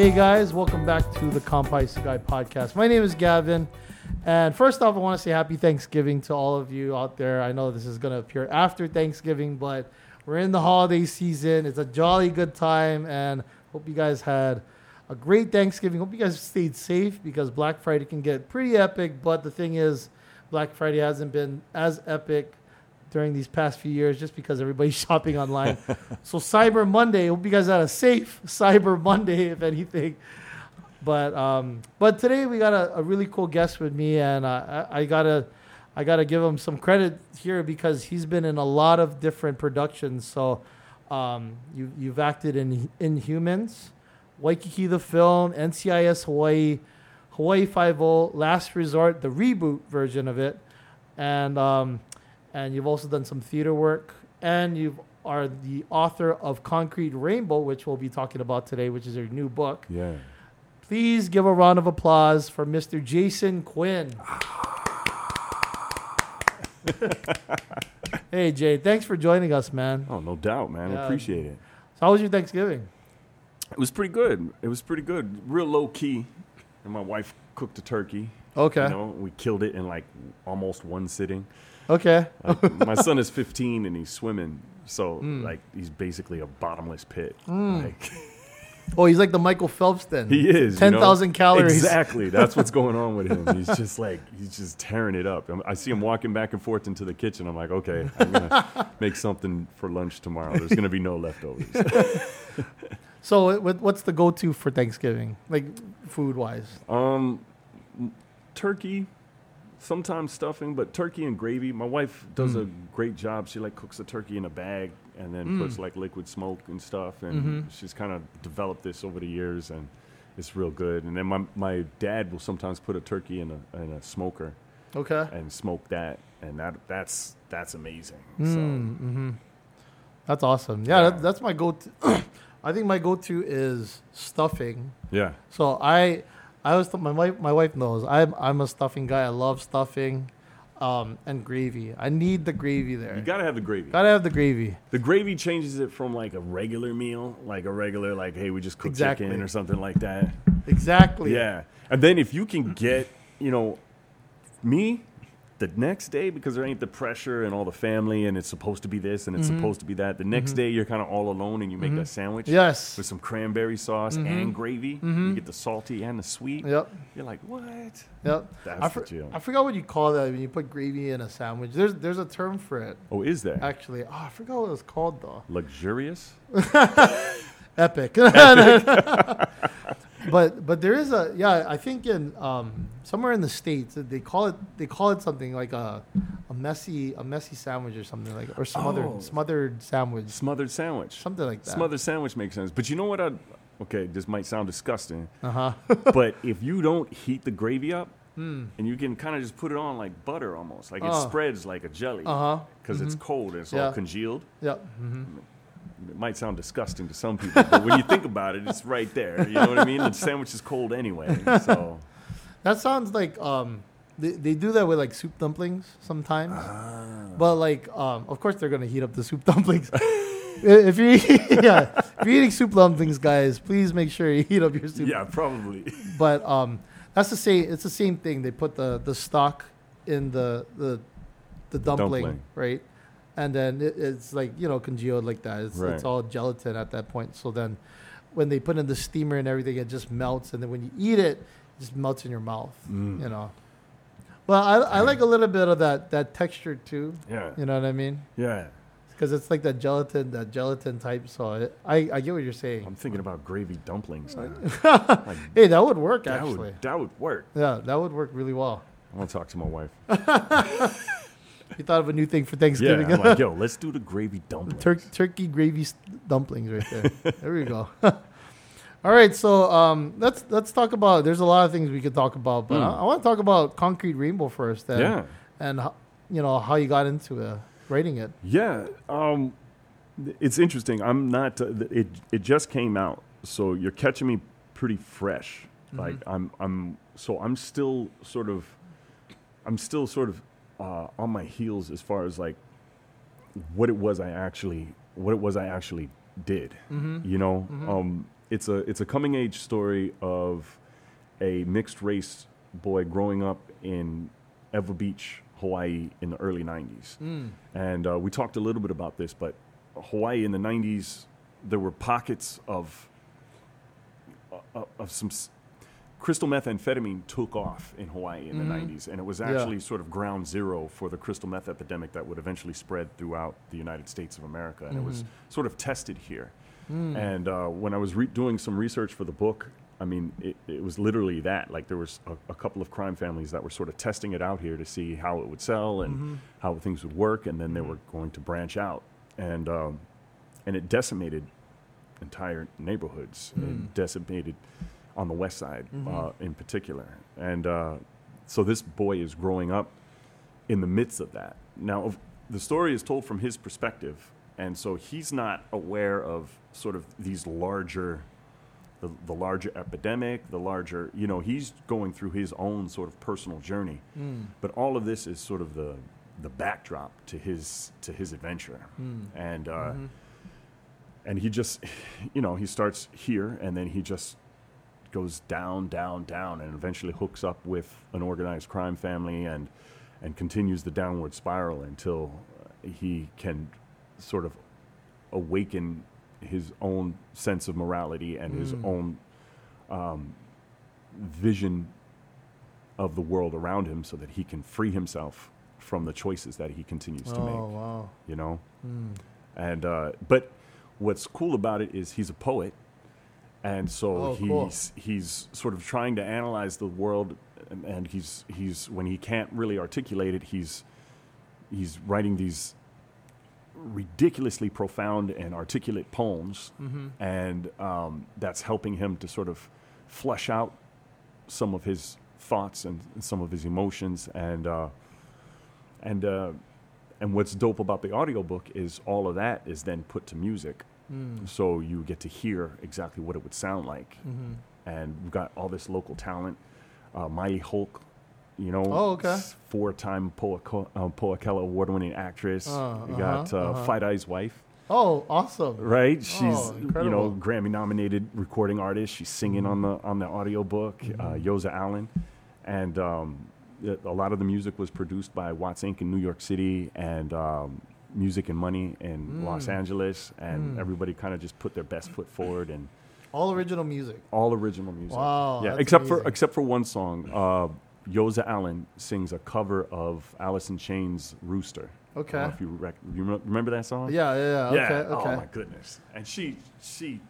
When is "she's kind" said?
117.72-118.12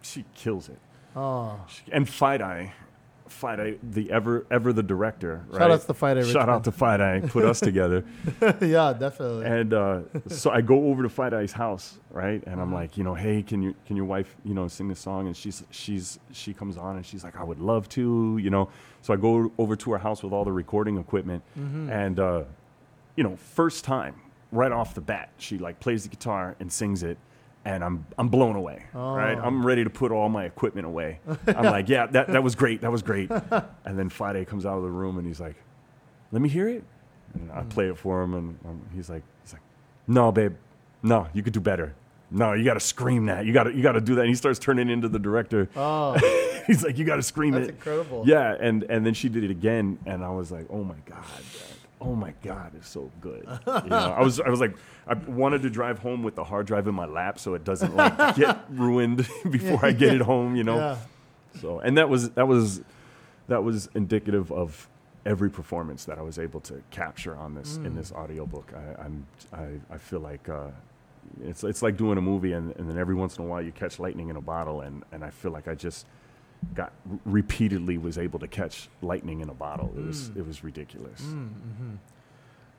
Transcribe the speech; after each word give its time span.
she 0.00 0.24
kills 0.34 0.70
it. 0.70 0.78
Oh. 1.14 1.60
She- 1.66 1.92
and 1.92 2.08
Fight 2.08 2.40
Eye, 2.40 2.72
Fight 3.28 3.58
Eye, 3.60 3.74
the 3.82 4.10
ever 4.10 4.46
ever 4.50 4.72
the 4.72 4.82
director. 4.82 5.44
Right? 5.48 5.58
Shout 5.58 5.70
out 5.70 5.80
to 5.86 5.94
Fight 5.94 6.18
Eye 6.18 6.22
Shout 6.24 6.48
out 6.48 6.64
to 6.64 6.72
Fight 6.72 7.00
Eye. 7.00 7.20
Put 7.20 7.44
us 7.44 7.58
together. 7.70 8.04
yeah, 8.60 8.92
definitely. 8.92 9.46
And 9.46 9.72
uh, 9.72 10.00
so 10.28 10.50
I 10.50 10.60
go 10.60 10.88
over 10.88 11.02
to 11.02 11.08
Fight 11.08 11.32
Eye's 11.32 11.52
house, 11.52 11.98
right? 12.10 12.42
And 12.46 12.60
I'm 12.60 12.70
Mhm. 12.70 12.74
like, 12.74 12.96
you 12.98 13.04
know, 13.04 13.14
hey, 13.14 13.42
can 13.42 13.62
you 13.62 13.74
can 13.86 13.96
your 13.96 14.04
wife, 14.04 14.36
you 14.44 14.52
know, 14.54 14.68
sing 14.68 14.88
this 14.88 15.00
song? 15.00 15.26
And 15.26 15.36
she's 15.36 15.64
she's 15.70 16.18
she 16.32 16.52
comes 16.52 16.76
on 16.76 16.96
and 16.96 17.04
she's 17.06 17.24
like, 17.24 17.36
I 17.38 17.44
would 17.44 17.60
love 17.60 17.88
to, 17.90 18.38
you 18.40 18.50
know. 18.50 18.68
So 19.02 19.12
I 19.14 19.16
go 19.16 19.50
over 19.58 19.74
to 19.76 19.92
her 19.92 19.98
house 19.98 20.22
with 20.22 20.32
all 20.32 20.44
the 20.44 20.52
recording 20.52 20.98
equipment, 20.98 21.42
Mhm. 21.58 21.90
and 21.90 22.20
uh, 22.20 22.42
you 23.16 23.24
know, 23.24 23.36
first 23.36 23.84
time, 23.84 24.14
right 24.52 24.72
off 24.72 24.94
the 24.94 25.00
bat, 25.00 25.30
she 25.38 25.56
like 25.58 25.80
plays 25.80 26.02
the 26.04 26.08
guitar 26.10 26.56
and 26.60 26.70
sings 26.70 27.02
it, 27.02 27.16
and 27.64 27.82
I'm 27.84 28.06
I'm 28.18 28.28
blown 28.28 28.56
away. 28.56 28.84
Right, 28.92 29.36
Oh. 29.38 29.42
I'm 29.42 29.64
ready 29.64 29.84
to 29.84 29.90
put 29.90 30.12
all 30.12 30.28
my 30.28 30.44
equipment 30.44 30.86
away. 30.86 31.20
I'm 31.46 31.64
like, 31.64 31.88
yeah, 31.88 32.06
that 32.06 32.28
that 32.28 32.42
was 32.42 32.54
great, 32.54 32.80
that 32.82 32.92
was 32.92 33.02
great. 33.02 33.30
and 33.84 33.98
then 33.98 34.08
Friday 34.08 34.44
comes 34.44 34.66
out 34.66 34.76
of 34.76 34.82
the 34.82 34.90
room 34.90 35.18
and 35.18 35.26
he's 35.26 35.40
like, 35.40 35.56
let 36.32 36.42
me 36.42 36.48
hear 36.48 36.68
it. 36.68 36.84
And 37.34 37.50
I 37.52 37.62
Mm. 37.62 37.70
play 37.70 37.88
it 37.88 37.98
for 37.98 38.22
him, 38.22 38.34
and 38.34 38.58
um, 38.64 38.80
he's 38.94 39.08
like, 39.10 39.22
he's 39.42 39.52
like, 39.54 39.62
no, 40.06 40.30
babe, 40.30 40.54
no, 41.02 41.26
you 41.32 41.42
could 41.42 41.52
do 41.52 41.60
better. 41.60 41.94
No, 42.30 42.52
you 42.52 42.64
got 42.64 42.74
to 42.74 42.80
scream 42.80 43.26
that. 43.26 43.44
You 43.44 43.52
got 43.52 43.64
to 43.64 43.72
you 43.74 43.82
got 43.82 43.92
to 43.92 44.00
do 44.00 44.14
that. 44.16 44.22
And 44.22 44.28
he 44.30 44.34
starts 44.34 44.58
turning 44.58 44.88
into 44.88 45.08
the 45.08 45.18
director. 45.18 45.68
oh, 45.76 46.14
he's 46.66 46.82
like, 46.84 46.96
you 46.98 47.04
got 47.04 47.16
to 47.16 47.22
scream 47.22 47.52
that's 47.54 47.68
it. 47.68 47.74
incredible. 47.74 48.24
Yeah, 48.26 48.56
and 48.58 48.82
and 48.84 49.04
then 49.06 49.14
she 49.14 49.28
did 49.28 49.44
it 49.44 49.50
again, 49.50 49.98
and 50.06 50.24
I 50.24 50.30
was 50.30 50.50
like, 50.52 50.66
oh 50.70 50.82
my 50.84 50.96
god. 51.06 51.24
Oh 52.00 52.14
my 52.14 52.34
god, 52.42 52.72
it's 52.76 52.88
so 52.88 53.10
good. 53.20 53.46
You 53.66 53.90
know, 53.90 53.96
I 53.96 54.22
was 54.22 54.40
I 54.40 54.48
was 54.48 54.60
like, 54.60 54.76
I 55.06 55.14
wanted 55.14 55.62
to 55.62 55.70
drive 55.70 55.98
home 56.00 56.22
with 56.22 56.34
the 56.34 56.44
hard 56.44 56.66
drive 56.66 56.86
in 56.88 56.94
my 56.94 57.06
lap 57.06 57.38
so 57.38 57.54
it 57.54 57.64
doesn't 57.64 57.94
like 57.96 58.36
get 58.36 58.64
ruined 58.70 59.26
before 59.50 59.84
I 59.84 59.92
get 59.92 60.14
it 60.14 60.20
home. 60.22 60.56
You 60.56 60.64
know, 60.64 60.76
Yeah. 60.76 60.96
so 61.60 61.80
and 61.80 61.96
that 61.98 62.08
was 62.08 62.30
that 62.30 62.46
was 62.48 62.82
that 63.48 63.62
was 63.62 63.88
indicative 63.94 64.50
of 64.52 64.88
every 65.26 65.50
performance 65.50 66.04
that 66.04 66.18
I 66.18 66.22
was 66.22 66.38
able 66.38 66.60
to 66.60 66.82
capture 66.90 67.34
on 67.36 67.54
this 67.54 67.76
in 67.76 67.92
Mm. 67.92 67.96
this 67.96 68.12
audiobook. 68.12 68.72
I, 68.74 69.02
I'm 69.04 69.26
I, 69.52 69.94
I 69.94 69.98
feel 69.98 70.20
like. 70.20 70.48
Uh, 70.48 70.68
it's, 71.42 71.64
it's 71.64 71.80
like 71.82 71.96
doing 71.96 72.18
a 72.18 72.20
movie 72.20 72.52
and, 72.52 72.76
and 72.76 72.88
then 72.88 72.98
every 72.98 73.14
once 73.14 73.38
in 73.38 73.44
a 73.44 73.46
while 73.48 73.60
you 73.62 73.72
catch 73.72 73.98
lightning 73.98 74.28
in 74.28 74.36
a 74.36 74.40
bottle 74.42 74.82
and, 74.82 75.02
and 75.10 75.24
I 75.24 75.30
feel 75.30 75.50
like 75.52 75.66
I 75.66 75.74
just 75.74 76.06
got 76.74 76.92
repeatedly 77.24 77.98
was 77.98 78.16
able 78.18 78.38
to 78.38 78.48
catch 78.48 78.88
lightning 79.02 79.40
in 79.40 79.48
a 79.48 79.54
bottle. 79.54 79.92
It 79.96 80.04
was 80.06 80.30
Mm. 80.30 80.36
it 80.38 80.46
was 80.46 80.64
ridiculous. 80.64 81.20
Mm-hmm. 81.20 81.94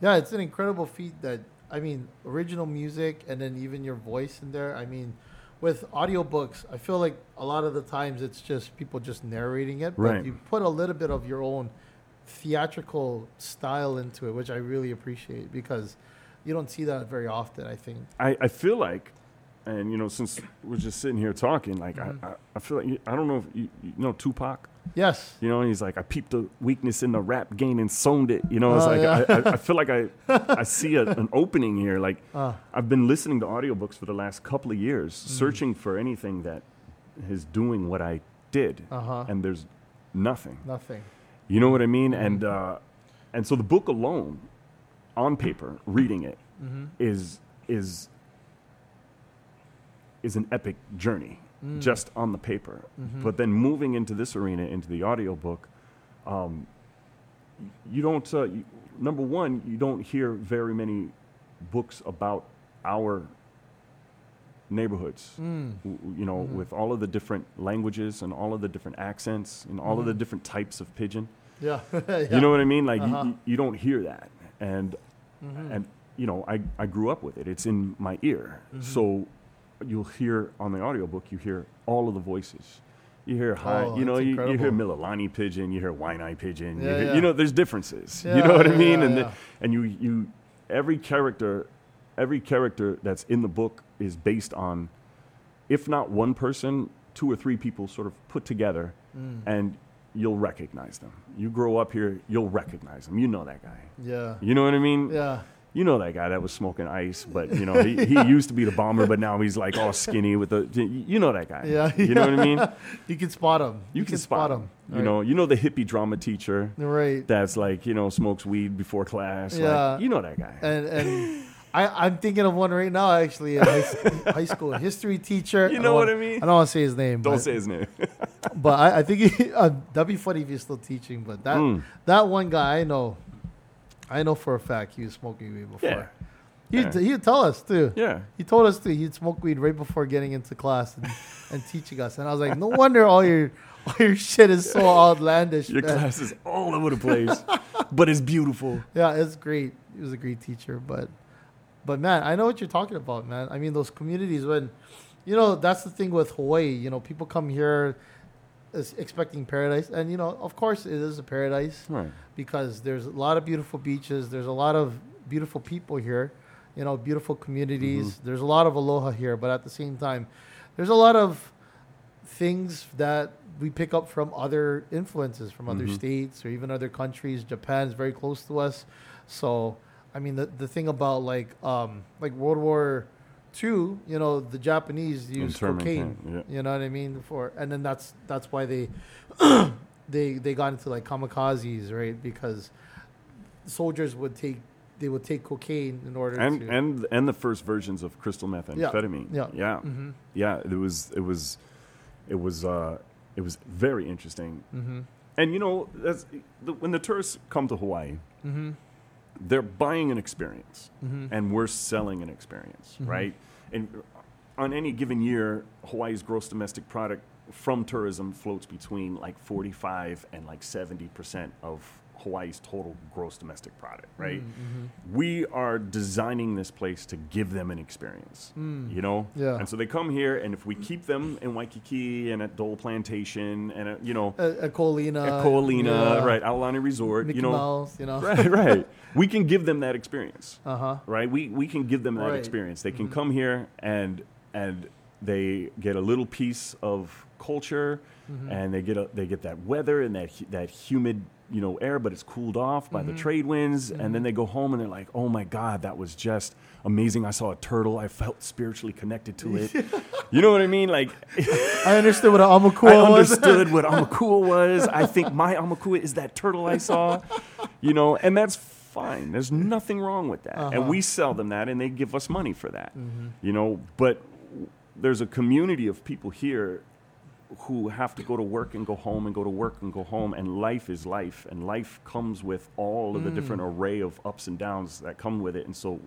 Yeah, 0.02 0.16
it's 0.18 0.32
an 0.34 0.40
incredible 0.42 0.86
feat 0.86 1.22
that 1.22 1.40
I 1.72 1.80
mean, 1.80 2.08
original 2.26 2.66
music 2.68 3.22
and 3.28 3.42
then 3.42 3.58
even 3.58 3.84
your 3.84 3.96
voice 3.96 4.40
in 4.44 4.52
there. 4.52 4.76
I 4.76 4.86
mean, 4.86 5.14
with 5.62 5.90
audiobooks, 5.92 6.64
I 6.72 6.78
feel 6.78 7.00
like 7.00 7.18
a 7.38 7.46
lot 7.46 7.64
of 7.64 7.74
the 7.74 7.82
times 7.82 8.22
it's 8.22 8.40
just 8.40 8.78
people 8.78 9.00
just 9.00 9.24
narrating 9.24 9.82
it, 9.82 9.96
but 9.98 10.04
Right. 10.04 10.26
you 10.26 10.38
put 10.50 10.62
a 10.62 10.70
little 10.70 10.94
bit 10.96 11.10
of 11.10 11.28
your 11.28 11.42
own 11.42 11.70
theatrical 12.28 13.28
style 13.38 13.98
into 13.98 14.28
it, 14.28 14.32
which 14.34 14.50
I 14.50 14.56
really 14.58 14.92
appreciate 14.92 15.52
because 15.52 15.98
you 16.46 16.54
don't 16.54 16.70
see 16.70 16.84
that 16.84 17.10
very 17.10 17.28
often, 17.28 17.66
I 17.66 17.76
think. 17.76 17.98
I, 18.20 18.38
I 18.42 18.48
feel 18.48 18.78
like, 18.78 19.12
and 19.66 19.92
you 19.92 19.98
know, 19.98 20.08
since 20.08 20.40
we're 20.64 20.78
just 20.78 21.00
sitting 21.00 21.18
here 21.18 21.34
talking, 21.34 21.78
like 21.78 21.96
Mhm. 21.98 22.24
I, 22.24 22.28
I, 22.28 22.34
I 22.56 22.60
feel 22.60 22.78
like 22.78 22.88
you, 22.88 23.00
I 23.08 23.16
don't 23.16 23.28
know 23.28 23.38
if 23.38 23.46
you, 23.56 23.70
you 23.84 23.94
know 23.98 24.14
Tupac. 24.14 24.70
Yes. 24.94 25.36
You 25.42 25.50
know, 25.50 25.62
and 25.62 25.68
he's 25.68 25.82
like, 25.82 25.98
I 25.98 26.04
peeped 26.04 26.30
the 26.30 26.48
weakness 26.62 27.02
in 27.02 27.12
the 27.12 27.20
rap 27.20 27.58
game 27.58 27.80
and 27.80 27.90
sowned 27.92 28.30
it. 28.30 28.44
You 28.52 28.60
know, 28.60 28.76
it's 28.76 28.86
Oh, 28.86 28.92
like 28.92 29.02
yeah. 29.02 29.26
I, 29.28 29.50
I, 29.50 29.54
I 29.54 29.58
feel 29.58 29.76
like 29.76 29.90
I 29.90 30.10
I 30.30 30.64
see 30.80 30.96
a, 30.96 31.04
an 31.04 31.28
opening 31.34 31.76
here. 31.78 31.98
Like 32.00 32.18
Uh, 32.36 32.54
I've 32.74 32.88
been 32.88 33.08
listening 33.08 33.40
to 33.40 33.48
audiobooks 33.48 33.96
for 33.96 34.06
the 34.06 34.14
last 34.14 34.44
couple 34.44 34.72
of 34.72 34.78
years, 34.78 35.14
Mm. 35.16 35.28
searching 35.30 35.74
for 35.74 35.98
anything 35.98 36.44
that 36.44 36.62
is 37.30 37.46
doing 37.46 37.88
what 37.90 38.02
I 38.02 38.22
did, 38.52 38.84
Uh 38.92 39.00
huh. 39.02 39.26
and 39.28 39.44
there's 39.44 39.66
nothing. 40.14 40.58
Nothing. 40.66 41.02
You 41.48 41.60
know 41.60 41.70
what 41.70 41.82
I 41.82 41.88
mean? 41.88 42.12
Mm-hmm. 42.12 42.26
And 42.26 42.44
uh, 42.44 42.78
and 43.34 43.46
so 43.48 43.56
the 43.56 43.64
book 43.64 43.88
alone, 43.88 44.40
on 45.18 45.36
paper, 45.38 45.78
reading 45.86 46.24
it 46.24 46.38
Mm-hmm. 46.64 46.86
is 47.00 47.40
is 47.68 48.08
is 50.26 50.36
an 50.36 50.48
epic 50.52 50.76
journey 50.98 51.40
Mm. 51.64 51.80
just 51.80 52.12
on 52.16 52.32
the 52.32 52.38
paper. 52.38 52.82
Mhm. 53.00 53.24
But 53.24 53.38
then 53.38 53.52
moving 53.54 53.94
into 53.94 54.14
this 54.14 54.36
arena, 54.36 54.64
into 54.64 54.88
the 54.90 55.04
audiobook, 55.04 55.70
um, 56.28 56.68
you 57.90 58.02
don't. 58.02 58.32
Uh, 58.34 58.44
you, 58.44 58.66
number 59.00 59.22
one, 59.24 59.62
you 59.66 59.78
don't 59.78 60.02
hear 60.02 60.32
very 60.34 60.74
many 60.74 61.10
books 61.72 62.02
about 62.06 62.44
our 62.84 63.26
neighborhoods. 64.70 65.36
Mm. 65.40 65.74
You 66.18 66.26
know, 66.26 66.44
Mhm. 66.50 66.56
with 66.56 66.74
all 66.74 66.92
of 66.92 67.00
the 67.00 67.08
different 67.08 67.46
languages 67.58 68.22
and 68.22 68.34
all 68.34 68.54
of 68.54 68.62
the 68.62 68.68
different 68.68 68.98
accents 69.00 69.66
and 69.70 69.80
all 69.80 70.00
of 70.00 70.06
the 70.06 70.14
Mhm. 70.14 70.18
different 70.18 70.44
types 70.44 70.82
of 70.82 70.94
pidgin. 70.96 71.28
Yeah. 71.62 71.80
yeah. 71.94 72.18
You 72.36 72.42
know 72.42 72.50
what 72.52 72.60
I 72.60 72.66
mean? 72.66 72.86
Like 72.86 73.02
you- 73.02 73.08
Uh-huh. 73.16 73.26
you, 73.26 73.38
you 73.46 73.58
don't 73.58 73.76
hear 73.76 74.04
that, 74.04 74.30
and 74.60 74.96
Mhm. 75.44 75.72
and 75.72 75.86
you 76.18 76.26
know 76.28 76.44
I, 76.48 76.62
I 76.80 76.86
grew 76.86 77.10
up 77.10 77.22
with 77.24 77.38
it 77.38 77.46
it's 77.48 77.66
in 77.66 77.96
my 78.00 78.18
ear 78.22 78.60
Mhm. 78.74 78.82
so 78.84 79.28
you'll 79.88 80.04
hear 80.04 80.52
on 80.60 80.72
the 80.72 80.82
audiobook 80.82 81.26
you 81.32 81.38
hear 81.38 81.66
all 81.86 82.08
of 82.08 82.14
the 82.14 82.20
voices 82.20 82.82
you 83.26 83.36
hear 83.36 83.56
high 83.56 83.84
Oh, 83.84 83.98
you 83.98 84.06
know 84.06 84.18
you, 84.18 84.36
you 84.50 84.58
hear. 84.58 84.72
Mililani 84.72 85.32
pidgin 85.32 85.72
you 85.74 85.80
hear 85.80 85.94
Waianae 85.94 86.38
pidgin 86.38 86.78
you, 86.82 86.88
hear- 86.88 87.04
yeah. 87.06 87.14
you 87.16 87.22
know 87.22 87.34
there's 87.34 87.52
differences 87.52 88.24
you 88.26 88.36
know 88.36 88.56
what 88.58 88.68
I 88.68 88.76
mean 88.76 89.00
yeah, 89.00 89.06
and 89.06 89.18
the- 89.18 89.32
and 89.62 89.74
you 89.74 89.82
you 89.84 90.28
every 90.70 90.98
character 90.98 91.68
every 92.18 92.40
character 92.40 92.98
that's 93.04 93.24
in 93.26 93.42
the 93.42 93.48
book 93.48 93.84
is 94.00 94.16
based 94.16 94.54
on 94.54 94.90
if 95.70 95.88
not 95.90 96.10
one 96.10 96.34
person 96.34 96.90
two 97.14 97.30
or 97.30 97.36
three 97.36 97.58
people 97.58 97.88
sort 97.88 98.08
of 98.08 98.14
put 98.30 98.46
together 98.46 98.94
Mm. 99.18 99.42
and 99.46 99.78
you'll 100.14 100.38
recognize 100.38 100.98
them 100.98 101.12
you 101.38 101.50
grow 101.50 101.78
up 101.78 101.92
here 101.94 102.20
you'll 102.28 102.50
recognize 102.50 103.06
them 103.08 103.18
you 103.18 103.28
know 103.30 103.46
that 103.46 103.62
guy 103.64 103.80
Yeah. 104.04 104.36
you 104.42 104.54
know 104.54 104.64
what 104.66 104.74
I 104.74 104.80
mean? 104.80 105.10
Yeah. 105.10 105.42
You 105.76 105.84
know 105.84 105.98
that 106.00 106.14
guy 106.14 106.30
that 106.30 106.42
was 106.42 106.52
smoking 106.54 106.88
ice, 106.88 107.26
but 107.26 107.54
you 107.54 107.66
know 107.66 107.84
he, 107.84 108.06
he 108.06 108.14
used 108.36 108.48
to 108.48 108.56
be 108.56 108.64
the 108.64 108.72
bomber, 108.72 109.06
but 109.06 109.20
now 109.20 109.40
he's 109.42 109.58
like 109.58 109.78
all 109.78 109.92
skinny 109.94 110.38
with 110.38 110.50
the. 110.50 110.68
You 110.74 111.20
know 111.20 111.34
that 111.34 111.50
guy. 111.50 111.66
Yeah, 111.68 111.92
You 111.98 112.16
know 112.16 112.22
what 112.22 112.40
I 112.40 112.44
mean? 112.44 112.60
You 113.08 113.16
can 113.18 113.30
spot 113.30 113.60
him. 113.62 113.82
You, 113.94 114.06
can, 114.06 114.18
spot 114.18 114.52
him. 114.52 114.70
You 114.90 114.96
Right. 114.96 115.04
know, 115.04 115.20
you 115.22 115.36
know 115.36 115.46
the 115.46 115.58
hippie 115.58 115.86
drama 115.86 116.16
teacher 116.18 116.72
Right. 116.78 117.28
that's 117.28 117.58
like 117.58 117.86
you 117.86 117.94
know 117.94 118.10
smokes 118.10 118.46
weed 118.46 118.78
before 118.78 119.04
class. 119.04 119.58
Yeah. 119.58 119.94
Like, 119.94 120.02
you 120.02 120.08
know 120.10 120.22
that 120.22 120.40
guy. 120.40 120.56
And 120.62 120.86
and 120.88 121.44
I 121.74 122.06
I'm 122.06 122.20
thinking 122.20 122.46
of 122.46 122.54
one 122.54 122.72
right 122.72 122.90
now 122.92 123.12
actually 123.12 123.58
a 123.58 123.66
high, 123.66 123.84
high 124.32 124.46
school 124.46 124.72
history 124.78 125.18
teacher. 125.18 125.68
You 125.68 125.80
know 125.80 125.84
don't 125.92 125.96
what 125.96 126.08
wanna- 126.08 126.18
I 126.18 126.22
mean? 126.22 126.38
I 126.42 126.46
don't 126.46 126.56
want 126.56 126.68
to 126.70 126.72
say 126.72 126.82
his 126.84 126.96
name. 126.96 127.22
Don't 127.22 127.34
but, 127.34 127.42
say 127.42 127.52
his 127.52 127.68
name. 127.68 127.88
But 128.56 128.80
I, 128.80 129.00
I 129.00 129.04
think 129.04 129.20
he, 129.34 129.52
uh, 129.52 129.72
that'd 129.92 130.08
be 130.08 130.16
funny 130.16 130.42
if 130.44 130.48
he's 130.48 130.62
still 130.62 130.78
teaching. 130.78 131.22
But 131.28 131.44
that 131.44 131.58
Mm. 131.58 131.84
that 132.06 132.28
one 132.30 132.50
guy 132.50 132.78
I 132.80 132.84
know, 132.86 133.18
I 134.10 134.24
know 134.24 134.36
for 134.36 134.56
a 134.56 134.60
fact 134.60 134.96
he 134.96 135.04
was 135.04 135.14
smoking 135.14 135.54
weed 135.56 135.72
before. 135.72 135.90
Yeah. 135.90 136.08
He'd, 136.72 136.96
Yeah. 136.96 137.02
he'd 137.02 137.24
tell 137.24 137.42
us 137.44 137.62
too. 137.62 137.94
Yeah. 137.96 138.22
He 138.38 138.44
told 138.44 138.66
us 138.68 138.80
to 138.80 138.96
he'd 138.96 139.14
smoke 139.14 139.44
weed 139.44 139.60
right 139.60 139.76
before 139.76 140.06
getting 140.06 140.32
into 140.34 140.56
class 140.56 140.96
and, 140.98 141.08
and 141.52 141.64
teaching 141.68 142.00
us. 142.02 142.18
And 142.18 142.28
I 142.28 142.32
was 142.32 142.40
like, 142.40 142.58
no 142.58 142.68
wonder 142.68 143.06
all 143.06 143.24
your 143.24 143.52
all 143.88 143.94
your 144.00 144.16
shit 144.16 144.50
is 144.50 144.70
so 144.72 144.80
outlandish. 144.88 145.70
Your 145.70 145.84
man. 145.84 146.00
class 146.00 146.20
is 146.20 146.34
all 146.44 146.74
over 146.74 146.90
the 146.90 146.98
place, 146.98 147.44
but 147.92 148.10
it's 148.10 148.22
beautiful. 148.22 148.82
Yeah, 148.96 149.14
it's 149.16 149.36
great. 149.36 149.74
He 149.96 150.02
was 150.02 150.12
a 150.14 150.18
great 150.18 150.42
teacher, 150.42 150.80
but 150.80 151.08
but 151.86 152.00
man, 152.00 152.24
I 152.24 152.36
know 152.36 152.46
what 152.46 152.60
you're 152.60 152.68
talking 152.68 152.98
about, 152.98 153.28
man. 153.28 153.48
I 153.52 153.60
mean, 153.60 153.74
those 153.74 153.92
communities 153.92 154.44
when 154.46 154.72
you 155.24 155.36
know 155.36 155.56
that's 155.56 155.84
the 155.84 155.92
thing 155.92 156.10
with 156.10 156.32
Hawaii. 156.32 156.70
You 156.72 156.90
know, 156.90 157.00
people 157.00 157.28
come 157.28 157.48
here 157.48 157.96
is 158.76 158.94
expecting 158.98 159.46
paradise, 159.46 159.90
and 159.90 160.12
you 160.12 160.18
know, 160.18 160.38
of 160.42 160.56
course, 160.56 160.86
it 160.86 160.94
is 160.94 161.18
a 161.20 161.24
paradise 161.24 161.86
Right. 161.90 162.12
because 162.36 162.82
there's 162.82 163.06
a 163.06 163.12
lot 163.12 163.38
of 163.38 163.46
beautiful 163.46 163.80
beaches. 163.80 164.30
There's 164.30 164.46
a 164.48 164.52
lot 164.52 164.76
of 164.76 164.94
beautiful 165.30 165.62
people 165.62 165.98
here. 165.98 166.32
You 166.76 166.84
know, 166.84 166.98
beautiful 166.98 167.36
communities. 167.36 168.06
Mm-hmm. 168.16 168.26
There's 168.28 168.42
a 168.42 168.46
lot 168.46 168.68
of 168.68 168.76
aloha 168.76 169.12
here, 169.12 169.38
but 169.38 169.50
at 169.50 169.64
the 169.64 169.70
same 169.70 169.96
time, 169.98 170.28
there's 170.76 170.90
a 170.90 170.94
lot 170.96 171.16
of 171.16 171.52
things 172.26 172.88
that 172.98 173.32
we 173.60 173.70
pick 173.70 173.94
up 173.94 174.10
from 174.10 174.34
other 174.36 174.84
influences 174.92 175.52
from 175.52 175.70
other 175.70 175.86
Mhm. 175.88 175.94
states 175.96 176.44
or 176.46 176.50
even 176.50 176.70
other 176.70 176.90
countries. 176.90 177.44
Japan's 177.44 177.94
very 177.94 178.12
close 178.12 178.42
to 178.44 178.60
us, 178.60 178.86
so 179.28 179.78
I 180.14 180.20
mean 180.20 180.36
the 180.36 180.48
the 180.48 180.68
thing 180.68 180.88
about 180.88 181.24
like 181.24 181.50
um 181.64 182.04
like 182.20 182.34
World 182.34 182.58
War 182.58 183.06
Two, 183.56 184.00
you 184.06 184.20
know, 184.20 184.42
the 184.42 184.60
Japanese 184.60 185.32
used 185.32 185.60
cocaine. 185.62 186.18
yeah. 186.30 186.42
You 186.50 186.62
know 186.62 186.74
what 186.74 186.82
I 186.82 186.90
mean? 186.90 187.22
For 187.22 187.54
and 187.58 187.72
then 187.72 187.82
that's 187.84 188.14
that's 188.28 188.52
why 188.52 188.66
they 188.66 188.90
they 190.10 190.34
they 190.34 190.54
got 190.54 190.74
into 190.74 190.90
like 190.90 191.06
kamikazes, 191.06 191.92
right? 191.92 192.22
Because 192.22 192.70
soldiers 193.66 194.14
would 194.16 194.36
take 194.36 194.58
they 195.00 195.10
would 195.10 195.24
take 195.24 195.44
cocaine 195.44 196.02
in 196.06 196.16
order 196.16 196.38
And 196.40 196.60
to 196.62 196.70
and 196.70 197.08
and 197.12 197.28
the 197.28 197.34
first 197.34 197.66
versions 197.66 198.04
of 198.04 198.20
crystal 198.20 198.48
methamphetamine. 198.48 199.28
Yeah. 199.32 199.48
Yeah. 199.54 199.80
hmm 199.80 200.10
Yeah. 200.34 200.60
It 200.60 200.76
was 200.76 201.12
it 201.16 201.22
was 201.22 201.58
it 202.28 202.36
was 202.36 202.66
uh 202.66 202.98
it 203.38 203.42
was 203.42 203.58
very 203.68 204.08
interesting 204.10 204.64
hmm 204.72 205.02
And 205.38 205.54
you 205.54 205.60
know, 205.60 205.90
that's, 205.94 206.26
the, 206.66 206.74
when 206.74 206.92
the 206.92 207.00
tourists 207.00 207.38
come 207.50 207.68
to 207.68 207.76
Hawaii, 207.78 208.18
hmm 208.42 208.72
they're 209.42 209.62
buying 209.62 210.12
an 210.12 210.18
experience, 210.18 210.92
hmm 211.02 211.28
and 211.32 211.52
we're 211.52 211.68
selling 211.68 212.22
an 212.24 212.30
experience, 212.30 212.98
Mhm. 213.02 213.08
right? 213.08 213.34
And 213.74 214.04
on 214.58 214.72
any 214.74 214.92
given 214.92 215.22
year, 215.22 215.66
Hawaii's 215.86 216.24
gross 216.24 216.48
domestic 216.48 216.88
product 216.88 217.24
from 217.52 217.84
tourism 217.86 218.32
floats 218.32 218.66
between 218.66 219.16
like 219.16 219.38
45 219.40 220.26
and 220.34 220.46
like 220.48 220.64
70 220.64 221.10
percent 221.10 221.54
of 221.62 222.00
Hawaii's 222.24 222.60
total 222.62 222.96
gross 223.14 223.38
domestic 223.38 223.78
product, 223.80 224.08
right? 224.18 224.42
hmm 224.42 224.86
We 225.14 225.46
are 225.48 225.78
designing 225.78 226.56
this 226.56 226.72
place 226.72 227.06
to 227.08 227.16
give 227.16 227.52
them 227.52 227.72
an 227.72 227.80
experience, 227.80 228.54
Mm. 228.58 228.94
you 228.94 229.02
know? 229.02 229.28
Yeah. 229.36 229.58
And 229.58 229.68
so 229.70 229.76
they 229.76 229.86
come 229.86 230.10
here, 230.10 230.38
and 230.38 230.54
if 230.54 230.66
we 230.66 230.76
keep 230.76 231.06
them 231.06 231.38
in 231.42 231.54
Waikiki 231.56 232.32
and 232.32 232.42
at 232.42 232.56
Dole 232.56 232.76
Plantation 232.76 233.72
and 233.72 233.90
at, 233.90 234.04
you 234.04 234.14
know, 234.14 234.34
At, 234.38 234.58
at 234.58 234.74
Ko 234.74 234.94
Olina, 234.94 235.26
at 235.28 235.44
Ko 235.44 235.62
Olina, 235.62 235.86
yeah. 235.86 236.24
right, 236.24 236.42
Aulani 236.42 236.82
Resort, 236.84 237.28
Mickey 237.28 237.38
you 237.38 237.42
know, 237.44 237.52
Mouse, 237.52 238.00
you 238.00 238.06
know. 238.06 238.20
right, 238.20 238.50
right. 238.50 238.88
We 239.16 239.28
can 239.28 239.46
give 239.46 239.66
them 239.66 239.80
that 239.80 239.96
experience, 239.96 240.60
Uh 240.66 240.76
huh. 240.76 240.96
right? 241.06 241.30
We 241.32 241.48
we 241.48 241.68
can 241.68 241.88
give 241.88 242.04
them 242.04 242.16
that 242.16 242.32
Right. 242.32 242.40
experience. 242.40 242.82
They 242.82 242.92
can 242.92 243.08
Mhm. 243.08 243.12
come 243.14 243.32
here 243.32 243.68
and 243.80 244.24
and 244.54 244.88
they 245.22 245.70
get 245.80 245.96
a 245.96 246.02
little 246.02 246.26
piece 246.26 246.76
of 246.82 247.26
culture, 247.40 248.02
Mhm. 248.30 248.52
and 248.52 248.74
they 248.74 248.82
get 248.82 248.98
a, 248.98 249.08
they 249.14 249.26
get 249.26 249.42
that 249.44 249.66
weather 249.66 250.02
and 250.02 250.14
that 250.16 250.32
that 250.52 250.70
humid 250.70 251.22
you 251.52 251.62
know 251.62 251.76
air, 251.78 252.00
but 252.00 252.12
it's 252.12 252.24
cooled 252.24 252.58
off 252.58 252.90
by 252.90 253.04
the 253.04 253.12
Mhm. 253.12 253.18
trade 253.18 253.46
winds, 253.46 253.92
Mhm. 253.92 254.00
and 254.00 254.16
then 254.16 254.24
they 254.24 254.32
go 254.32 254.46
home 254.46 254.74
and 254.74 254.82
they're 254.82 254.88
like, 254.90 255.08
oh 255.14 255.30
my 255.30 255.44
god, 255.44 255.84
that 255.84 255.98
was 255.98 256.16
just 256.16 256.56
amazing. 256.84 257.26
I 257.26 257.32
saw 257.32 257.52
a 257.52 257.56
turtle. 257.56 257.98
I 258.00 258.08
felt 258.08 258.42
spiritually 258.42 258.94
connected 258.94 259.38
to 259.40 259.56
it. 259.58 259.74
you 260.32 260.42
know 260.42 260.52
what 260.52 260.62
I 260.62 260.68
mean? 260.68 260.90
Like. 260.90 261.10
I 261.86 261.98
understood 261.98 262.32
what 262.32 262.42
an 262.42 262.48
aumakua 262.48 262.92
I 263.06 263.10
was. 263.10 263.32
understood 263.32 263.72
what 263.72 263.86
Aumakua 263.86 264.42
was. 264.48 264.88
I 264.88 265.06
think 265.06 265.34
my 265.34 265.54
Aumakua 265.56 266.00
is 266.00 266.16
that 266.16 266.36
turtle 266.36 266.66
I 266.66 266.78
saw, 266.78 267.22
you 267.82 267.94
know, 267.94 268.16
and 268.18 268.36
that's 268.36 268.56
fine. 268.56 269.32
There's 269.32 269.52
nothing 269.52 270.00
wrong 270.00 270.30
with 270.30 270.44
that. 270.44 270.58
And 270.58 270.76
Uh-huh. 270.80 270.90
we 270.90 271.02
sell 271.02 271.34
them 271.36 271.50
that 271.50 271.70
and 271.70 271.80
they 271.80 271.90
give 271.90 272.16
us 272.16 272.28
money 272.30 272.54
for 272.54 272.70
that, 272.70 272.98
Mhm. 272.98 273.32
you 273.44 273.54
know, 273.54 273.80
but 273.98 274.22
there's 274.96 275.22
a 275.22 275.26
community 275.28 275.86
of 275.88 276.04
people 276.06 276.30
here 276.32 276.82
who 277.60 277.90
have 277.90 278.16
to 278.16 278.24
go 278.24 278.36
to 278.38 278.44
work 278.44 278.74
and 278.76 278.86
go 278.86 278.96
home 278.96 279.26
and 279.26 279.36
go 279.36 279.44
to 279.44 279.50
work 279.50 279.76
and 279.82 279.92
go 279.94 280.04
home 280.04 280.34
and 280.34 280.60
life 280.60 280.90
is 280.90 281.06
life 281.06 281.46
and 281.50 281.66
life 281.66 282.00
comes 282.04 282.44
with 282.44 282.70
all 282.78 283.16
of 283.16 283.24
the 283.24 283.32
different 283.32 283.62
Mm. 283.62 283.78
array 283.78 284.00
of 284.02 284.20
ups 284.26 284.48
and 284.48 284.58
downs 284.58 285.00
that 285.02 285.18
come 285.18 285.40
with 285.42 285.56
it 285.56 285.66
and 285.66 285.76
so 285.76 286.00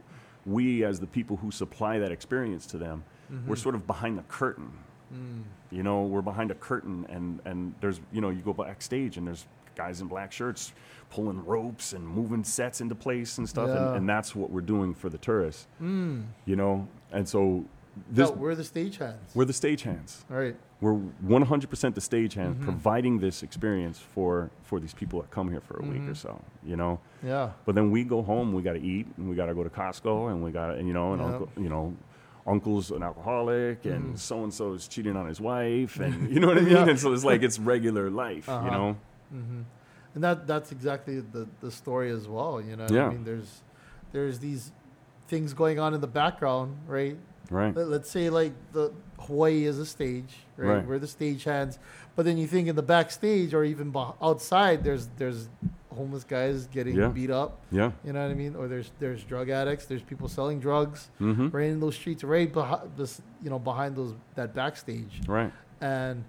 we 0.47 0.85
as 0.85 1.01
the 1.01 1.07
people 1.07 1.37
who 1.37 1.51
supply 1.51 1.99
that 1.99 2.11
experience 2.13 2.67
to 2.67 2.79
them 2.79 3.05
we're 3.47 3.55
Mhm. 3.57 3.59
sort 3.59 3.75
of 3.75 3.87
behind 3.87 4.17
the 4.19 4.23
curtain 4.25 4.71
Mm. 5.13 5.43
you 5.71 5.83
know, 5.83 6.03
we're 6.05 6.21
behind 6.23 6.51
a 6.51 6.55
curtain, 6.55 7.07
and 7.09 7.41
and 7.47 7.75
there's 7.81 7.99
you 8.13 8.21
know 8.21 8.29
you 8.29 8.43
go 8.43 8.53
backstage 8.53 9.17
and 9.17 9.27
there's 9.27 9.47
guys 9.75 10.03
in 10.03 10.07
black 10.07 10.33
shirts 10.33 10.73
pulling 11.09 11.43
ropes 11.47 11.95
and 11.95 12.07
moving 12.07 12.45
sets 12.45 12.83
into 12.83 12.95
place 12.95 13.39
and 13.39 13.49
stuff, 13.49 13.69
Yeah. 13.69 13.89
and, 13.89 13.97
and 13.99 14.09
that's 14.09 14.37
what 14.37 14.51
we're 14.51 14.61
doing 14.61 14.93
for 14.93 15.09
the 15.09 15.17
tourists, 15.17 15.67
Mm. 15.81 16.25
you 16.45 16.57
know. 16.57 16.89
And 17.11 17.27
so 17.27 17.65
this 18.11 18.29
No, 18.31 18.35
we're 18.37 18.55
the 18.55 18.63
stagehands. 18.63 19.35
we're 19.35 19.45
the 19.45 19.53
stagehands. 19.53 20.25
All 20.31 20.37
right. 20.37 20.57
We're 20.81 20.95
100% 20.95 21.95
the 21.95 22.01
stagehands, 22.01 22.55
Mhm. 22.55 22.63
providing 22.63 23.19
this 23.19 23.43
experience 23.43 23.99
for 23.99 24.51
for 24.63 24.79
these 24.81 24.95
people 24.95 25.21
that 25.23 25.31
come 25.31 25.51
here 25.51 25.61
for 25.61 25.79
a 25.79 25.83
week 25.83 26.03
or 26.03 26.13
Mhm. 26.13 26.17
so, 26.17 26.41
you 26.65 26.77
know. 26.77 27.01
Yeah. 27.23 27.51
But 27.65 27.75
then 27.75 27.91
we 27.91 28.05
go 28.05 28.23
home, 28.23 28.53
we 28.53 28.63
got 28.63 28.75
to 28.75 28.81
eat, 28.81 29.07
and 29.17 29.29
we 29.29 29.35
got 29.35 29.47
to 29.47 29.55
go 29.55 29.65
to 29.65 29.71
Costco, 29.71 30.31
and 30.31 30.43
we 30.45 30.51
got 30.53 30.69
to, 30.75 30.83
you 30.83 30.93
know, 30.93 31.13
and 31.15 31.21
Yeah. 31.23 31.29
uncle, 31.29 31.49
you 31.57 31.69
know, 31.69 31.95
uncle's 32.47 32.91
an 32.91 33.03
alcoholic, 33.03 33.85
and 33.85 34.19
so 34.19 34.43
and 34.45 34.55
so 34.55 34.73
is 34.75 34.87
cheating 34.89 35.17
on 35.17 35.27
his 35.27 35.41
wife, 35.41 35.99
and 36.01 36.31
you 36.33 36.39
know 36.41 36.47
what 36.49 36.59
I 36.59 36.63
mean. 36.63 36.73
Yeah. 36.73 36.89
And 36.89 36.99
so 36.99 37.13
it's 37.13 37.25
like 37.25 37.43
it's 37.43 37.59
regular 37.59 38.09
life, 38.11 38.49
Uh-huh. 38.49 38.65
you 38.65 38.71
know. 38.71 38.97
And 40.15 40.25
that 40.25 40.47
that's 40.47 40.73
exactly 40.73 41.21
the 41.21 41.49
the 41.61 41.71
story 41.71 42.11
as 42.11 42.27
well. 42.29 42.61
You 42.61 42.77
know. 42.77 42.87
Yeah. 42.91 43.07
I 43.07 43.11
mean, 43.11 43.25
there's 43.25 43.63
there's 44.13 44.39
these 44.39 44.73
things 45.29 45.53
going 45.55 45.79
on 45.79 45.93
in 45.95 46.01
the 46.01 46.07
background, 46.07 46.77
right? 46.87 47.17
Right. 47.51 47.75
Let, 47.75 47.89
let's 47.89 48.11
say 48.11 48.29
like 48.31 48.53
the 48.73 48.93
Hawaii 49.21 49.65
is 49.65 49.79
a 49.79 49.87
stage, 49.87 50.37
right? 50.57 50.77
Right. 50.77 50.87
We're 50.87 50.99
the 50.99 51.07
stage 51.09 51.45
hands, 51.45 51.79
but 52.17 52.25
then 52.25 52.37
you 52.39 52.47
think 52.47 52.69
in 52.69 52.77
the 52.77 52.83
backstage 52.83 53.55
or 53.55 53.65
even 53.65 53.95
outside, 54.21 54.85
there's 54.85 55.09
there's 55.17 55.49
homeless 55.95 56.25
guys 56.25 56.67
getting 56.69 56.95
Yeah. 56.95 57.09
beat 57.09 57.31
up. 57.31 57.59
Yeah. 57.73 57.91
You 58.05 58.13
know 58.13 58.23
what 58.23 58.31
I 58.31 58.35
mean? 58.35 58.55
Or 58.55 58.69
there's 58.69 58.91
there's 59.01 59.23
drug 59.25 59.49
addicts. 59.51 59.87
There's 59.87 60.03
people 60.03 60.29
selling 60.29 60.61
drugs 60.61 61.09
Mm-hmm. 61.21 61.49
right 61.49 61.69
in 61.71 61.81
those 61.81 61.95
streets, 61.97 62.23
right 62.23 62.53
behind 62.53 62.91
this, 62.97 63.21
you 63.43 63.51
know, 63.51 63.59
behind 63.59 63.97
those 63.97 64.15
that 64.35 64.55
backstage. 64.55 65.21
Right. 65.27 65.53
And 65.81 66.25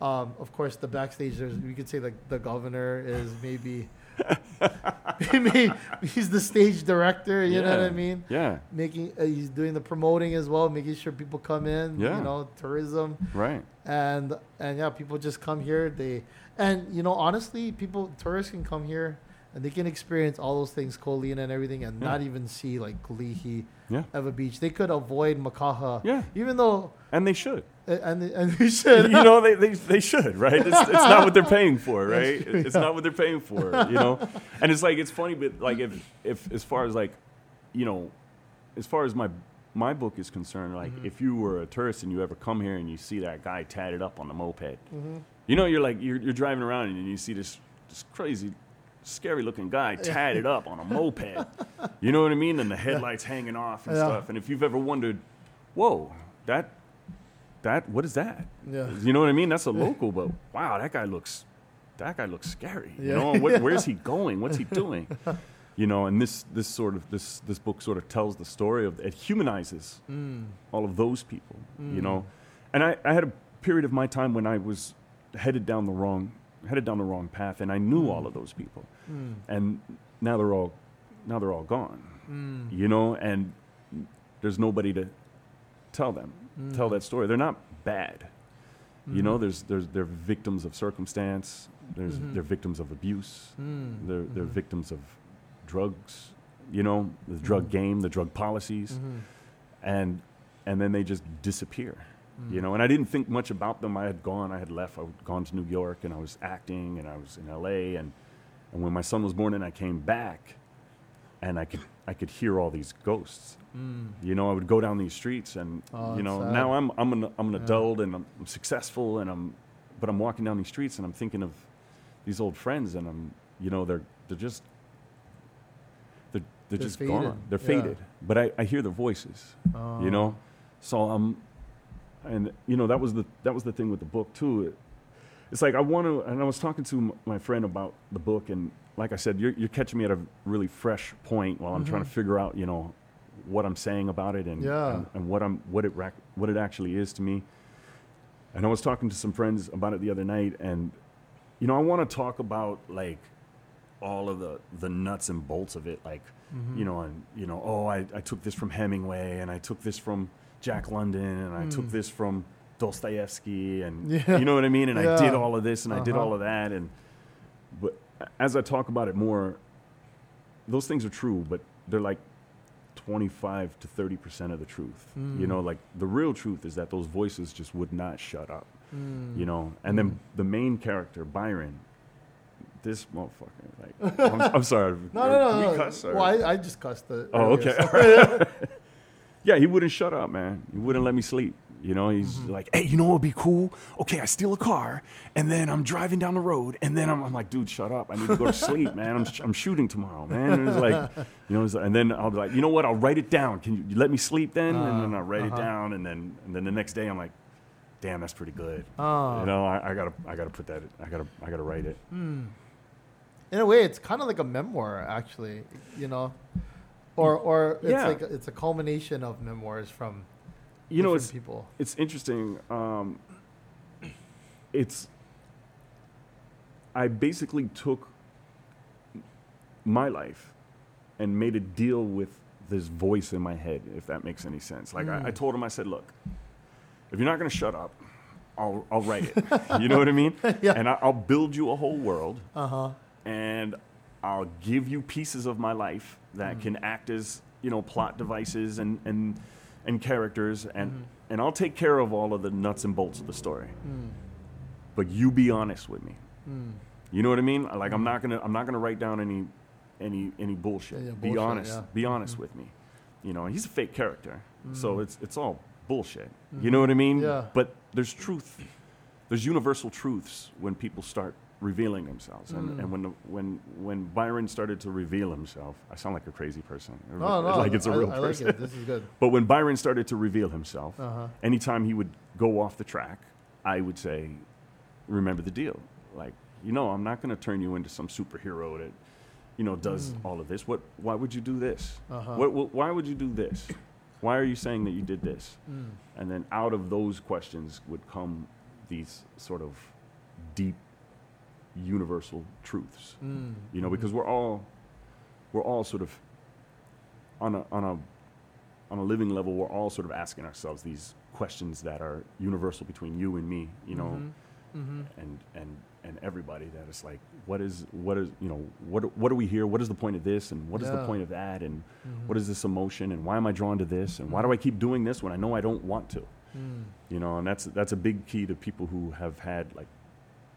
um, 0.00 0.34
of 0.40 0.52
course, 0.52 0.76
the 0.76 0.88
backstage. 0.88 1.36
There's 1.36 1.54
we 1.54 1.74
could 1.74 1.88
say 1.88 2.00
like 2.00 2.14
the 2.28 2.38
governor 2.38 3.00
is 3.06 3.30
maybe. 3.42 3.88
maybe 5.32 5.72
he's 6.02 6.30
the 6.30 6.40
stage 6.40 6.82
director. 6.84 7.44
You 7.44 7.62
know 7.62 7.70
what 7.70 7.80
I 7.80 7.90
mean? 7.90 8.24
Yeah. 8.28 8.58
making 8.72 9.12
uh, 9.18 9.24
he's 9.24 9.48
doing 9.48 9.74
the 9.74 9.80
promoting 9.80 10.34
as 10.34 10.48
well 10.48 10.68
making 10.68 10.94
sure 10.96 11.12
people 11.12 11.38
come 11.38 11.66
in 11.66 11.98
Yeah. 12.00 12.18
you 12.18 12.24
know 12.24 12.48
tourism 12.56 13.16
Right. 13.34 13.62
and 13.86 14.34
and 14.58 14.78
yeah 14.78 14.90
people 14.90 15.18
just 15.18 15.40
come 15.40 15.60
here 15.60 15.90
they 15.90 16.22
and 16.58 16.92
you 16.94 17.02
know 17.02 17.12
honestly 17.14 17.72
people 17.72 18.10
tourists 18.18 18.50
can 18.50 18.64
come 18.64 18.84
here 18.84 19.18
and 19.54 19.62
they 19.64 19.70
can 19.70 19.86
experience 19.86 20.38
all 20.38 20.54
those 20.60 20.72
things 20.72 20.96
Ko 20.96 21.18
Olina 21.18 21.38
and 21.38 21.52
everything 21.52 21.84
and 21.84 22.00
Yeah. 22.00 22.08
not 22.10 22.22
even 22.22 22.48
see 22.48 22.78
like 22.78 23.02
Kalihi 23.02 23.64
Yeah. 23.92 24.04
Ewa 24.14 24.32
Beach 24.32 24.58
they 24.58 24.70
could 24.70 24.90
avoid 24.90 25.38
Makaha 25.38 26.00
Yeah. 26.04 26.22
even 26.34 26.56
though 26.56 26.92
And 27.12 27.26
they 27.26 27.34
should. 27.34 27.62
uh, 27.86 27.92
and 28.02 28.22
and 28.22 28.58
we 28.58 28.70
should 28.70 29.04
you 29.12 29.22
know, 29.28 29.40
they, 29.40 29.54
they, 29.54 29.74
they 29.74 30.00
should, 30.00 30.36
right? 30.36 30.54
It's, 30.66 30.80
it's 30.80 30.92
not 30.92 31.24
what 31.24 31.34
they're 31.34 31.42
paying 31.58 31.76
for, 31.78 32.06
right? 32.16 32.42
true, 32.42 32.60
It's 32.60 32.74
yeah. 32.74 32.80
not 32.80 32.94
what 32.94 33.02
they're 33.02 33.12
paying 33.12 33.40
for, 33.40 33.60
you 33.90 33.98
know? 34.02 34.18
And 34.62 34.72
it's 34.72 34.82
like, 34.82 34.96
it's 34.98 35.10
funny, 35.10 35.34
but 35.34 35.60
like, 35.60 35.78
if, 35.78 35.92
if 36.24 36.50
as 36.52 36.64
far 36.64 36.84
as 36.86 36.94
like, 36.94 37.12
you 37.74 37.84
know, 37.84 38.10
as 38.76 38.86
far 38.86 39.04
as 39.04 39.14
my, 39.14 39.28
my 39.74 39.92
book 39.92 40.14
is 40.18 40.30
concerned, 40.30 40.74
like, 40.74 40.92
Mhm. 40.96 41.04
if 41.06 41.20
you 41.20 41.34
were 41.36 41.60
a 41.62 41.66
tourist 41.66 42.02
and 42.02 42.10
you 42.12 42.22
ever 42.22 42.34
come 42.34 42.60
here 42.60 42.76
and 42.76 42.88
you 42.90 42.96
see 42.96 43.20
that 43.20 43.42
guy 43.44 43.62
tatted 43.64 44.00
up 44.02 44.18
on 44.20 44.28
the 44.28 44.34
moped, 44.34 44.78
Mhm. 44.94 45.22
you 45.46 45.56
know, 45.56 45.66
you're 45.66 45.80
like, 45.88 45.98
you're, 46.00 46.16
you're 46.16 46.32
driving 46.32 46.62
around 46.62 46.88
and 46.88 47.06
you 47.06 47.16
see 47.16 47.34
this, 47.34 47.58
this 47.90 48.04
crazy, 48.14 48.52
scary 49.04 49.42
looking 49.42 49.68
guy 49.70 49.96
tatted 49.96 50.46
up 50.46 50.66
on 50.66 50.78
a 50.80 50.84
moped. 50.94 51.46
You 52.00 52.12
know 52.12 52.22
what 52.22 52.32
I 52.32 52.36
mean? 52.36 52.60
And 52.60 52.70
the 52.70 52.76
headlights 52.76 53.24
hanging 53.24 53.56
off 53.56 53.86
and 53.86 53.96
Yeah. 53.96 54.06
stuff. 54.06 54.28
And 54.28 54.38
if 54.38 54.48
you've 54.48 54.62
ever 54.62 54.78
wondered, 54.78 55.18
whoa, 55.74 56.12
that, 56.46 56.70
that, 57.62 57.88
what 57.88 58.04
is 58.04 58.14
that? 58.14 58.46
yeah 58.70 58.88
You 59.02 59.12
know 59.12 59.20
what 59.20 59.28
I 59.28 59.32
mean? 59.32 59.48
That's 59.48 59.66
a 59.66 59.70
local, 59.70 60.12
but 60.12 60.28
wow, 60.52 60.78
that 60.78 60.92
guy 60.92 61.04
looks, 61.04 61.44
that 61.98 62.16
guy 62.16 62.26
looks 62.26 62.48
scary. 62.50 62.92
You 62.98 63.14
know, 63.14 63.32
what, 63.38 63.60
where's 63.62 63.84
he 63.84 63.94
going? 63.94 64.40
What's 64.40 64.56
he 64.56 64.64
doing? 64.64 65.06
You 65.74 65.86
know, 65.86 66.04
and 66.04 66.20
this 66.20 66.44
this 66.52 66.68
sort 66.68 66.96
of 66.96 67.10
this 67.10 67.40
this 67.46 67.58
book 67.58 67.80
sort 67.80 67.96
of 67.96 68.06
tells 68.06 68.36
the 68.36 68.44
story 68.44 68.84
of 68.84 69.00
it 69.00 69.14
humanizes 69.14 70.02
mm. 70.08 70.44
all 70.70 70.84
of 70.84 70.96
those 70.96 71.22
people. 71.22 71.56
You 71.78 72.00
Mm. 72.00 72.02
know, 72.02 72.26
and 72.74 72.84
I, 72.84 72.96
I 73.06 73.14
had 73.14 73.24
a 73.24 73.32
period 73.62 73.86
of 73.86 73.90
my 73.90 74.06
time 74.06 74.34
when 74.34 74.46
I 74.46 74.58
was 74.58 74.92
headed 75.34 75.64
down 75.64 75.86
the 75.86 75.92
wrong 75.92 76.30
headed 76.68 76.84
down 76.84 76.98
the 76.98 77.04
wrong 77.04 77.28
path, 77.28 77.60
and 77.60 77.70
I 77.72 77.78
knew 77.78 78.08
all 78.08 78.26
of 78.26 78.34
those 78.34 78.52
people, 78.52 78.84
Mm. 79.10 79.34
and 79.48 79.80
now 80.20 80.36
they're 80.36 80.52
all 80.54 80.72
now 81.26 81.38
they're 81.38 81.52
all 81.52 81.64
gone. 81.64 82.02
Mm. 82.30 82.72
You 82.72 82.88
know, 82.88 83.14
and 83.16 83.52
there's 84.40 84.58
nobody 84.58 84.92
to 84.92 85.08
tell 85.92 86.12
them 86.12 86.32
Mm. 86.60 86.74
tell 86.76 86.88
that 86.90 87.02
story. 87.02 87.26
They're 87.26 87.36
not 87.36 87.56
bad. 87.84 88.26
You 89.06 89.22
know, 89.22 89.36
Mhm. 89.36 89.40
there's 89.40 89.62
there's 89.64 89.88
they're 89.88 90.04
victims 90.04 90.64
of 90.64 90.74
circumstance. 90.76 91.68
There's 91.96 92.18
Mhm. 92.18 92.34
they're 92.34 92.42
victims 92.42 92.78
of 92.80 92.92
abuse. 92.92 93.52
Mm. 93.60 94.06
They're 94.06 94.22
they're 94.22 94.44
Mhm. 94.44 94.48
victims 94.60 94.92
of 94.92 95.00
drugs. 95.66 96.32
You 96.70 96.82
know, 96.84 97.10
the 97.26 97.38
drug 97.38 97.70
game, 97.70 98.00
the 98.00 98.08
drug 98.08 98.32
policies, 98.34 99.00
and 99.82 100.20
and 100.66 100.80
then 100.80 100.92
they 100.92 101.02
just 101.02 101.24
disappear. 101.42 101.96
You 102.50 102.58
Mm. 102.60 102.62
know, 102.62 102.74
and 102.74 102.82
I 102.82 102.86
didn't 102.86 103.06
think 103.06 103.28
much 103.28 103.50
about 103.50 103.80
them. 103.80 103.96
I 103.96 104.04
had 104.04 104.22
gone, 104.22 104.50
I 104.52 104.58
had 104.58 104.70
left, 104.70 104.98
I 104.98 105.02
had 105.02 105.24
gone 105.24 105.44
to 105.44 105.54
New 105.56 105.64
York, 105.64 106.04
and 106.04 106.12
I 106.12 106.16
was 106.16 106.38
acting, 106.42 106.98
and 106.98 107.06
I 107.08 107.16
was 107.16 107.36
in 107.38 107.48
L.A. 107.48 107.96
and 107.96 108.12
and 108.72 108.82
when 108.82 108.92
my 108.92 109.02
son 109.02 109.22
was 109.22 109.34
born, 109.34 109.52
and 109.54 109.62
I 109.62 109.70
came 109.70 109.98
back, 110.00 110.56
and 111.42 111.58
I 111.58 111.64
could 111.66 111.80
I 112.06 112.14
could 112.14 112.30
hear 112.30 112.58
all 112.58 112.70
these 112.70 112.92
ghosts. 113.04 113.56
Mm. 113.76 114.08
You 114.22 114.34
know, 114.34 114.50
I 114.50 114.54
would 114.54 114.66
go 114.66 114.80
down 114.80 114.98
these 114.98 115.12
streets, 115.14 115.56
and 115.56 115.82
Oh, 115.94 116.16
you 116.16 116.22
know, 116.22 116.40
sad. 116.40 116.52
now 116.52 116.72
I'm 116.74 116.90
I'm 116.98 117.12
an 117.12 117.24
I'm 117.38 117.48
an 117.48 117.54
Yeah. 117.54 117.64
adult 117.64 118.00
and 118.00 118.14
I'm, 118.14 118.26
I'm 118.40 118.46
successful, 118.46 119.18
and 119.20 119.30
I'm, 119.30 119.54
but 120.00 120.08
I'm 120.08 120.18
walking 120.18 120.44
down 120.44 120.56
these 120.56 120.68
streets, 120.68 120.98
and 120.98 121.04
I'm 121.06 121.12
thinking 121.12 121.42
of 121.42 121.52
these 122.24 122.40
old 122.40 122.56
friends, 122.56 122.94
and 122.94 123.06
I'm, 123.08 123.34
you 123.60 123.70
know, 123.70 123.84
they're 123.84 124.02
they're 124.28 124.36
just 124.38 124.62
they're 126.32 126.42
they're, 126.68 126.78
They're 126.78 126.86
just 126.86 126.98
faded. 126.98 127.12
gone. 127.22 127.42
They're 127.48 127.58
Yeah. 127.60 127.66
faded, 127.82 127.96
but 128.22 128.36
I, 128.38 128.50
I 128.58 128.64
hear 128.64 128.82
their 128.82 128.90
voices. 128.92 129.54
Oh. 129.74 130.00
You 130.02 130.10
know, 130.10 130.34
so 130.80 131.08
um, 131.10 131.36
and 132.24 132.50
you 132.66 132.76
know 132.76 132.86
that 132.86 133.00
was 133.00 133.14
the 133.14 133.24
that 133.42 133.52
was 133.54 133.62
the 133.64 133.72
thing 133.72 133.90
with 133.90 134.00
the 134.00 134.06
book 134.06 134.32
too. 134.34 134.68
It, 134.68 134.78
it's 135.50 135.60
like 135.62 135.74
I 135.74 135.80
want 135.80 136.06
to, 136.06 136.22
and 136.22 136.40
I 136.40 136.44
was 136.44 136.58
talking 136.58 136.82
to 136.84 136.96
m- 136.98 137.12
my 137.26 137.38
friend 137.38 137.64
about 137.64 137.92
the 138.10 138.18
book, 138.18 138.48
and 138.48 138.70
like 138.96 139.12
I 139.12 139.16
said, 139.16 139.38
you're, 139.38 139.52
you're 139.52 139.68
catching 139.68 139.98
me 139.98 140.04
at 140.06 140.10
a 140.10 140.18
really 140.46 140.66
fresh 140.66 141.14
point 141.24 141.60
while 141.60 141.74
I'm 141.74 141.84
trying 141.84 142.02
to 142.02 142.08
Mhm. 142.08 142.12
figure 142.12 142.38
out, 142.38 142.56
you 142.56 142.64
know, 142.66 142.92
what 143.46 143.66
I'm 143.66 143.76
saying 143.76 144.08
about 144.08 144.34
it 144.36 144.46
and 144.46 144.62
Yeah. 144.62 144.94
and, 144.96 145.06
and 145.14 145.28
what 145.28 145.42
I'm 145.42 145.58
what 145.70 145.84
it 145.84 145.94
rac- 145.96 146.14
what 146.36 146.48
it 146.48 146.56
actually 146.56 146.96
is 146.96 147.12
to 147.14 147.22
me. 147.22 147.42
And 148.54 148.64
I 148.64 148.68
was 148.68 148.80
talking 148.80 149.08
to 149.08 149.16
some 149.16 149.32
friends 149.32 149.68
about 149.72 149.92
it 149.94 150.00
the 150.00 150.10
other 150.10 150.24
night, 150.24 150.56
and 150.60 150.90
you 151.58 151.66
know, 151.66 151.76
I 151.76 151.80
want 151.80 152.08
to 152.08 152.16
talk 152.16 152.38
about 152.38 152.78
like 152.88 153.18
all 154.00 154.28
of 154.28 154.38
the 154.40 154.58
the 154.80 154.88
nuts 154.88 155.28
and 155.28 155.46
bolts 155.46 155.76
of 155.76 155.86
it, 155.86 156.00
like 156.04 156.22
Mhm. 156.54 156.78
you 156.78 156.84
know, 156.84 157.00
and 157.00 157.22
you 157.36 157.46
know, 157.46 157.62
oh, 157.64 157.86
I, 157.86 158.06
I 158.14 158.20
took 158.20 158.42
this 158.42 158.54
from 158.54 158.70
Hemingway, 158.70 159.38
and 159.38 159.50
I 159.50 159.58
took 159.58 159.80
this 159.82 159.98
from 159.98 160.28
Jack 160.62 160.90
London, 160.90 161.22
and 161.22 161.54
I 161.54 161.66
took 161.66 161.84
Mm. 161.86 161.90
this 161.90 162.08
from 162.08 162.44
Dostoevsky, 162.78 163.82
and 163.82 164.10
Yeah. 164.28 164.38
you 164.38 164.44
know 164.46 164.54
what 164.54 164.64
I 164.64 164.68
mean. 164.70 164.88
And 164.88 164.98
I 164.98 165.20
did 165.20 165.34
all 165.34 165.54
of 165.54 165.62
this, 165.64 165.84
and 165.84 165.92
I 165.92 166.00
did 166.00 166.14
Uh-huh. 166.14 166.24
all 166.24 166.32
of 166.32 166.40
that, 166.40 166.72
and 166.72 166.88
but 167.80 167.98
as 168.40 168.56
I 168.56 168.60
talk 168.62 168.88
about 168.88 169.08
it 169.08 169.14
more, 169.16 169.56
those 170.68 170.86
things 170.86 171.04
are 171.04 171.10
true, 171.10 171.44
but 171.48 171.60
they're 171.88 172.00
like 172.00 172.18
twenty 172.94 173.28
five 173.28 173.78
to 173.80 173.88
thirty 173.88 174.16
percent 174.16 174.52
of 174.52 174.60
the 174.60 174.66
truth. 174.66 175.12
You 175.16 175.22
Mm. 175.22 175.48
know, 175.48 175.60
like 175.60 175.78
the 175.98 176.06
real 176.06 176.32
truth 176.32 176.64
is 176.64 176.74
that 176.76 176.88
those 176.90 177.06
voices 177.06 177.52
just 177.52 177.74
would 177.74 177.92
not 177.92 178.20
shut 178.20 178.48
up. 178.48 178.66
Mm. 178.94 179.36
You 179.38 179.46
know, 179.46 179.72
and 179.84 179.94
Mm. 179.94 179.96
then 179.96 180.18
the 180.36 180.44
main 180.44 180.78
character 180.78 181.24
Byron. 181.24 181.74
This 182.84 183.06
motherfucker, 183.14 183.70
like, 184.02 184.18
I'm, 184.32 184.40
I'm 184.56 184.62
sorry. 184.64 184.96
No, 185.12 185.22
no, 185.28 185.60
no. 185.60 185.76
No. 185.76 186.14
Well, 186.14 186.22
I, 186.24 186.50
I 186.52 186.56
just 186.56 186.80
cussed 186.80 187.08
it. 187.12 187.30
Oh, 187.32 187.52
okay. 187.52 187.76
Yeah, 189.44 189.56
he 189.56 189.66
wouldn't 189.66 189.92
shut 189.92 190.12
up, 190.14 190.30
man. 190.30 190.62
He 190.72 190.78
wouldn't 190.78 191.04
let 191.04 191.14
me 191.14 191.22
sleep. 191.22 191.54
You 191.82 191.94
know, 191.96 192.10
he's 192.10 192.36
Mm-hmm. 192.36 192.52
like, 192.52 192.68
hey, 192.72 192.84
you 192.84 192.96
know 192.96 193.02
what 193.04 193.14
would 193.14 193.22
be 193.22 193.32
cool? 193.34 193.72
Okay, 193.98 194.20
I 194.20 194.24
steal 194.24 194.52
a 194.52 194.56
car, 194.56 195.02
and 195.34 195.50
then 195.50 195.68
I'm 195.68 195.82
driving 195.82 196.20
down 196.20 196.34
the 196.34 196.40
road, 196.40 196.78
and 196.80 196.96
then 196.96 197.10
I'm, 197.10 197.24
I'm 197.24 197.32
like, 197.32 197.50
dude, 197.50 197.68
shut 197.68 197.90
up. 197.90 198.06
I 198.08 198.14
need 198.14 198.28
to 198.28 198.36
go 198.36 198.44
to 198.46 198.52
sleep, 198.68 198.94
man. 198.94 199.16
I'm, 199.16 199.24
sh- 199.24 199.40
I'm 199.40 199.52
shooting 199.52 199.88
tomorrow, 199.88 200.24
man. 200.28 200.52
And 200.60 200.68
it's 200.68 200.78
like, 200.78 201.10
you 201.48 201.58
know, 201.58 201.80
and 201.80 201.92
then 201.92 202.12
I'll 202.12 202.30
be 202.30 202.36
like, 202.36 202.52
you 202.52 202.60
know 202.60 202.68
what? 202.68 202.84
I'll 202.84 202.94
write 202.94 203.18
it 203.18 203.30
down. 203.30 203.58
Can 203.58 203.74
you, 203.78 203.84
you 203.88 203.96
let 203.96 204.12
me 204.12 204.16
sleep 204.16 204.54
then? 204.54 204.76
and 204.76 205.02
then 205.02 205.12
Uh, 205.12 205.16
I'll 205.18 205.24
write 205.24 205.42
uh-huh. 205.42 205.56
it 205.56 205.58
down, 205.58 205.92
and 205.94 206.06
then 206.06 206.36
and 206.46 206.54
then 206.54 206.62
the 206.62 206.70
next 206.70 206.92
day 206.92 207.08
I'm 207.08 207.18
like, 207.18 207.32
damn, 208.00 208.20
that's 208.20 208.32
pretty 208.34 208.52
good. 208.52 208.84
Oh. 208.96 209.40
You 209.40 209.46
know, 209.46 209.66
I, 209.66 209.90
I 209.90 209.94
gotta 209.94 210.12
I 210.24 210.36
gotta 210.36 210.50
put 210.50 210.68
that. 210.68 210.82
I 211.04 211.08
gotta 211.08 211.26
I 211.44 211.50
gotta 211.50 211.64
write 211.64 211.86
it. 211.86 211.96
Hmm. 212.10 212.42
In 213.50 213.58
a 213.58 213.66
way, 213.66 213.82
it's 213.82 213.98
kind 213.98 214.20
of 214.22 214.28
like 214.28 214.38
a 214.38 214.44
memoir, 214.44 215.04
actually. 215.06 215.64
You 215.98 216.06
know, 216.06 216.32
or 217.16 217.36
or 217.36 217.72
it's 217.82 217.90
Yeah. 217.90 218.08
like 218.08 218.22
it's 218.22 218.48
a 218.48 218.52
culmination 218.52 219.22
of 219.24 219.40
memoirs 219.42 219.90
from 219.90 220.24
You 220.88 221.02
know, 221.02 221.14
it's 221.14 221.30
people. 221.32 221.66
it's 221.78 221.94
interesting. 221.96 222.58
Um, 222.70 223.18
it's 224.72 225.08
I 226.94 227.08
basically 227.08 227.66
took 227.68 228.08
my 229.84 230.08
life 230.08 230.52
and 231.18 231.38
made 231.38 231.56
a 231.56 231.60
deal 231.60 232.04
with 232.04 232.38
this 232.68 232.86
voice 232.86 233.32
in 233.32 233.42
my 233.42 233.54
head, 233.54 233.82
if 233.96 234.06
that 234.06 234.24
makes 234.24 234.44
any 234.46 234.58
sense. 234.58 234.94
Like 234.94 235.08
I, 235.08 235.18
I 235.26 235.30
Mm. 235.30 235.34
told 235.34 235.54
him, 235.54 235.62
I 235.64 235.68
said, 235.68 235.86
"Look, 235.86 236.12
if 237.10 237.18
you're 237.18 237.28
not 237.28 237.38
going 237.38 237.50
to 237.50 237.56
shut 237.56 237.74
up, 237.74 237.90
I'll 238.56 238.86
I'll 238.90 239.02
write 239.02 239.24
it. 239.24 239.44
you 239.80 239.88
know 239.88 239.98
what 239.98 240.08
I 240.08 240.12
mean? 240.12 240.34
Yeah. 240.62 240.72
And 240.76 240.88
I, 240.88 240.98
I'll 241.02 241.12
build 241.12 241.56
you 241.56 241.70
a 241.70 241.76
whole 241.76 241.96
world, 241.96 242.40
Uh 242.54 242.66
huh. 242.66 242.90
and 243.24 243.74
I'll 244.22 244.46
give 244.60 244.88
you 244.88 245.02
pieces 245.02 245.46
of 245.46 245.58
my 245.58 245.72
life 245.72 246.18
that 246.34 246.60
can 246.60 246.76
act 246.76 247.10
as 247.10 247.42
you 247.60 247.70
know 247.70 247.82
plot 247.82 248.18
devices 248.18 248.78
and 248.78 248.98
and 249.04 249.38
and 249.86 250.00
characters 250.00 250.64
and 250.66 250.90
Mhm. 250.92 251.02
and 251.30 251.40
I'll 251.40 251.52
take 251.52 251.74
care 251.74 251.98
of 251.98 252.12
all 252.12 252.32
of 252.34 252.42
the 252.42 252.50
nuts 252.50 252.84
and 252.84 252.94
bolts 252.94 253.20
of 253.20 253.26
the 253.26 253.32
story. 253.32 253.68
Mm. 253.86 254.10
But 254.94 255.08
you 255.08 255.30
be 255.30 255.50
honest 255.50 255.88
with 255.88 256.02
me. 256.04 256.14
Mm. 256.48 256.72
You 257.10 257.22
know 257.22 257.30
what 257.30 257.38
I 257.38 257.42
mean? 257.42 257.64
Like 257.64 257.92
I'm 257.92 258.04
not 258.04 258.22
gonna 258.22 258.40
I'm 258.42 258.52
not 258.52 258.66
gonna 258.66 258.78
write 258.78 258.98
down 258.98 259.20
any 259.20 259.46
any 260.00 260.32
any 260.38 260.54
bullshit. 260.54 261.00
Yeah, 261.00 261.06
yeah, 261.08 261.12
be 261.32 261.36
honest. 261.36 261.72
yeah. 261.74 261.82
Be 261.94 262.04
honest 262.04 262.36
Mhm. 262.36 262.40
with 262.40 262.54
me. 262.56 262.66
You 263.22 263.32
know, 263.32 263.46
he's 263.46 263.64
a 263.64 263.68
fake 263.68 263.92
character, 263.92 264.40
so 264.72 264.96
Mhm. 264.96 265.02
it's 265.02 265.18
it's 265.20 265.36
all 265.36 265.60
bullshit. 265.88 266.30
You 266.60 266.70
know 266.70 266.80
what 266.80 266.90
I 266.90 266.94
mean? 266.94 267.18
Yeah. 267.20 267.46
But 267.54 267.74
there's 267.92 268.12
truth. 268.12 268.64
There's 269.28 269.44
universal 269.46 269.90
truths 269.90 270.50
when 270.60 270.74
people 270.74 271.02
start 271.02 271.34
revealing 271.62 272.04
themselves. 272.04 272.50
And, 272.52 272.68
Mm. 272.70 272.78
and 272.80 272.90
when, 272.92 273.02
the, 273.02 273.08
when, 273.28 273.60
when 273.78 274.04
Byron 274.04 274.48
started 274.48 274.80
to 274.80 274.90
reveal 274.90 275.30
himself, 275.30 275.76
I 275.90 275.94
sound 275.96 276.14
like 276.14 276.26
a 276.26 276.32
crazy 276.32 276.60
person. 276.62 276.98
No, 277.10 277.18
no, 277.42 277.56
like 277.58 277.72
it's 277.72 277.86
a 277.86 277.90
I, 277.92 277.96
real 277.96 278.10
I 278.12 278.18
person. 278.18 278.46
like 278.46 278.56
it. 278.56 278.60
This 278.60 278.74
is 278.74 278.84
good. 278.84 279.02
But 279.20 279.28
when 279.28 279.44
Byron 279.44 279.76
started 279.76 280.06
to 280.08 280.16
reveal 280.16 280.48
himself, 280.48 280.98
Uh-huh. 280.98 281.28
anytime 281.42 281.84
he 281.84 281.94
would 281.94 282.10
go 282.36 282.60
off 282.60 282.76
the 282.76 282.84
track, 282.84 283.18
I 283.64 283.80
would 283.80 283.96
say, 283.98 284.30
remember 285.08 285.42
the 285.42 285.50
deal. 285.52 285.78
Like, 286.14 286.34
you 286.64 286.72
know, 286.72 286.90
I'm 286.90 287.04
not 287.04 287.22
going 287.22 287.34
to 287.34 287.40
turn 287.40 287.60
you 287.62 287.76
into 287.76 287.88
some 287.88 288.08
superhero 288.08 288.78
that, 288.78 288.92
you 289.56 289.64
know, 289.64 289.76
does 289.76 290.12
Mm. 290.12 290.24
all 290.24 290.40
of 290.40 290.48
this. 290.48 290.66
What, 290.66 290.80
why 290.98 291.14
would 291.14 291.32
you 291.34 291.40
do 291.40 291.58
this? 291.58 292.00
Uh-huh. 292.10 292.34
What, 292.34 292.52
what, 292.52 292.74
why 292.74 292.90
would 292.90 293.06
you 293.06 293.14
do 293.14 293.32
this? 293.32 293.68
Why 294.20 294.36
are 294.36 294.44
you 294.44 294.54
saying 294.56 294.84
that 294.84 294.92
you 294.92 295.02
did 295.02 295.20
this? 295.22 295.56
Mm. 295.70 295.90
And 296.16 296.30
then 296.30 296.44
out 296.52 296.72
of 296.72 296.90
those 296.90 297.18
questions 297.20 297.80
would 297.88 298.00
come 298.08 298.46
these 298.88 299.22
sort 299.36 299.62
of 299.62 299.76
deep, 300.54 300.74
universal 301.76 302.44
truths. 302.62 303.16
Mm. 303.24 303.54
You 303.72 303.80
know, 303.80 303.90
because 303.90 304.12
we're 304.12 304.26
all, 304.26 304.64
we're 305.52 305.62
all 305.62 305.84
sort 305.84 306.02
of, 306.02 306.10
on 307.40 307.54
a 307.56 307.64
on 307.72 307.84
a, 307.84 307.98
on 308.92 308.98
a 308.98 309.02
living 309.02 309.30
level, 309.30 309.54
we're 309.54 309.66
all 309.68 309.90
sort 309.90 310.04
of 310.06 310.12
asking 310.12 310.44
ourselves 310.44 310.82
these 310.82 311.14
questions 311.34 311.82
that 311.82 312.00
are 312.00 312.22
universal 312.38 312.86
between 312.86 313.18
you 313.18 313.36
and 313.36 313.48
me. 313.48 313.68
You 313.86 313.94
know, 313.96 314.04
Mhm. 314.04 314.30
Mhm. 314.76 315.04
and 315.18 315.38
and 315.54 315.76
and 316.04 316.18
everybody 316.22 316.66
that 316.74 316.88
is 316.88 317.02
like, 317.04 317.18
what 317.46 317.60
is 317.60 317.86
what 317.92 318.16
is 318.18 318.28
you 318.40 318.48
know 318.48 318.64
what 318.88 319.16
what 319.18 319.32
are 319.32 319.34
we 319.34 319.46
here? 319.46 319.66
What 319.66 319.80
is 319.80 319.88
the 319.88 319.94
point 319.94 320.14
of 320.16 320.24
this? 320.24 320.52
And 320.52 320.68
what 320.68 320.82
is 320.82 320.90
the 320.90 321.04
point 321.06 321.22
of 321.22 321.28
that? 321.30 321.62
And 321.62 321.82
Mhm. 322.06 322.26
what 322.28 322.36
is 322.36 322.46
this 322.46 322.64
emotion? 322.64 323.12
And 323.12 323.24
why 323.24 323.36
am 323.36 323.46
I 323.46 323.52
drawn 323.52 323.78
to 323.78 323.84
this? 323.84 324.20
And 324.20 324.30
why 324.30 324.42
do 324.42 324.52
I 324.52 324.56
keep 324.56 324.78
doing 324.78 325.04
this 325.04 325.22
when 325.22 325.32
I 325.32 325.36
know 325.36 325.54
I 325.54 325.60
don't 325.60 325.82
want 325.84 326.08
to? 326.10 326.22
Mm. 326.56 326.84
You 327.08 327.18
know, 327.18 327.38
and 327.38 327.46
that's 327.46 327.64
that's 327.64 327.92
a 327.92 327.96
big 327.96 328.26
key 328.26 328.46
to 328.46 328.54
people 328.54 328.86
who 328.86 329.10
have 329.12 329.38
had 329.40 329.74
like, 329.74 329.86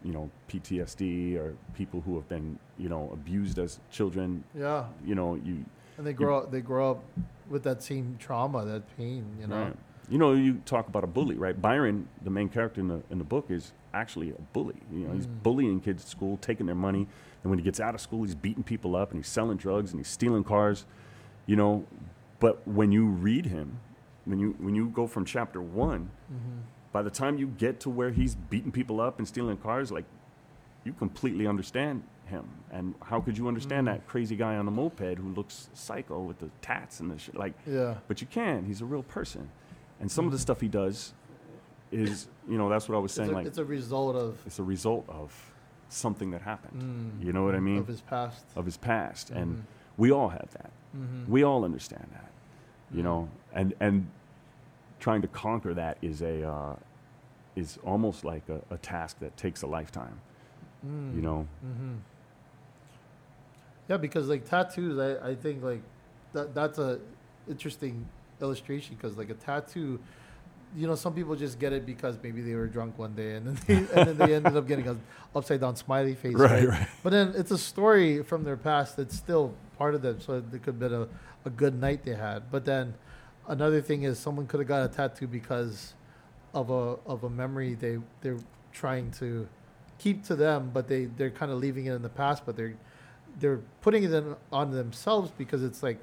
you 0.04 0.12
know, 0.12 0.30
PTSD 0.48 1.36
or 1.36 1.54
people 1.74 2.00
who 2.00 2.14
have 2.16 2.28
been 2.28 2.58
you 2.78 2.88
know 2.88 3.10
abused 3.12 3.58
as 3.58 3.80
children. 3.90 4.44
Yeah, 4.54 4.84
You 5.04 5.14
know, 5.14 5.34
you 5.36 5.64
and 5.98 6.06
they 6.06 6.12
grow 6.12 6.38
up. 6.38 6.50
They 6.50 6.60
grow 6.60 6.90
up 6.92 7.04
with 7.48 7.62
that 7.62 7.82
same 7.82 8.16
trauma, 8.18 8.64
that 8.64 8.96
pain. 8.96 9.24
You 9.40 9.46
know. 9.46 9.62
Right. 9.64 9.76
You 10.08 10.18
know, 10.18 10.34
you 10.34 10.60
talk 10.66 10.86
about 10.88 11.02
a 11.02 11.06
bully, 11.08 11.36
right? 11.36 11.60
Byron, 11.60 12.08
the 12.22 12.30
main 12.30 12.48
character 12.48 12.80
in 12.80 12.88
the 12.88 13.02
in 13.10 13.18
the 13.18 13.24
book, 13.24 13.46
is 13.50 13.72
actually 13.94 14.30
a 14.30 14.40
bully. 14.52 14.76
You 14.92 15.08
know, 15.08 15.14
he's 15.14 15.26
Mm. 15.26 15.42
bullying 15.42 15.80
kids 15.80 16.02
at 16.04 16.08
school, 16.08 16.36
taking 16.36 16.66
their 16.66 16.74
money, 16.76 17.08
and 17.42 17.50
when 17.50 17.58
he 17.58 17.64
gets 17.64 17.80
out 17.80 17.94
of 17.94 18.00
school, 18.00 18.22
he's 18.22 18.34
beating 18.34 18.62
people 18.62 18.94
up 18.94 19.10
and 19.10 19.18
he's 19.18 19.28
selling 19.28 19.56
drugs 19.56 19.90
and 19.92 19.98
he's 19.98 20.08
stealing 20.08 20.44
cars. 20.44 20.84
You 21.46 21.56
know, 21.56 21.86
but 22.38 22.66
when 22.68 22.92
you 22.92 23.06
read 23.06 23.46
him, 23.46 23.78
when 24.26 24.38
you 24.38 24.54
when 24.58 24.74
you 24.76 24.88
go 24.90 25.06
from 25.06 25.24
chapter 25.24 25.60
one, 25.62 26.10
Mhm. 26.32 26.60
By 26.96 27.02
the 27.02 27.10
time 27.10 27.36
you 27.36 27.46
get 27.46 27.78
to 27.80 27.90
where 27.90 28.08
he's 28.08 28.34
beating 28.34 28.72
people 28.72 29.02
up 29.02 29.18
and 29.18 29.28
stealing 29.28 29.58
cars, 29.58 29.92
like 29.92 30.06
you 30.82 30.94
completely 30.94 31.46
understand 31.46 32.02
him. 32.24 32.44
And 32.72 32.94
how 33.02 33.20
could 33.20 33.36
you 33.36 33.48
understand 33.48 33.86
Mm. 33.86 33.90
that 33.92 34.06
crazy 34.06 34.34
guy 34.34 34.56
on 34.56 34.64
the 34.64 34.70
moped 34.72 35.18
who 35.18 35.28
looks 35.34 35.68
psycho 35.74 36.22
with 36.22 36.38
the 36.38 36.48
tats 36.62 36.98
and 37.00 37.10
the 37.10 37.18
shit? 37.18 37.34
Like 37.36 37.52
Yeah. 37.66 37.96
but 38.08 38.22
you 38.22 38.26
can. 38.26 38.64
He's 38.64 38.80
a 38.80 38.86
real 38.86 39.02
person, 39.02 39.50
and 40.00 40.10
some 40.10 40.24
of 40.24 40.30
the 40.32 40.38
Mhm. 40.38 40.40
stuff 40.48 40.62
he 40.62 40.68
does 40.68 41.12
is, 41.92 42.28
you 42.48 42.56
know, 42.56 42.70
that's 42.70 42.88
what 42.88 42.94
I 42.96 42.98
was 42.98 43.10
It's 43.10 43.16
saying. 43.16 43.30
a, 43.30 43.34
like 43.34 43.46
it's 43.46 43.58
a 43.58 43.64
result 43.66 44.16
of. 44.16 44.42
it's 44.46 44.58
a 44.58 44.62
result 44.64 45.04
of 45.10 45.52
something 45.90 46.30
that 46.30 46.40
happened 46.40 46.80
Mm, 47.20 47.26
You 47.26 47.32
know 47.34 47.44
what 47.44 47.54
I 47.54 47.60
mean? 47.60 47.78
Of 47.80 47.88
his 47.88 48.00
past. 48.00 48.42
of 48.56 48.64
his 48.64 48.78
past, 48.78 49.28
and 49.30 49.48
Mhm. 49.56 49.62
we 49.98 50.10
all 50.10 50.30
have 50.30 50.50
that. 50.52 50.70
We 51.28 51.42
all 51.42 51.62
understand 51.62 52.08
that, 52.12 52.30
you 52.90 53.02
know, 53.02 53.28
and 53.52 53.74
and 53.80 54.06
trying 54.98 55.20
to 55.20 55.28
conquer 55.28 55.74
that 55.74 55.98
is 56.00 56.22
a 56.22 56.42
uh, 56.42 56.74
is 57.56 57.78
almost 57.84 58.24
like 58.24 58.48
a, 58.48 58.60
a 58.72 58.78
task 58.78 59.18
that 59.20 59.36
takes 59.36 59.62
a 59.62 59.66
lifetime. 59.66 60.20
Mm. 60.86 61.16
You 61.16 61.22
know, 61.22 61.46
hmm 61.62 61.94
Yeah, 63.88 63.96
because 63.96 64.28
like 64.28 64.48
tattoos, 64.48 64.98
I, 64.98 65.30
I 65.30 65.34
think 65.34 65.62
like 65.62 65.80
that 66.32 66.54
that's 66.54 66.78
a 66.78 67.00
interesting 67.48 68.06
illustration 68.40 68.96
because 68.96 69.16
like 69.16 69.30
a 69.30 69.34
tattoo, 69.34 69.98
you 70.76 70.86
know, 70.86 70.94
some 70.94 71.14
people 71.14 71.34
just 71.36 71.58
get 71.58 71.72
it 71.72 71.86
because 71.86 72.18
maybe 72.22 72.42
they 72.42 72.54
were 72.54 72.66
drunk 72.66 72.98
one 72.98 73.14
day 73.14 73.36
and 73.36 73.46
then 73.46 73.58
they, 73.66 73.74
and 74.00 74.06
then 74.08 74.16
they 74.18 74.34
ended 74.34 74.56
up 74.56 74.66
getting 74.68 74.88
a 74.88 74.96
upside 75.34 75.60
down 75.60 75.76
smiley 75.76 76.14
face. 76.14 76.34
right. 76.34 76.88
But 77.02 77.10
then 77.10 77.32
it's 77.36 77.50
a 77.50 77.58
story 77.58 78.22
from 78.22 78.44
their 78.44 78.56
past 78.56 78.96
that's 78.96 79.16
still 79.16 79.54
part 79.78 79.94
of 79.94 80.02
them, 80.02 80.20
so 80.20 80.34
it 80.34 80.44
could 80.50 80.66
have 80.66 80.78
been 80.78 80.94
a, 80.94 81.08
a 81.44 81.50
good 81.50 81.80
night 81.80 82.04
they 82.04 82.14
had. 82.14 82.50
But 82.50 82.64
then 82.64 82.94
another 83.48 83.80
thing 83.80 84.02
is 84.02 84.18
someone 84.18 84.46
could 84.46 84.60
have 84.60 84.68
got 84.68 84.84
a 84.84 84.92
tattoo 84.92 85.26
because 85.26 85.94
of 86.56 86.70
a 86.70 86.96
of 87.06 87.22
a 87.22 87.30
memory 87.30 87.74
they 87.74 87.98
they're 88.22 88.40
trying 88.72 89.10
to 89.10 89.46
keep 89.98 90.24
to 90.24 90.34
them, 90.34 90.70
but 90.72 90.88
they 90.88 91.04
they're 91.04 91.30
kind 91.30 91.52
of 91.52 91.58
leaving 91.58 91.86
it 91.86 91.92
in 91.92 92.02
the 92.02 92.08
past, 92.08 92.44
but 92.46 92.56
they're 92.56 92.74
they're 93.38 93.60
putting 93.82 94.02
it 94.02 94.12
in, 94.12 94.34
on 94.50 94.70
themselves 94.70 95.30
because 95.36 95.62
it's 95.62 95.82
like, 95.82 96.02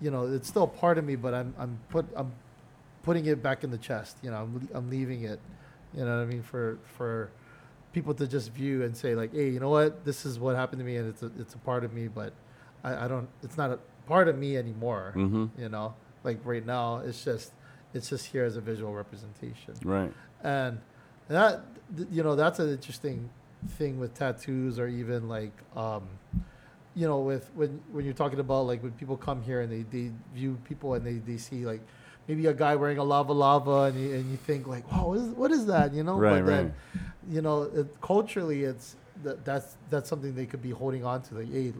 you 0.00 0.10
know, 0.10 0.26
it's 0.26 0.48
still 0.48 0.68
part 0.68 0.98
of 0.98 1.04
me, 1.04 1.16
but 1.16 1.34
I'm 1.34 1.52
I'm 1.58 1.78
put 1.90 2.06
I'm 2.14 2.32
putting 3.02 3.26
it 3.26 3.42
back 3.42 3.64
in 3.64 3.70
the 3.70 3.78
chest. 3.78 4.16
You 4.22 4.30
know, 4.30 4.36
I'm 4.36 4.68
I'm 4.72 4.88
leaving 4.88 5.24
it. 5.24 5.40
You 5.92 6.04
know 6.04 6.16
what 6.16 6.22
I 6.22 6.26
mean 6.26 6.42
for 6.42 6.78
for 6.96 7.30
people 7.92 8.14
to 8.14 8.26
just 8.26 8.52
view 8.52 8.84
and 8.84 8.96
say 8.96 9.14
like, 9.14 9.34
hey, 9.34 9.50
you 9.50 9.60
know 9.60 9.68
what, 9.68 10.04
this 10.04 10.24
is 10.24 10.38
what 10.38 10.56
happened 10.56 10.78
to 10.78 10.84
me, 10.84 10.96
and 10.96 11.08
it's 11.08 11.22
a 11.22 11.30
it's 11.38 11.54
a 11.54 11.58
part 11.58 11.84
of 11.84 11.92
me, 11.92 12.06
but 12.06 12.32
I, 12.84 13.04
I 13.04 13.08
don't. 13.08 13.28
It's 13.42 13.56
not 13.56 13.70
a 13.72 13.78
part 14.06 14.28
of 14.28 14.38
me 14.38 14.56
anymore. 14.56 15.12
Mm-hmm. 15.16 15.60
You 15.60 15.68
know, 15.68 15.94
like 16.22 16.38
right 16.44 16.64
now, 16.64 16.98
it's 16.98 17.24
just 17.24 17.52
it's 17.94 18.08
just 18.08 18.26
here 18.26 18.44
as 18.44 18.56
a 18.56 18.60
visual 18.60 18.92
representation 18.92 19.74
Right. 19.84 20.12
and 20.42 20.80
that 21.28 21.60
you 22.10 22.22
know 22.22 22.34
that's 22.34 22.58
an 22.58 22.70
interesting 22.70 23.28
thing 23.78 23.98
with 24.00 24.14
tattoos 24.14 24.78
or 24.78 24.88
even 24.88 25.28
like 25.28 25.52
um 25.76 26.02
you 26.94 27.06
know 27.06 27.20
with 27.20 27.50
when 27.54 27.80
when 27.92 28.04
you're 28.04 28.14
talking 28.14 28.40
about 28.40 28.62
like 28.66 28.82
when 28.82 28.92
people 28.92 29.16
come 29.16 29.42
here 29.42 29.60
and 29.60 29.70
they, 29.72 29.82
they 29.96 30.10
view 30.34 30.58
people 30.64 30.94
and 30.94 31.06
they, 31.06 31.14
they 31.14 31.36
see 31.38 31.64
like 31.64 31.80
maybe 32.28 32.46
a 32.46 32.52
guy 32.54 32.74
wearing 32.76 32.98
a 32.98 33.04
lava 33.04 33.32
lava 33.32 33.82
and 33.82 34.00
you, 34.00 34.14
and 34.14 34.30
you 34.30 34.36
think 34.36 34.66
like 34.66 34.90
wow 34.90 35.06
what 35.08 35.18
is, 35.18 35.28
what 35.28 35.50
is 35.52 35.66
that 35.66 35.92
you 35.94 36.02
know 36.02 36.18
Right. 36.18 36.40
but 36.40 36.46
then 36.46 36.64
Right. 36.66 36.72
you 37.30 37.40
know 37.42 37.62
it, 37.62 38.00
culturally 38.00 38.64
it's 38.64 38.96
that 39.22 39.44
that's 39.44 39.76
that's 39.90 40.08
something 40.08 40.34
they 40.34 40.46
could 40.46 40.62
be 40.62 40.70
holding 40.70 41.04
on 41.04 41.22
to 41.22 41.34
like 41.36 41.52
hey 41.52 41.72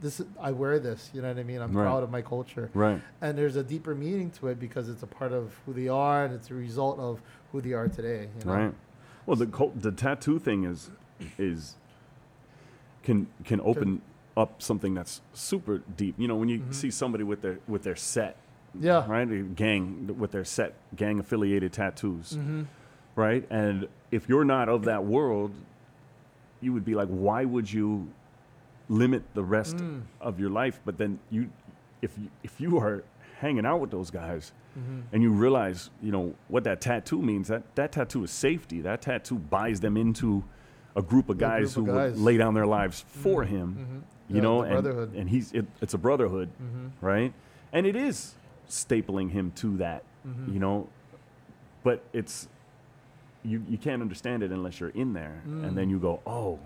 this 0.00 0.20
I 0.40 0.52
wear 0.52 0.78
this 0.78 1.10
you 1.12 1.20
know 1.22 1.28
what 1.28 1.38
I 1.38 1.42
mean 1.42 1.60
I'm 1.60 1.72
Right. 1.72 1.84
proud 1.84 2.02
of 2.02 2.10
my 2.10 2.22
culture 2.22 2.70
Right. 2.74 3.00
and 3.20 3.36
there's 3.36 3.56
a 3.56 3.62
deeper 3.62 3.94
meaning 3.94 4.30
to 4.32 4.48
it 4.48 4.58
because 4.58 4.88
it's 4.88 5.02
a 5.02 5.06
part 5.06 5.32
of 5.32 5.54
who 5.66 5.72
they 5.72 5.88
are 5.88 6.24
and 6.24 6.34
it's 6.34 6.50
a 6.50 6.54
result 6.54 6.98
of 6.98 7.20
who 7.52 7.60
they 7.60 7.72
are 7.72 7.88
today. 7.88 8.28
You 8.38 8.44
know? 8.46 8.52
Right. 8.56 8.74
Well, 9.26 9.36
the 9.36 9.46
cult, 9.46 9.80
the 9.82 9.92
tattoo 9.92 10.38
thing 10.38 10.64
is 10.64 10.90
is 11.38 11.76
can 13.02 13.26
can 13.44 13.60
open 13.60 14.02
up 14.36 14.62
something 14.62 14.94
that's 14.94 15.20
super 15.34 15.78
deep. 15.96 16.14
You 16.18 16.28
know, 16.28 16.36
when 16.36 16.48
you 16.48 16.60
Mhm. 16.60 16.74
see 16.74 16.90
somebody 16.90 17.24
with 17.24 17.42
their 17.42 17.58
with 17.68 17.82
their 17.82 17.96
set, 17.96 18.36
Yeah. 18.78 19.04
right, 19.10 19.30
a 19.30 19.42
gang 19.42 20.16
with 20.18 20.30
their 20.32 20.44
set 20.44 20.74
gang 20.96 21.18
affiliated 21.18 21.72
tattoos, 21.72 22.36
Mm-hmm. 22.36 22.62
right, 23.16 23.46
and 23.50 23.88
if 24.10 24.28
you're 24.28 24.44
not 24.44 24.68
of 24.68 24.84
that 24.84 25.04
world, 25.04 25.52
you 26.60 26.72
would 26.72 26.84
be 26.84 26.94
like, 26.94 27.08
why 27.08 27.44
would 27.44 27.72
you 27.72 28.08
limit 28.90 29.22
the 29.34 29.42
rest 29.42 29.76
Mm. 29.78 30.02
of 30.20 30.38
your 30.38 30.50
life? 30.50 30.80
But 30.84 30.98
then 30.98 31.18
you, 31.30 31.48
if 32.02 32.12
you, 32.18 32.28
if 32.42 32.60
you 32.60 32.76
are 32.78 33.02
hanging 33.38 33.64
out 33.64 33.80
with 33.80 33.90
those 33.90 34.10
guys 34.10 34.52
Mm-hmm. 34.78 35.00
and 35.12 35.20
you 35.22 35.32
realize, 35.32 35.90
you 36.00 36.12
know, 36.12 36.32
what 36.46 36.62
that 36.62 36.80
tattoo 36.80 37.20
means. 37.20 37.48
That 37.48 37.62
that 37.74 37.90
tattoo 37.90 38.22
is 38.22 38.30
safety. 38.30 38.80
That 38.82 39.02
tattoo 39.02 39.34
buys 39.36 39.80
them 39.80 39.96
into 39.96 40.44
a 40.94 41.02
group 41.02 41.28
of 41.28 41.38
guys 41.38 41.74
group 41.74 41.86
who 41.88 41.92
of 41.98 42.12
would 42.12 42.18
lay 42.20 42.36
down 42.36 42.54
their 42.54 42.66
lives 42.68 43.04
for 43.08 43.42
him. 43.42 43.68
Mm-hmm. 43.74 44.36
You 44.36 44.40
know, 44.42 44.58
the 44.62 44.62
and, 44.68 44.72
brotherhood. 44.82 45.14
and 45.16 45.28
he's 45.28 45.50
it, 45.52 45.66
it's 45.82 45.94
a 45.94 45.98
brotherhood, 45.98 46.50
mm-hmm. 46.62 47.04
right? 47.04 47.32
And 47.72 47.84
it 47.84 47.96
is 47.96 48.34
stapling 48.68 49.30
him 49.32 49.50
to 49.56 49.76
that, 49.78 50.04
Mm-hmm. 50.24 50.52
you 50.52 50.60
know, 50.60 50.88
but 51.82 52.04
it's 52.12 52.46
you 53.42 53.64
you 53.68 53.76
can't 53.76 54.02
understand 54.02 54.44
it 54.44 54.52
unless 54.52 54.78
you're 54.78 54.90
in 54.94 55.14
there, 55.14 55.42
and 55.46 55.76
then 55.76 55.88
Mm. 55.88 55.90
you 55.90 55.98
go, 55.98 56.20
oh, 56.26 56.60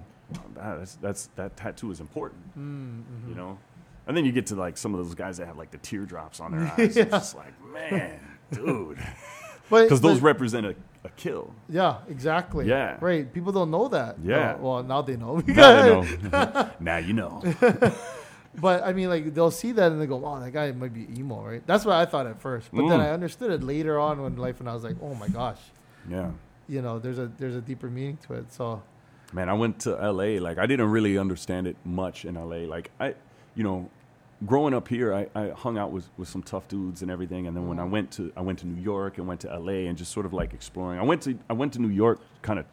that's 0.54 0.96
that's 0.96 1.26
that 1.36 1.56
tattoo 1.56 1.90
is 1.90 2.00
important, 2.00 2.42
Mm-hmm. 2.58 3.28
you 3.28 3.34
know. 3.34 3.58
And 4.06 4.16
then 4.16 4.24
you 4.26 4.32
get 4.32 4.46
to 4.48 4.54
like 4.54 4.76
some 4.76 4.94
of 4.94 5.04
those 5.04 5.14
guys 5.14 5.38
that 5.38 5.46
have 5.46 5.56
like 5.56 5.70
the 5.70 5.78
teardrops 5.78 6.38
on 6.40 6.52
their 6.52 6.72
eyes. 6.78 6.94
Yeah. 6.96 7.02
It's 7.04 7.10
just 7.10 7.36
like, 7.36 7.52
man, 7.72 8.20
dude. 8.50 8.98
Because 9.70 10.02
those 10.02 10.20
but- 10.20 10.26
represent 10.26 10.66
a, 10.66 10.76
a 11.04 11.08
kill. 11.16 11.52
yeah, 11.70 11.96
exactly. 12.08 12.66
Yeah. 12.68 12.98
Right. 13.00 13.32
People 13.32 13.50
don't 13.50 13.70
know 13.70 13.88
that. 13.88 14.16
Yeah. 14.22 14.52
Uh, 14.52 14.58
well, 14.58 14.82
now 14.82 15.00
they 15.00 15.16
know. 15.16 15.36
Now 15.46 16.02
they 16.02 16.28
know. 16.28 16.70
now 16.80 16.96
you 16.98 17.14
know. 17.14 17.42
But 18.60 18.84
I 18.84 18.92
mean, 18.92 19.08
like 19.08 19.34
they'll 19.34 19.50
see 19.50 19.72
that 19.72 19.90
and 19.90 20.00
they 20.00 20.06
go, 20.06 20.22
"Oh, 20.24 20.38
that 20.38 20.50
guy 20.52 20.70
might 20.72 20.92
be 20.94 21.08
emo, 21.18 21.42
right?" 21.42 21.66
That's 21.66 21.84
what 21.84 21.96
I 21.96 22.04
thought 22.04 22.26
at 22.26 22.40
first. 22.40 22.68
But 22.72 22.86
then 22.88 23.00
Mm. 23.00 23.04
I 23.04 23.10
understood 23.10 23.50
it 23.50 23.62
later 23.64 23.98
on 23.98 24.20
in 24.20 24.36
life, 24.36 24.60
and 24.60 24.68
I 24.68 24.74
was 24.74 24.84
like, 24.84 24.96
"Oh 25.02 25.14
my 25.14 25.28
gosh." 25.28 25.58
Yeah, 26.08 26.30
You 26.68 26.82
know, 26.82 26.98
there's 27.00 27.18
a 27.18 27.26
there's 27.38 27.56
a 27.56 27.60
deeper 27.62 27.88
meaning 27.90 28.18
to 28.28 28.34
it. 28.34 28.52
So, 28.52 28.82
man. 29.34 29.48
I 29.48 29.52
went 29.54 29.80
to 29.80 30.00
L.A. 30.00 30.38
Like 30.38 30.58
I 30.58 30.66
didn't 30.66 30.90
really 30.90 31.18
understand 31.18 31.66
it 31.66 31.76
much 31.84 32.24
in 32.24 32.36
L.A. 32.36 32.66
Like 32.66 32.90
I, 33.00 33.14
you 33.54 33.64
know, 33.64 33.90
growing 34.46 34.74
up 34.74 34.88
here, 34.88 35.12
I, 35.14 35.26
I 35.34 35.50
hung 35.50 35.76
out 35.78 35.90
with, 35.90 36.08
with 36.16 36.28
some 36.28 36.42
tough 36.42 36.66
dudes 36.68 37.02
and 37.02 37.10
everything. 37.10 37.46
And 37.46 37.56
then 37.56 37.66
when 37.68 37.78
I 37.78 37.84
Mm. 37.84 37.90
went 37.90 38.10
to 38.12 38.32
I 38.36 38.40
went 38.40 38.58
to 38.60 38.66
New 38.66 38.80
York 38.82 39.18
and 39.18 39.26
went 39.26 39.40
to 39.40 39.52
L.A. 39.52 39.86
and 39.86 39.98
just 39.98 40.12
sort 40.12 40.26
of 40.26 40.32
like 40.32 40.54
exploring. 40.54 40.98
I 40.98 41.02
went 41.02 41.22
to 41.22 41.36
I 41.50 41.52
went 41.52 41.72
to 41.74 41.80
New 41.80 41.88
York 42.04 42.20
kind 42.42 42.58
of 42.58 42.66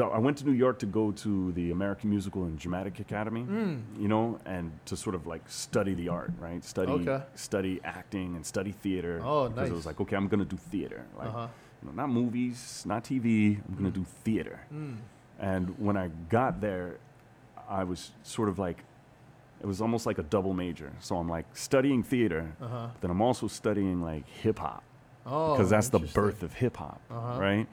I 0.00 0.18
went 0.18 0.36
to 0.38 0.44
New 0.44 0.50
York 0.52 0.80
to 0.80 0.86
go 0.86 1.12
to 1.12 1.52
the 1.52 1.70
American 1.70 2.10
Musical 2.10 2.42
and 2.42 2.58
Dramatic 2.58 2.98
Academy, 2.98 3.44
Mm. 3.44 3.82
you 4.00 4.08
know, 4.08 4.40
and 4.44 4.72
to 4.86 4.96
sort 4.96 5.14
of 5.14 5.28
like 5.28 5.42
study 5.48 5.94
the 5.94 6.08
art, 6.08 6.32
right? 6.40 6.64
Study 6.64 6.90
Okay. 6.92 7.22
study 7.36 7.80
acting 7.84 8.34
and 8.34 8.44
study 8.44 8.72
theater. 8.72 9.20
Oh, 9.24 9.48
because 9.48 9.70
it 9.70 9.74
was 9.74 9.86
like, 9.86 10.00
okay, 10.00 10.16
I'm 10.16 10.26
gonna 10.26 10.44
do 10.44 10.56
theater, 10.56 11.04
like 11.16 11.28
Uh-huh. 11.28 11.46
you 11.82 11.88
know, 11.88 11.94
not 11.94 12.08
movies, 12.10 12.82
not 12.84 13.04
TV. 13.04 13.60
I'm 13.68 13.74
gonna 13.76 13.90
do 13.92 14.04
theater. 14.24 14.58
Mm. 14.74 14.96
And 15.38 15.78
when 15.78 15.96
I 15.96 16.08
got 16.28 16.60
there, 16.60 16.98
I 17.68 17.84
was 17.84 18.12
sort 18.22 18.48
of 18.48 18.58
like, 18.58 18.84
it 19.60 19.66
was 19.66 19.80
almost 19.80 20.06
like 20.06 20.18
a 20.18 20.22
double 20.22 20.52
major. 20.54 20.92
So 21.00 21.16
I'm 21.16 21.28
like 21.28 21.46
studying 21.56 22.02
theater, 22.02 22.54
Uh-huh. 22.60 22.88
then 23.00 23.10
I'm 23.10 23.22
also 23.22 23.46
studying 23.48 24.02
like 24.02 24.28
hip 24.28 24.58
hop 24.58 24.82
Oh, 25.26 25.50
because 25.50 25.70
that's 25.70 25.88
the 25.88 25.98
birth 26.00 26.42
of 26.42 26.52
hip 26.54 26.76
hop, 26.76 27.00
Uh-huh. 27.10 27.40
right? 27.40 27.66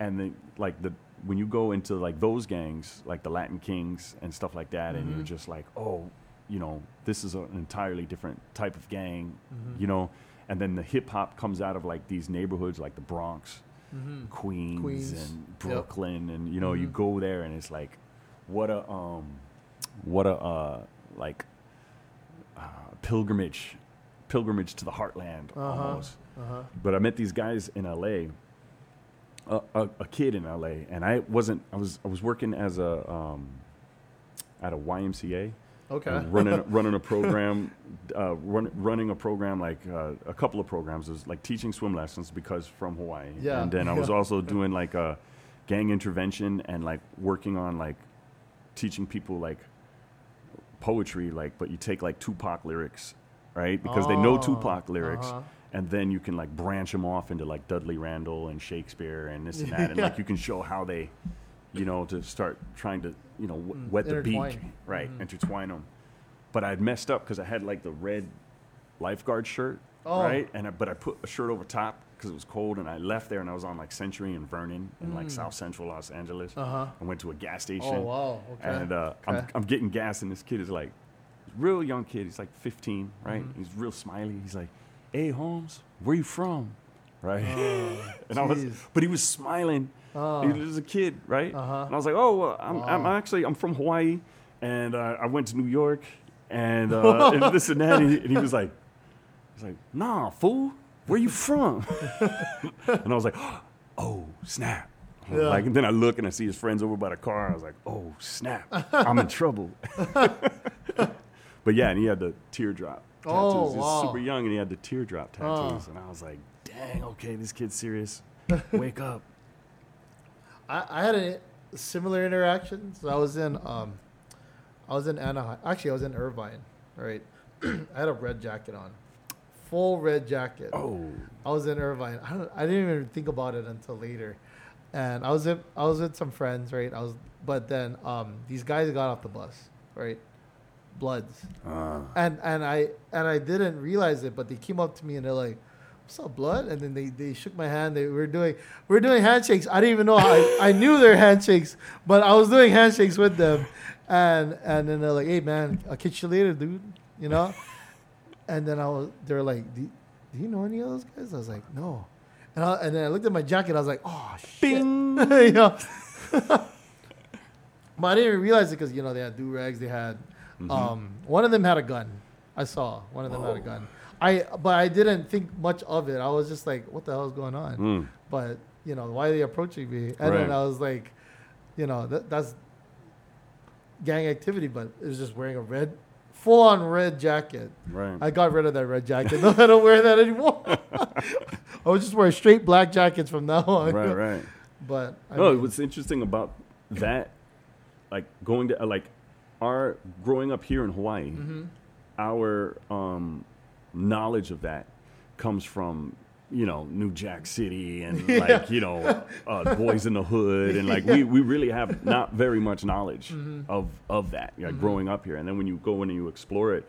And 0.00 0.18
the 0.18 0.30
like 0.58 0.80
the 0.82 0.92
when 1.26 1.38
you 1.38 1.46
go 1.46 1.70
into 1.72 1.94
like 1.94 2.18
those 2.20 2.46
gangs, 2.46 3.02
like 3.04 3.22
the 3.22 3.30
Latin 3.30 3.58
Kings 3.60 4.16
and 4.22 4.32
stuff 4.34 4.54
like 4.54 4.70
that, 4.70 4.94
and 4.96 5.08
you're 5.10 5.20
Mhm. 5.20 5.24
just 5.24 5.46
like, 5.48 5.64
oh, 5.76 6.10
you 6.48 6.58
know, 6.58 6.82
this 7.04 7.22
is 7.24 7.34
an 7.36 7.46
entirely 7.54 8.04
different 8.04 8.40
type 8.54 8.74
of 8.76 8.88
gang, 8.88 9.38
Mhm. 9.54 9.80
you 9.80 9.86
know. 9.86 10.10
And 10.48 10.60
then 10.60 10.74
the 10.74 10.82
hip 10.82 11.08
hop 11.10 11.36
comes 11.36 11.60
out 11.60 11.76
of 11.76 11.84
like 11.84 12.08
these 12.08 12.28
neighborhoods, 12.28 12.78
like 12.80 12.94
the 12.96 13.00
Bronx, 13.00 13.62
Mhm. 13.94 14.28
Queens, 14.30 14.80
Queens. 14.80 15.12
and 15.12 15.38
Yep. 15.48 15.58
Brooklyn, 15.58 16.30
and 16.30 16.52
you 16.52 16.60
know, 16.60 16.72
you 16.72 16.88
Mhm. 16.88 16.92
go 16.92 17.20
there 17.20 17.42
and 17.42 17.54
it's 17.54 17.70
like, 17.70 17.98
what 18.46 18.70
a 18.70 18.88
um, 18.90 19.24
what 20.04 20.26
a 20.26 20.34
uh, 20.36 20.80
like 21.16 21.44
uh, 22.56 22.62
pilgrimage, 23.02 23.76
pilgrimage 24.28 24.74
to 24.76 24.84
the 24.84 24.90
heartland 24.92 25.50
Uh-huh. 25.56 25.60
almost. 25.70 26.16
Uh-huh. 26.38 26.62
But 26.82 26.94
I 26.94 26.98
met 26.98 27.16
these 27.16 27.32
guys 27.32 27.68
in 27.74 27.84
L.A. 27.86 28.30
A, 29.48 29.60
a, 29.74 29.88
a 30.00 30.06
kid 30.06 30.34
in 30.34 30.46
L.A. 30.46 30.86
and 30.88 31.04
I 31.04 31.18
wasn't. 31.20 31.62
I 31.72 31.76
was. 31.76 31.98
I 32.04 32.08
was 32.08 32.22
working 32.22 32.54
as 32.54 32.78
a 32.78 33.10
um, 33.10 33.48
at 34.62 34.72
a 34.72 34.76
YMCA, 34.76 35.52
Okay. 35.92 36.10
uh, 36.10 36.22
running 36.24 36.64
running 36.70 36.94
a 36.94 37.00
program, 37.00 37.70
uh, 38.16 38.34
run, 38.36 38.70
running 38.74 39.10
a 39.10 39.14
program 39.14 39.60
like 39.60 39.78
uh, 39.88 40.12
a 40.26 40.34
couple 40.34 40.58
of 40.60 40.66
programs. 40.66 41.08
is 41.08 41.26
like 41.26 41.42
teaching 41.42 41.72
swim 41.72 41.94
lessons 41.94 42.30
because 42.30 42.66
from 42.66 42.96
Hawaii. 42.96 43.28
Yeah. 43.40 43.62
And 43.62 43.70
then 43.70 43.88
I 43.88 43.92
was 43.92 44.08
Yeah. 44.08 44.16
also 44.16 44.40
doing 44.40 44.72
like 44.72 44.94
a 44.94 45.18
gang 45.66 45.90
intervention 45.90 46.62
and 46.66 46.84
like 46.84 47.00
working 47.18 47.56
on 47.56 47.78
like 47.78 47.96
teaching 48.74 49.06
people 49.06 49.38
like 49.38 49.58
poetry. 50.80 51.30
Like, 51.30 51.58
but 51.58 51.70
you 51.70 51.76
take 51.76 52.02
like 52.02 52.18
Tupac 52.18 52.64
lyrics, 52.64 53.14
right? 53.54 53.82
Because 53.82 54.06
they 54.06 54.16
know 54.16 54.34
Oh, 54.34 54.38
Tupac 54.38 54.88
lyrics. 54.88 55.26
uh-huh. 55.26 55.40
And 55.74 55.88
then 55.88 56.10
you 56.10 56.20
can 56.20 56.36
like 56.36 56.54
branch 56.54 56.92
them 56.92 57.06
off 57.06 57.30
into 57.30 57.46
like 57.46 57.66
Dudley 57.66 57.96
Randall 57.96 58.48
and 58.48 58.60
Shakespeare 58.60 59.28
and 59.28 59.46
this 59.46 59.60
and 59.62 59.72
that, 59.72 59.90
and 59.92 60.00
like 60.00 60.18
you 60.18 60.24
can 60.24 60.36
show 60.36 60.60
how 60.60 60.84
they, 60.84 61.08
you 61.72 61.84
know, 61.84 62.04
to 62.06 62.22
start 62.22 62.58
trying 62.76 63.00
to, 63.02 63.14
you 63.38 63.46
know, 63.46 63.56
w- 63.56 63.74
Mm, 63.74 63.90
wet 63.90 64.04
the 64.06 64.20
beak, 64.22 64.58
right, 64.86 65.10
Mhm. 65.10 65.20
intertwine 65.20 65.68
them. 65.68 65.84
But 66.52 66.64
I'd 66.64 66.80
messed 66.80 67.10
up 67.10 67.24
because 67.24 67.38
I 67.38 67.44
had 67.44 67.62
like 67.62 67.82
the 67.82 67.90
red 67.92 68.26
lifeguard 69.00 69.46
shirt, 69.46 69.78
Oh. 70.04 70.22
right, 70.22 70.48
and 70.54 70.66
I, 70.66 70.70
but 70.70 70.88
I 70.88 70.94
put 70.94 71.18
a 71.22 71.26
shirt 71.26 71.50
over 71.50 71.64
top 71.64 71.98
because 72.16 72.30
it 72.30 72.34
was 72.34 72.44
cold, 72.44 72.78
and 72.78 72.88
I 72.88 72.98
left 72.98 73.28
there 73.30 73.40
and 73.40 73.48
I 73.50 73.54
was 73.54 73.64
on 73.64 73.76
like 73.76 73.90
Century 73.90 74.34
and 74.34 74.48
Vernon 74.48 74.90
in 75.00 75.14
like 75.14 75.26
Mm. 75.26 75.30
South 75.30 75.54
Central 75.54 75.88
Los 75.88 76.10
Angeles. 76.10 76.52
Uh-huh. 76.56 76.86
I 77.00 77.04
went 77.04 77.20
to 77.20 77.30
a 77.30 77.34
gas 77.34 77.62
station. 77.62 77.94
Oh, 77.96 78.00
wow. 78.02 78.40
Okay. 78.52 78.68
And 78.68 78.92
uh, 78.92 79.14
I'm, 79.26 79.36
Okay. 79.36 79.46
I'm 79.54 79.62
getting 79.62 79.88
gas, 79.88 80.22
and 80.22 80.30
this 80.30 80.42
kid 80.42 80.60
is 80.60 80.70
like, 80.70 80.92
real 81.58 81.82
young 81.82 82.04
kid. 82.04 82.26
He's 82.26 82.38
like 82.38 82.52
15, 82.60 83.10
right? 83.24 83.42
Mhm. 83.42 83.56
He's 83.56 83.74
real 83.74 83.92
smiley. 83.92 84.38
He's 84.42 84.54
like, 84.54 84.68
"Hey, 85.12 85.30
Holmes, 85.30 85.80
where 86.00 86.16
you 86.16 86.22
from?" 86.22 86.70
Right? 87.22 87.44
Oh, 87.46 88.14
and 88.30 88.38
I 88.38 88.42
was, 88.42 88.64
but 88.94 89.02
he 89.02 89.08
was 89.08 89.22
smiling. 89.22 89.90
Oh. 90.14 90.46
He 90.46 90.60
was 90.60 90.76
a 90.76 90.82
kid, 90.82 91.16
right? 91.26 91.54
Uh-huh. 91.54 91.84
And 91.86 91.94
I 91.94 91.96
was 91.96 92.04
like, 92.06 92.14
"Oh, 92.14 92.36
well, 92.36 92.56
I'm, 92.60 92.82
I'm 92.82 93.06
actually 93.06 93.44
I'm 93.44 93.54
from 93.54 93.74
Hawaii, 93.74 94.20
and 94.60 94.94
uh, 94.94 95.16
I 95.20 95.26
went 95.26 95.46
to 95.48 95.56
New 95.56 95.66
York, 95.68 96.02
and, 96.50 96.92
uh, 96.92 97.30
and 97.34 97.54
this 97.54 97.68
and 97.70 97.80
that." 97.80 98.00
And 98.00 98.10
he, 98.10 98.18
and 98.18 98.30
he 98.30 98.36
was 98.36 98.52
like, 98.52 98.70
"He's 99.54 99.64
like, 99.64 99.76
nah, 99.92 100.30
fool, 100.30 100.72
where 101.06 101.18
you 101.18 101.28
from?" 101.30 101.86
and 102.20 103.12
I 103.12 103.14
was 103.14 103.24
like, 103.24 103.36
"Oh, 103.98 104.26
snap." 104.44 104.88
Yeah. 105.30 105.48
Like, 105.48 105.64
and 105.66 105.74
then 105.74 105.84
I 105.84 105.90
look 105.90 106.18
and 106.18 106.26
I 106.26 106.30
see 106.30 106.44
his 106.44 106.56
friends 106.56 106.82
over 106.82 106.96
by 106.96 107.08
the 107.10 107.16
car. 107.16 107.48
I 107.50 107.54
was 107.54 107.62
like, 107.62 107.74
"Oh 107.86 108.14
snap, 108.18 108.66
I'm 108.92 109.18
in 109.18 109.28
trouble." 109.28 109.70
but 110.04 111.74
yeah, 111.74 111.88
and 111.90 111.98
he 111.98 112.04
had 112.06 112.18
the 112.18 112.34
teardrop 112.50 113.02
tattoos. 113.22 113.34
Oh, 113.38 113.70
he 113.70 113.76
was 113.78 113.84
wow. 113.84 114.02
super 114.02 114.18
young, 114.18 114.42
and 114.42 114.50
he 114.52 114.58
had 114.58 114.68
the 114.68 114.76
teardrop 114.76 115.34
Oh. 115.40 115.68
tattoos. 115.70 115.86
And 115.88 115.98
I 115.98 116.06
was 116.08 116.22
like, 116.22 116.38
"Dang, 116.64 117.04
okay, 117.04 117.36
this 117.36 117.52
kid's 117.52 117.74
serious. 117.74 118.22
Wake 118.72 119.00
up." 119.00 119.22
I, 120.72 120.84
I 120.88 121.04
had 121.04 121.14
a 121.14 121.38
similar 121.74 122.24
interaction. 122.24 122.94
So 122.94 123.08
I 123.08 123.16
was 123.16 123.36
in 123.36 123.58
um, 123.64 123.92
I 124.88 124.94
was 124.94 125.06
in 125.06 125.18
Anaheim. 125.18 125.58
Actually, 125.64 125.90
I 125.90 125.94
was 125.94 126.02
in 126.02 126.14
Irvine. 126.14 126.60
Right, 126.96 127.22
I 127.62 127.98
had 127.98 128.08
a 128.08 128.12
red 128.12 128.40
jacket 128.40 128.74
on, 128.74 128.90
full 129.68 130.00
red 130.00 130.26
jacket. 130.26 130.70
Oh, 130.72 131.10
I 131.44 131.50
was 131.50 131.66
in 131.66 131.78
Irvine. 131.78 132.20
I 132.24 132.30
don't. 132.30 132.50
I 132.56 132.66
didn't 132.66 132.82
even 132.90 133.06
think 133.12 133.28
about 133.28 133.54
it 133.54 133.66
until 133.66 133.98
later, 133.98 134.36
and 134.92 135.24
I 135.24 135.30
was 135.30 135.46
in, 135.46 135.60
I 135.76 135.84
was 135.84 136.00
with 136.00 136.16
some 136.16 136.30
friends. 136.30 136.72
Right, 136.72 136.92
I 136.92 137.00
was. 137.00 137.14
But 137.44 137.68
then 137.68 137.96
um, 138.04 138.36
these 138.48 138.62
guys 138.62 138.90
got 138.90 139.10
off 139.10 139.22
the 139.22 139.28
bus. 139.28 139.68
Right, 139.94 140.18
Bloods. 140.98 141.42
uh, 141.66 142.00
and 142.16 142.38
and 142.42 142.64
I 142.64 142.88
and 143.12 143.26
I 143.28 143.38
didn't 143.38 143.80
realize 143.80 144.24
it, 144.24 144.34
but 144.34 144.48
they 144.48 144.56
came 144.56 144.80
up 144.80 144.96
to 144.98 145.06
me 145.06 145.16
and 145.16 145.26
they're 145.26 145.32
like, 145.32 145.58
"What's 146.04 146.18
up, 146.18 146.36
blood?" 146.36 146.68
And 146.68 146.80
then 146.80 146.94
they, 146.94 147.06
they 147.06 147.34
shook 147.34 147.56
my 147.56 147.68
hand. 147.68 147.96
They 147.96 148.06
were 148.06 148.26
doing 148.26 148.54
we 148.88 148.96
are 148.96 149.00
doing 149.00 149.22
handshakes. 149.22 149.66
I 149.70 149.80
didn't 149.80 149.92
even 149.92 150.06
know 150.06 150.18
how 150.18 150.32
I, 150.32 150.58
I 150.60 150.72
knew 150.72 150.98
their 150.98 151.16
handshakes, 151.16 151.76
but 152.06 152.22
I 152.22 152.34
was 152.34 152.48
doing 152.48 152.72
handshakes 152.72 153.18
with 153.18 153.36
them, 153.36 153.66
and 154.08 154.58
and 154.64 154.88
then 154.88 155.00
they're 155.00 155.12
like, 155.12 155.26
"Hey 155.26 155.40
man, 155.40 155.82
I'll 155.90 155.96
catch 155.96 156.22
you 156.22 156.28
later, 156.28 156.52
dude," 156.52 156.80
you 157.20 157.28
know. 157.28 157.54
and 158.48 158.66
then 158.66 158.78
I 158.78 158.88
was 158.88 159.10
they're 159.26 159.42
like, 159.42 159.74
"Do, 159.74 159.90
do 160.32 160.38
you 160.38 160.48
know 160.48 160.64
any 160.64 160.80
of 160.80 160.90
those 160.90 161.04
guys?" 161.04 161.32
I 161.32 161.38
was 161.38 161.48
like, 161.48 161.62
"No," 161.74 162.06
and 162.56 162.64
I, 162.64 162.74
and 162.82 162.94
then 162.94 163.04
I 163.04 163.08
looked 163.08 163.24
at 163.24 163.32
my 163.32 163.42
jacket. 163.42 163.76
I 163.76 163.78
was 163.78 163.88
like, 163.88 164.00
"Oh 164.04 164.36
shit," 164.38 164.60
bing. 164.60 165.18
you 165.30 165.52
know. 165.52 165.78
but 166.32 166.68
I 168.02 168.14
didn't 168.14 168.28
even 168.28 168.40
realize 168.40 168.72
it 168.72 168.78
because 168.78 168.92
you 168.92 169.02
know 169.02 169.14
they 169.14 169.20
had 169.20 169.36
do 169.36 169.50
rags. 169.50 169.78
They 169.78 169.88
had 169.88 170.18
um, 170.70 171.10
one 171.26 171.44
of 171.44 171.50
them 171.50 171.64
had 171.64 171.78
a 171.78 171.82
gun. 171.82 172.10
I 172.56 172.64
saw 172.64 173.00
one 173.12 173.24
of 173.24 173.32
them 173.32 173.42
had 173.42 173.56
a 173.56 173.60
gun. 173.60 173.88
I 174.22 174.42
but 174.62 174.74
I 174.74 174.88
didn't 174.88 175.28
think 175.28 175.56
much 175.58 175.82
of 175.84 176.08
it. 176.08 176.18
I 176.18 176.28
was 176.28 176.48
just 176.48 176.66
like, 176.66 176.86
what 176.92 177.04
the 177.04 177.12
hell 177.12 177.26
is 177.26 177.32
going 177.32 177.54
on? 177.54 177.76
Mm. 177.76 178.08
But 178.30 178.58
you 178.84 178.94
know, 178.94 179.06
why 179.10 179.28
are 179.28 179.32
they 179.32 179.42
approaching 179.42 179.90
me? 179.90 180.14
And 180.18 180.34
then 180.34 180.50
I 180.50 180.64
was 180.64 180.80
like, 180.80 181.10
you 181.76 181.86
know, 181.86 182.06
that, 182.06 182.28
that's 182.30 182.54
gang 184.04 184.26
activity. 184.26 184.68
But 184.68 184.88
it 185.00 185.06
was 185.06 185.18
just 185.18 185.36
wearing 185.36 185.56
a 185.56 185.60
red, 185.60 185.96
full 186.32 186.62
on 186.62 186.82
red 186.82 187.18
jacket. 187.20 187.70
Right. 187.90 188.18
I 188.20 188.30
got 188.30 188.52
rid 188.52 188.66
of 188.66 188.74
that 188.74 188.86
red 188.86 189.06
jacket. 189.06 189.40
No, 189.42 189.50
I 189.50 189.66
don't 189.66 189.84
wear 189.84 190.02
that 190.02 190.18
anymore. 190.18 190.62
I 190.92 191.88
was 191.88 192.02
just 192.02 192.14
wearing 192.14 192.32
straight 192.32 192.64
black 192.64 192.92
jackets 192.92 193.30
from 193.30 193.46
now 193.46 193.64
on. 193.64 193.92
right. 193.92 194.14
Right. 194.16 194.42
But 194.86 195.16
I 195.30 195.36
no, 195.36 195.52
mean, 195.52 195.62
what's 195.62 195.78
interesting 195.78 196.22
about 196.22 196.54
that, 196.90 197.30
like 198.10 198.24
going 198.42 198.68
to 198.68 198.84
like 198.84 199.04
our 199.60 199.96
growing 200.24 200.50
up 200.50 200.64
here 200.64 200.82
in 200.84 200.90
Hawaii, 200.92 201.30
Mm-hmm. 201.30 201.62
our 202.18 202.76
um, 202.90 203.44
knowledge 203.94 204.50
of 204.50 204.60
that 204.62 204.86
comes 205.36 205.64
from 205.64 206.14
you 206.50 206.66
know 206.66 206.84
New 206.90 207.10
Jack 207.12 207.46
City 207.46 208.02
and 208.04 208.20
Yeah. 208.28 208.38
like 208.38 208.70
you 208.70 208.80
know 208.80 209.04
uh, 209.46 209.64
Boyz 209.76 210.06
n 210.06 210.14
the 210.14 210.22
Hood 210.22 210.76
and 210.76 210.86
like 210.88 211.04
we, 211.06 211.24
we 211.24 211.40
really 211.40 211.70
have 211.70 212.04
not 212.04 212.32
very 212.34 212.60
much 212.60 212.84
knowledge 212.84 213.30
Mm-hmm. 213.30 213.70
of 213.70 213.88
of 214.10 214.30
that 214.32 214.52
like 214.58 214.78
growing 214.78 215.08
up 215.08 215.24
here 215.24 215.36
and 215.36 215.46
then 215.48 215.56
when 215.58 215.66
you 215.66 215.76
go 215.78 216.02
in 216.02 216.10
and 216.10 216.16
you 216.18 216.28
explore 216.28 216.74
it 216.74 216.84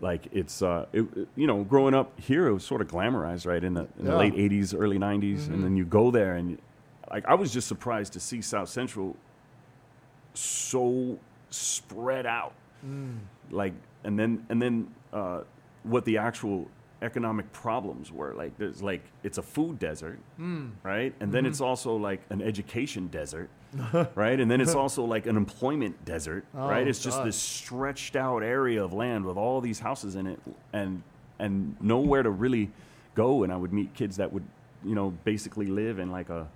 like 0.00 0.28
it's 0.32 0.62
uh 0.62 0.86
it, 0.92 1.04
you 1.36 1.46
know 1.46 1.64
growing 1.64 1.92
up 1.94 2.18
here 2.20 2.46
it 2.46 2.52
was 2.54 2.64
sort 2.64 2.80
of 2.80 2.88
glamorized 2.88 3.46
right 3.46 3.62
in 3.64 3.74
the 3.74 3.86
in 3.98 4.04
the 4.06 4.12
Yeah. 4.12 4.16
late 4.18 4.34
80s 4.34 4.74
early 4.78 4.98
90s 4.98 5.40
Mhm. 5.48 5.52
and 5.52 5.64
then 5.64 5.76
you 5.76 5.84
go 5.84 6.10
there 6.10 6.34
and 6.36 6.58
like 7.10 7.26
I 7.26 7.34
was 7.34 7.52
just 7.52 7.68
surprised 7.68 8.12
to 8.14 8.20
see 8.20 8.40
South 8.40 8.68
Central 8.68 9.16
so 10.34 11.18
spread 11.50 12.26
out 12.26 12.52
mm, 12.86 13.16
like 13.50 13.72
and 14.04 14.18
then 14.18 14.46
and 14.50 14.60
then 14.62 14.88
uh, 15.12 15.40
what 15.88 16.04
the 16.04 16.18
actual 16.18 16.68
economic 17.02 17.52
problems 17.52 18.10
were. 18.10 18.34
Like 18.34 18.56
there's 18.58 18.82
like 18.82 19.02
it's 19.22 19.38
a 19.38 19.42
food 19.42 19.78
desert 19.78 20.18
mm, 20.38 20.70
right? 20.82 21.14
And 21.20 21.32
then 21.32 21.46
it's 21.46 21.60
also 21.60 21.96
like 21.96 22.20
an 22.30 22.42
education 22.42 23.08
desert 23.08 23.50
right? 24.14 24.40
And 24.40 24.50
then 24.50 24.60
it's 24.60 24.74
also 24.74 25.04
like 25.04 25.26
an 25.26 25.36
employment 25.36 26.04
desert 26.04 26.44
right? 26.52 26.86
Oh, 26.86 26.88
it's 26.88 27.02
just 27.02 27.22
this 27.24 27.36
stretched 27.36 28.16
out 28.16 28.42
area 28.42 28.82
of 28.82 28.92
land 28.92 29.24
with 29.24 29.36
all 29.36 29.60
these 29.60 29.78
houses 29.78 30.16
in 30.16 30.26
it 30.26 30.40
and 30.72 31.02
and 31.38 31.76
nowhere 31.80 32.22
to 32.22 32.30
really 32.30 32.70
go. 33.14 33.42
And 33.42 33.52
i 33.52 33.56
would 33.56 33.72
meet 33.72 33.94
kids 33.94 34.16
that 34.16 34.32
would 34.32 34.44
you 34.84 34.94
know 34.94 35.10
basically 35.24 35.66
live 35.66 35.98
in 35.98 36.10
like 36.10 36.30
a 36.30 36.48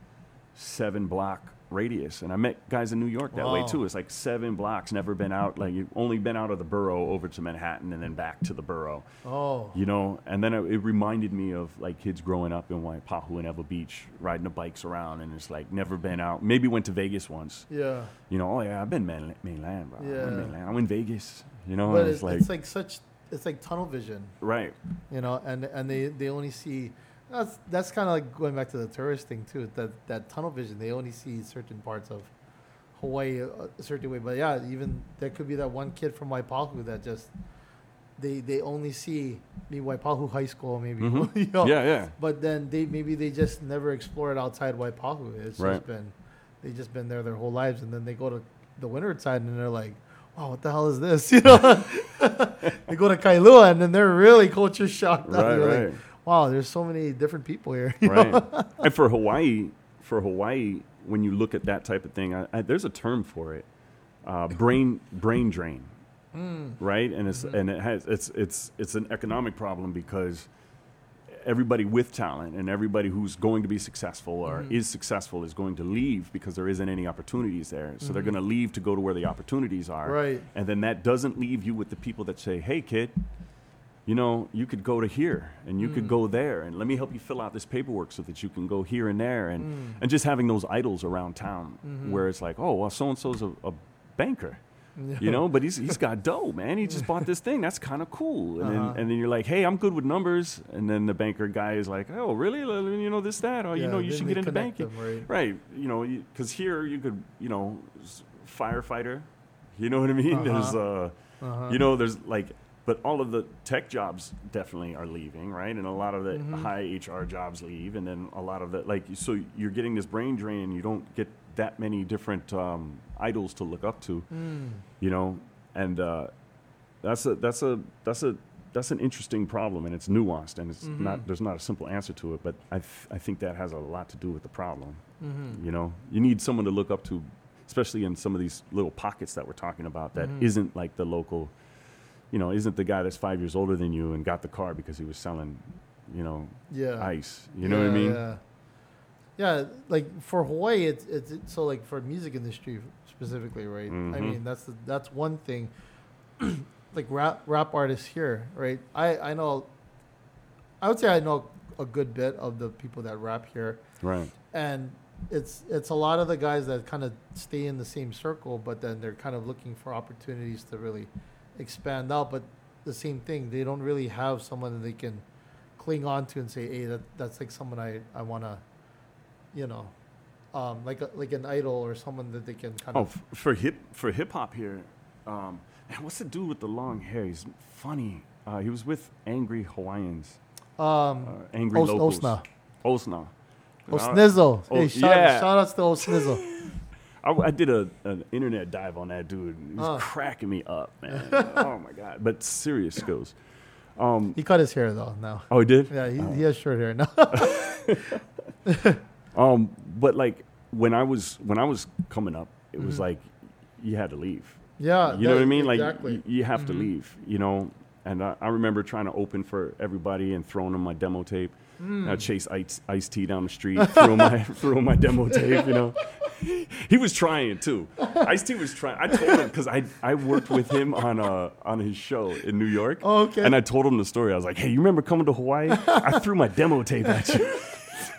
seven 0.55 1.07
block 1.07 1.53
radius. 1.73 2.23
And 2.23 2.33
I 2.33 2.37
met 2.37 2.69
guys 2.69 2.93
in 2.93 3.01
New 3.01 3.07
York 3.07 3.35
that 3.35 3.47
way 3.47 3.65
too. 3.67 3.85
It's 3.85 3.95
like 3.95 4.11
seven 4.11 4.55
blocks, 4.55 4.93
never 4.93 5.15
been 5.15 5.33
out. 5.33 5.59
Like 5.59 5.73
you've 5.73 5.89
only 5.97 6.19
been 6.19 6.37
out 6.37 6.51
of 6.51 6.59
the 6.59 6.65
borough 6.65 7.11
over 7.11 7.29
to 7.29 7.41
Manhattan 7.41 7.93
and 7.93 8.03
then 8.03 8.15
back 8.15 8.41
to 8.41 8.55
the 8.55 8.63
borough. 8.63 9.03
Oh. 9.25 9.71
You 9.75 9.87
know, 9.87 10.21
and 10.27 10.43
then 10.43 10.53
it, 10.53 10.65
it 10.71 10.79
reminded 10.79 11.33
me 11.33 11.55
of 11.55 11.71
like 11.81 11.99
kids 11.99 12.21
growing 12.21 12.53
up 12.53 12.71
in 12.71 12.83
Waipahu 12.83 13.31
and 13.31 13.45
Ewa 13.45 13.65
Beach, 13.65 14.05
riding 14.21 14.45
the 14.45 14.51
bikes 14.51 14.85
around, 14.85 15.23
and 15.23 15.35
it's 15.35 15.51
like 15.51 15.73
never 15.73 15.97
been 15.97 16.21
out. 16.21 16.43
Maybe 16.43 16.69
went 16.69 16.87
to 16.87 16.93
Vegas 16.93 17.29
once. 17.31 17.67
Yeah. 17.71 18.05
You 18.29 18.39
know, 18.39 18.59
oh 18.59 18.61
yeah, 18.61 18.83
I've 18.83 18.91
been 18.91 19.07
main, 19.07 19.35
mainland, 19.43 19.91
bro. 19.91 20.01
Yeah. 20.03 20.25
I'm 20.25 20.37
mainland. 20.37 20.69
I'm 20.69 20.77
in 20.77 20.87
Vegas. 20.87 21.45
You 21.67 21.77
know, 21.77 21.93
But 21.93 22.07
it's, 22.07 22.15
it's 22.15 22.23
like, 22.23 22.41
it's 22.41 22.49
like 22.49 22.67
such 22.67 22.99
it's 23.31 23.47
like 23.47 23.63
tunnel 23.63 23.87
vision, 23.87 24.23
right, 24.41 24.75
you 25.11 25.21
know, 25.21 25.41
and 25.47 25.65
and 25.65 25.89
they 25.89 26.09
they 26.09 26.29
only 26.29 26.51
see 26.51 26.93
that's 27.33 27.59
that's 27.71 27.91
kind 27.91 28.09
of 28.09 28.13
like 28.13 28.35
going 28.37 28.55
back 28.55 28.69
to 28.71 28.79
the 28.79 28.87
tourist 28.87 29.29
thing 29.29 29.45
too. 29.51 29.71
That 29.75 29.91
that 30.07 30.29
tunnel 30.29 30.51
vision, 30.51 30.79
they 30.79 30.93
only 30.93 31.11
see 31.13 31.43
certain 31.43 31.79
parts 31.79 32.11
of 32.11 32.23
Hawaii 33.01 33.41
a, 33.41 33.49
a 33.79 33.83
certain 33.83 34.11
way. 34.11 34.19
But 34.19 34.37
yeah, 34.37 34.61
even 34.71 35.03
there 35.19 35.31
could 35.31 35.49
be 35.49 35.57
that 35.57 35.71
one 35.71 35.93
kid 35.93 36.15
from 36.15 36.29
Waipahu 36.31 36.85
that 36.85 37.03
just 37.03 37.29
they 38.19 38.41
they 38.41 38.61
only 38.61 38.93
see 38.93 39.41
the 39.71 39.81
Waipahu 39.81 40.31
High 40.31 40.47
School 40.47 40.79
maybe, 40.79 41.03
Mhm. 41.03 41.35
you 41.47 41.51
know. 41.53 41.67
yeah, 41.67 41.83
yeah, 41.85 42.09
But 42.21 42.41
then 42.43 42.69
they 42.71 42.87
maybe 42.87 43.15
they 43.15 43.31
just 43.31 43.63
never 43.63 43.93
explored 43.93 44.39
outside 44.39 44.77
Waipahu. 44.79 45.35
It's 45.47 45.59
Right. 45.59 45.75
just 45.75 45.87
been 45.87 46.13
they 46.63 46.71
just 46.71 46.93
been 46.95 47.09
there 47.09 47.23
their 47.23 47.35
whole 47.35 47.51
lives, 47.53 47.83
and 47.83 47.93
then 47.93 48.05
they 48.05 48.15
go 48.15 48.31
to 48.31 48.41
the 48.81 48.87
winter 48.89 49.17
side 49.19 49.43
and 49.43 49.59
they're 49.59 49.69
like, 49.69 49.95
"Wow, 50.37 50.51
what 50.51 50.63
the 50.63 50.71
hell 50.71 50.89
is 50.89 51.01
this?" 51.01 51.33
You 51.33 51.41
know. 51.41 51.59
they 52.87 52.95
go 52.97 53.09
to 53.09 53.17
Kailua 53.17 53.71
and 53.73 53.81
then 53.83 53.91
they're 53.91 54.15
really 54.15 54.49
culture 54.49 54.87
shocked. 54.87 55.29
right, 55.31 55.57
right. 55.57 55.85
Like, 55.91 55.95
wow, 56.25 56.49
there's 56.49 56.69
so 56.69 56.85
many 56.85 57.13
different 57.13 57.45
people 57.45 57.73
here. 57.73 57.95
right. 58.03 58.43
and 58.79 58.95
for 58.95 59.09
Hawaii, 59.09 59.71
for 60.01 60.21
Hawaii, 60.21 60.81
when 61.07 61.25
you 61.25 61.33
look 61.33 61.55
at 61.55 61.65
that 61.67 61.85
type 61.85 62.05
of 62.05 62.13
thing, 62.13 62.35
I, 62.35 62.47
I, 62.53 62.63
there's 62.63 62.85
a 62.85 62.91
term 62.91 63.25
for 63.25 63.55
it, 63.55 63.65
uh, 64.27 64.49
brain 64.49 65.01
brain 65.13 65.51
drain, 65.51 65.85
Mm. 66.35 66.73
right? 66.81 67.11
And 67.13 67.29
it's 67.29 67.45
and 67.45 67.69
it 67.69 67.81
has 67.81 68.07
it's 68.07 68.31
it's 68.31 68.73
it's 68.79 68.95
an 68.95 69.07
economic 69.11 69.55
problem 69.57 69.93
because 69.93 70.49
everybody 71.45 71.85
with 71.85 72.13
talent 72.13 72.55
and 72.55 72.71
everybody 72.71 73.09
who's 73.09 73.35
going 73.37 73.63
to 73.63 73.69
be 73.69 73.77
successful 73.79 74.35
or 74.35 74.65
is 74.71 74.89
successful 74.89 75.43
is 75.43 75.53
going 75.53 75.75
to 75.77 75.83
leave 75.83 76.33
because 76.33 76.55
there 76.55 76.69
isn't 76.69 76.89
any 76.89 77.05
opportunities 77.07 77.69
there. 77.71 77.95
So 77.99 78.13
they're 78.13 78.23
going 78.23 78.35
to 78.37 78.41
leave 78.41 78.73
to 78.75 78.81
go 78.81 78.95
to 78.95 79.01
where 79.01 79.13
the 79.13 79.25
opportunities 79.27 79.91
are. 79.91 80.09
Right. 80.11 80.41
And 80.55 80.67
then 80.69 80.81
that 80.83 81.03
doesn't 81.03 81.39
leave 81.39 81.65
you 81.65 81.75
with 81.75 81.91
the 81.91 81.97
people 81.97 82.25
that 82.27 82.39
say, 82.39 82.61
"Hey, 82.61 82.81
kid." 82.81 83.11
You 84.05 84.17
know, 84.17 84.49
you 84.53 84.67
could 84.67 84.83
go 84.83 85.01
to 85.01 85.07
here 85.07 85.53
and 85.65 85.81
you 85.81 85.89
could 85.89 86.09
go 86.09 86.27
there, 86.27 86.63
and 86.63 86.77
let 86.77 86.89
me 86.89 86.97
help 86.97 87.13
you 87.15 87.21
fill 87.21 87.41
out 87.41 87.53
this 87.53 87.65
paperwork 87.65 88.11
so 88.11 88.23
that 88.23 88.43
you 88.43 88.49
can 88.49 88.67
go 88.67 88.83
here 88.83 89.09
and 89.09 89.21
there, 89.21 89.51
and, 89.51 89.95
and 90.01 90.11
just 90.11 90.25
having 90.25 90.49
those 90.49 90.65
idols 90.69 91.05
around 91.05 91.37
town, 91.37 91.79
where 92.11 92.27
it's 92.29 92.43
like, 92.43 92.59
oh, 92.59 92.73
well, 92.75 92.91
so 92.91 93.09
and 93.11 93.17
so's 93.19 93.43
a, 93.43 93.53
a 93.63 93.73
banker, 94.17 94.59
you 95.21 95.31
know, 95.31 95.49
but 95.49 95.63
he's 95.63 95.77
he's 95.77 95.97
got 95.97 96.23
dough, 96.31 96.51
man. 96.53 96.79
He 96.79 96.87
just 96.89 97.07
bought 97.07 97.25
this 97.27 97.39
thing. 97.39 97.61
That's 97.61 97.79
kind 97.79 98.03
of 98.03 98.11
cool. 98.11 98.61
And 98.61 98.77
Uh-huh. 98.77 98.87
then 98.93 99.01
and 99.03 99.11
then 99.11 99.19
you're 99.19 99.29
like, 99.29 99.47
hey, 99.47 99.63
I'm 99.65 99.77
good 99.77 99.93
with 99.95 100.05
numbers. 100.05 100.61
And 100.73 100.91
then 100.91 101.07
the 101.07 101.15
banker 101.15 101.47
guy 101.47 101.75
is 101.75 101.87
like, 101.87 102.09
oh, 102.11 102.33
really? 102.33 102.59
You 103.05 103.09
know 103.09 103.21
this 103.21 103.39
that? 103.41 103.67
Oh, 103.67 103.75
you 103.75 103.87
know 103.87 104.01
you 104.01 104.13
should 104.13 104.27
get 104.27 104.37
into 104.37 104.51
banking, 104.53 104.89
them, 104.89 104.99
right. 104.99 105.25
right? 105.29 105.55
You 105.77 105.87
know, 105.89 106.03
because 106.33 106.51
here 106.51 106.85
you 106.85 106.99
could, 106.99 107.23
you 107.39 107.49
know, 107.49 107.79
firefighter. 108.47 109.23
You 109.79 109.91
know 109.91 110.01
what 110.01 110.11
I 110.11 110.15
mean? 110.15 110.43
There's 110.49 110.75
uh, 110.75 111.11
Uh-huh. 111.41 111.69
you 111.73 111.79
know, 111.79 111.95
there's 111.97 112.19
like. 112.27 112.47
But 112.85 112.99
all 113.05 113.21
of 113.21 113.31
the 113.31 113.45
tech 113.65 113.89
jobs 113.89 114.33
definitely 114.51 114.97
are 114.97 115.07
leaving, 115.07 115.53
right? 115.53 115.75
And 115.75 115.87
a 115.87 115.91
lot 115.91 116.15
of 116.15 116.25
the 116.25 116.33
Mm-hmm. 116.33 116.55
high 116.55 116.83
HR 117.01 117.25
jobs 117.25 117.63
leave, 117.63 117.95
and 117.95 118.07
then 118.07 118.29
a 118.33 118.41
lot 118.43 118.61
of 118.63 118.73
the 118.73 118.83
like. 118.83 119.05
So 119.15 119.39
you're 119.57 119.71
getting 119.71 119.95
this 119.95 120.07
brain 120.07 120.35
drain, 120.37 120.65
and 120.65 120.75
you 120.75 120.83
don't 120.83 121.05
get 121.15 121.29
that 121.57 121.79
many 121.79 122.03
different 122.03 122.53
um, 122.53 122.99
idols 123.21 123.55
to 123.55 123.65
look 123.65 123.85
up 123.85 124.01
to 124.01 124.23
Mm. 124.33 124.71
you 125.01 125.11
know 125.11 125.39
and 125.75 126.01
uh, 126.01 126.27
that's 127.03 127.27
a 127.27 127.35
that's 127.37 127.63
a 127.63 127.79
that's 128.05 128.23
a 128.23 128.35
that's 128.73 128.91
an 128.91 128.99
interesting 129.01 129.47
problem 129.47 129.85
and 129.85 129.95
it's 129.95 130.09
nuanced 130.09 130.59
and 130.59 130.71
it's 130.71 130.85
Mm-hmm. 130.85 131.05
not 131.05 131.27
there's 131.27 131.43
not 131.43 131.55
a 131.57 131.61
simple 131.61 131.87
answer 131.89 132.15
to 132.15 132.33
it 132.35 132.41
but 132.43 132.55
I, 132.71 132.79
th- 132.79 133.07
I 133.11 133.19
think 133.19 133.39
that 133.41 133.55
has 133.57 133.73
a 133.73 133.77
lot 133.79 134.09
to 134.11 134.17
do 134.17 134.31
with 134.31 134.43
the 134.43 134.49
problem 134.49 134.97
Mhm. 135.23 135.63
you 135.65 135.71
know 135.73 135.93
you 136.11 136.21
need 136.21 136.41
someone 136.41 136.65
to 136.65 136.71
look 136.71 136.91
up 136.91 137.05
to 137.05 137.23
especially 137.67 138.05
in 138.05 138.17
some 138.17 138.35
of 138.35 138.41
these 138.41 138.63
little 138.73 138.91
pockets 138.91 139.35
that 139.35 139.47
we're 139.47 139.53
talking 139.53 139.85
about 139.87 140.15
that 140.15 140.29
Mhm. 140.31 140.43
not 140.43 140.75
like 140.75 140.97
the 140.97 141.05
local 141.05 141.51
you 142.33 142.39
know 142.41 142.51
isn't 142.51 142.75
the 142.77 142.83
guy 142.85 143.03
that's 143.05 143.17
five 143.17 143.39
years 143.39 143.55
older 143.55 143.77
than 143.77 143.93
you 143.93 144.15
and 144.15 144.25
got 144.25 144.43
the 144.43 144.49
car 144.49 144.75
because 144.75 144.99
he 144.99 145.05
was 145.05 145.17
selling 145.17 145.57
you 146.15 146.25
know 146.25 146.49
Yeah. 146.73 147.05
ice 147.05 147.47
you 147.57 147.69
know 147.69 147.79
what 147.79 147.87
i 147.87 147.91
mean 147.91 148.13
Yeah. 148.15 148.37
Yeah, 149.39 149.65
like 149.89 150.07
for 150.23 150.45
Hawaii, 150.45 150.85
it's, 150.85 151.07
it's 151.07 151.31
it's 151.31 151.53
so 151.55 151.65
like 151.65 151.87
for 151.87 152.03
music 152.03 152.35
industry 152.35 152.81
specifically, 153.09 153.67
right? 153.67 153.89
I 153.91 153.91
Mhm. 154.21 154.21
mean, 154.21 154.45
that's 154.45 154.65
the, 154.65 154.75
that's 154.85 155.11
one 155.11 155.39
thing. 155.39 155.71
like 156.95 157.07
rap 157.09 157.41
rap 157.47 157.75
artists 157.75 158.07
here, 158.07 158.47
right? 158.55 158.79
I 158.95 159.19
I 159.31 159.35
know. 159.35 159.65
I 160.83 160.89
would 160.89 160.99
say 160.99 161.09
I 161.09 161.21
know 161.21 161.47
a 161.79 161.87
good 161.87 162.13
bit 162.13 162.37
of 162.37 162.59
the 162.59 162.69
people 162.69 163.03
that 163.05 163.17
rap 163.17 163.47
here, 163.55 163.79
right 164.03 164.31
and 164.53 164.91
it's 165.31 165.63
it's 165.71 165.89
a 165.89 165.95
lot 165.95 166.19
of 166.19 166.29
the 166.29 166.37
guys 166.37 166.67
that 166.67 166.85
kind 166.87 167.03
of 167.03 167.13
stay 167.35 167.67
in 167.67 167.79
the 167.79 167.87
same 167.87 168.13
circle, 168.13 168.59
but 168.59 168.83
then 168.83 169.01
they're 169.01 169.15
kind 169.15 169.35
of 169.35 169.47
looking 169.47 169.75
for 169.75 169.95
opportunities 169.95 170.63
to 170.65 170.77
really 170.77 171.07
expand 171.59 172.11
out. 172.13 172.31
But 172.31 172.43
the 172.85 172.93
same 172.95 173.21
thing, 173.21 173.51
they 173.51 173.65
don't 173.65 173.83
really 173.83 174.09
have 174.09 174.43
someone 174.43 174.73
that 174.75 174.85
they 174.85 174.93
can 174.93 175.21
cling 175.79 176.05
on 176.05 176.27
to 176.27 176.41
and 176.41 176.51
say, 176.51 176.69
"Hey, 176.69 176.85
that 176.87 177.01
that's 177.17 177.41
like 177.41 177.51
someone 177.51 177.79
I 177.79 178.01
I 178.15 178.23
want 178.23 178.45
to, 178.45 178.59
you 179.55 179.67
know, 179.67 179.87
um, 180.55 180.85
like 180.85 181.01
a, 181.01 181.11
like 181.15 181.33
an 181.33 181.45
idol 181.47 181.75
or 181.75 181.95
someone 181.95 182.31
that 182.33 182.47
they 182.47 182.55
can 182.55 182.73
kind 182.75 182.97
Oh, 182.97 183.01
of." 183.03 183.17
f- 183.33 183.39
for 183.39 183.55
hip 183.55 183.75
for 183.93 184.13
hip 184.13 184.33
hop 184.33 184.55
here, 184.55 184.81
um, 185.27 185.61
man, 185.91 186.03
what's 186.03 186.19
the 186.19 186.25
dude 186.25 186.49
with 186.49 186.61
the 186.61 186.69
long 186.69 187.01
hair? 187.01 187.25
He's 187.25 187.47
funny. 187.75 188.23
Uh, 188.47 188.59
he 188.59 188.71
was 188.71 188.85
with 188.85 189.09
Angry 189.27 189.63
Hawaiians, 189.63 190.39
Um, 190.79 190.87
uh, 191.29 191.31
Angry 191.55 191.81
Os- 191.81 191.89
Locals. 191.89 192.19
Osna, 192.21 192.43
Osna. 192.85 193.27
Osnizzle. 193.91 194.63
Oh, 194.71 194.77
hey, 194.77 194.89
shout, 194.89 195.11
yeah. 195.17 195.41
shout 195.41 195.59
outs 195.59 195.73
to 195.75 195.81
Osnizzle. 195.83 196.71
I, 197.25 197.31
I 197.33 197.51
did 197.51 197.71
a, 197.71 197.89
an 198.05 198.25
internet 198.33 198.71
dive 198.71 198.97
on 198.99 199.09
that 199.09 199.29
dude. 199.29 199.57
He 199.71 199.75
was 199.75 200.03
cracking 200.03 200.49
me 200.49 200.63
up, 200.67 200.91
man. 201.03 201.29
oh 201.33 201.79
my 201.79 201.93
god! 201.93 202.19
But 202.23 202.43
serious 202.43 202.97
skills. 202.97 203.35
Um, 203.99 204.33
he 204.35 204.43
cut 204.43 204.59
his 204.61 204.73
hair 204.73 204.93
though 204.93 205.15
now. 205.21 205.43
oh, 205.51 205.61
he 205.61 205.67
did. 205.67 205.89
Yeah, 205.93 206.09
he, 206.09 206.21
he 206.37 206.43
has 206.43 206.57
short 206.57 206.79
hair 206.79 206.95
now. 206.95 207.09
Um, 209.37 209.71
but 209.99 210.15
like 210.15 210.45
when 210.73 210.93
I 210.93 211.03
was 211.05 211.39
when 211.45 211.57
I 211.59 211.65
was 211.65 211.87
coming 212.11 212.37
up, 212.37 212.49
it 212.73 212.81
was 212.85 212.97
Mhm. 212.97 213.01
like 213.01 213.19
you 213.83 213.97
had 213.97 214.11
to 214.11 214.17
leave. 214.17 214.45
yeah, 214.79 215.15
you 215.15 215.23
know 215.23 215.31
that- 215.31 215.35
what 215.37 215.43
I 215.43 215.47
mean? 215.47 215.71
Exactly. 215.71 216.13
Like 216.17 216.25
y- 216.27 216.33
you 216.33 216.45
have 216.45 216.67
to 216.67 216.73
Mhm. 216.75 216.79
leave. 216.79 217.17
You 217.27 217.39
know. 217.39 217.71
And 218.05 218.23
I, 218.23 218.35
I 218.41 218.49
remember 218.49 218.83
trying 218.83 219.05
to 219.07 219.13
open 219.13 219.45
for 219.45 219.75
everybody 219.79 220.35
and 220.35 220.45
throwing 220.45 220.73
them 220.73 220.81
my 220.83 220.93
demo 220.93 221.23
tape. 221.23 221.53
Mm. 221.81 222.11
I 222.11 222.17
chase 222.17 222.49
Ice, 222.51 222.81
Ice 222.89 223.09
T 223.09 223.27
down 223.27 223.45
the 223.45 223.49
street, 223.49 223.81
throw 223.91 224.17
my 224.17 224.43
throw 224.61 224.81
my 224.81 224.97
demo 224.97 225.29
tape. 225.29 225.67
You 225.67 225.73
know, 225.73 225.95
he 226.89 226.97
was 226.97 227.13
trying 227.13 227.59
too. 227.59 227.87
Ice 228.17 228.43
T 228.43 228.55
was 228.55 228.75
trying. 228.75 228.97
I 229.01 229.07
told 229.07 229.39
him 229.41 229.49
because 229.49 229.67
I 229.69 229.85
I 230.03 230.15
worked 230.15 230.51
with 230.51 230.71
him 230.71 230.95
on 230.95 231.21
uh 231.21 231.51
on 231.63 231.79
his 231.79 231.97
show 231.97 232.31
in 232.33 232.59
New 232.59 232.67
York. 232.67 233.01
Oh, 233.03 233.23
okay. 233.23 233.43
And 233.45 233.55
I 233.55 233.61
told 233.61 233.87
him 233.87 233.99
the 233.99 234.05
story. 234.05 234.33
I 234.33 234.37
was 234.37 234.45
like, 234.45 234.59
"Hey, 234.59 234.71
you 234.71 234.79
remember 234.79 235.03
coming 235.03 235.27
to 235.27 235.33
Hawaii? 235.33 235.71
I 235.87 236.19
threw 236.19 236.35
my 236.35 236.49
demo 236.49 236.83
tape 236.83 237.07
at 237.09 237.29
you. 237.29 237.47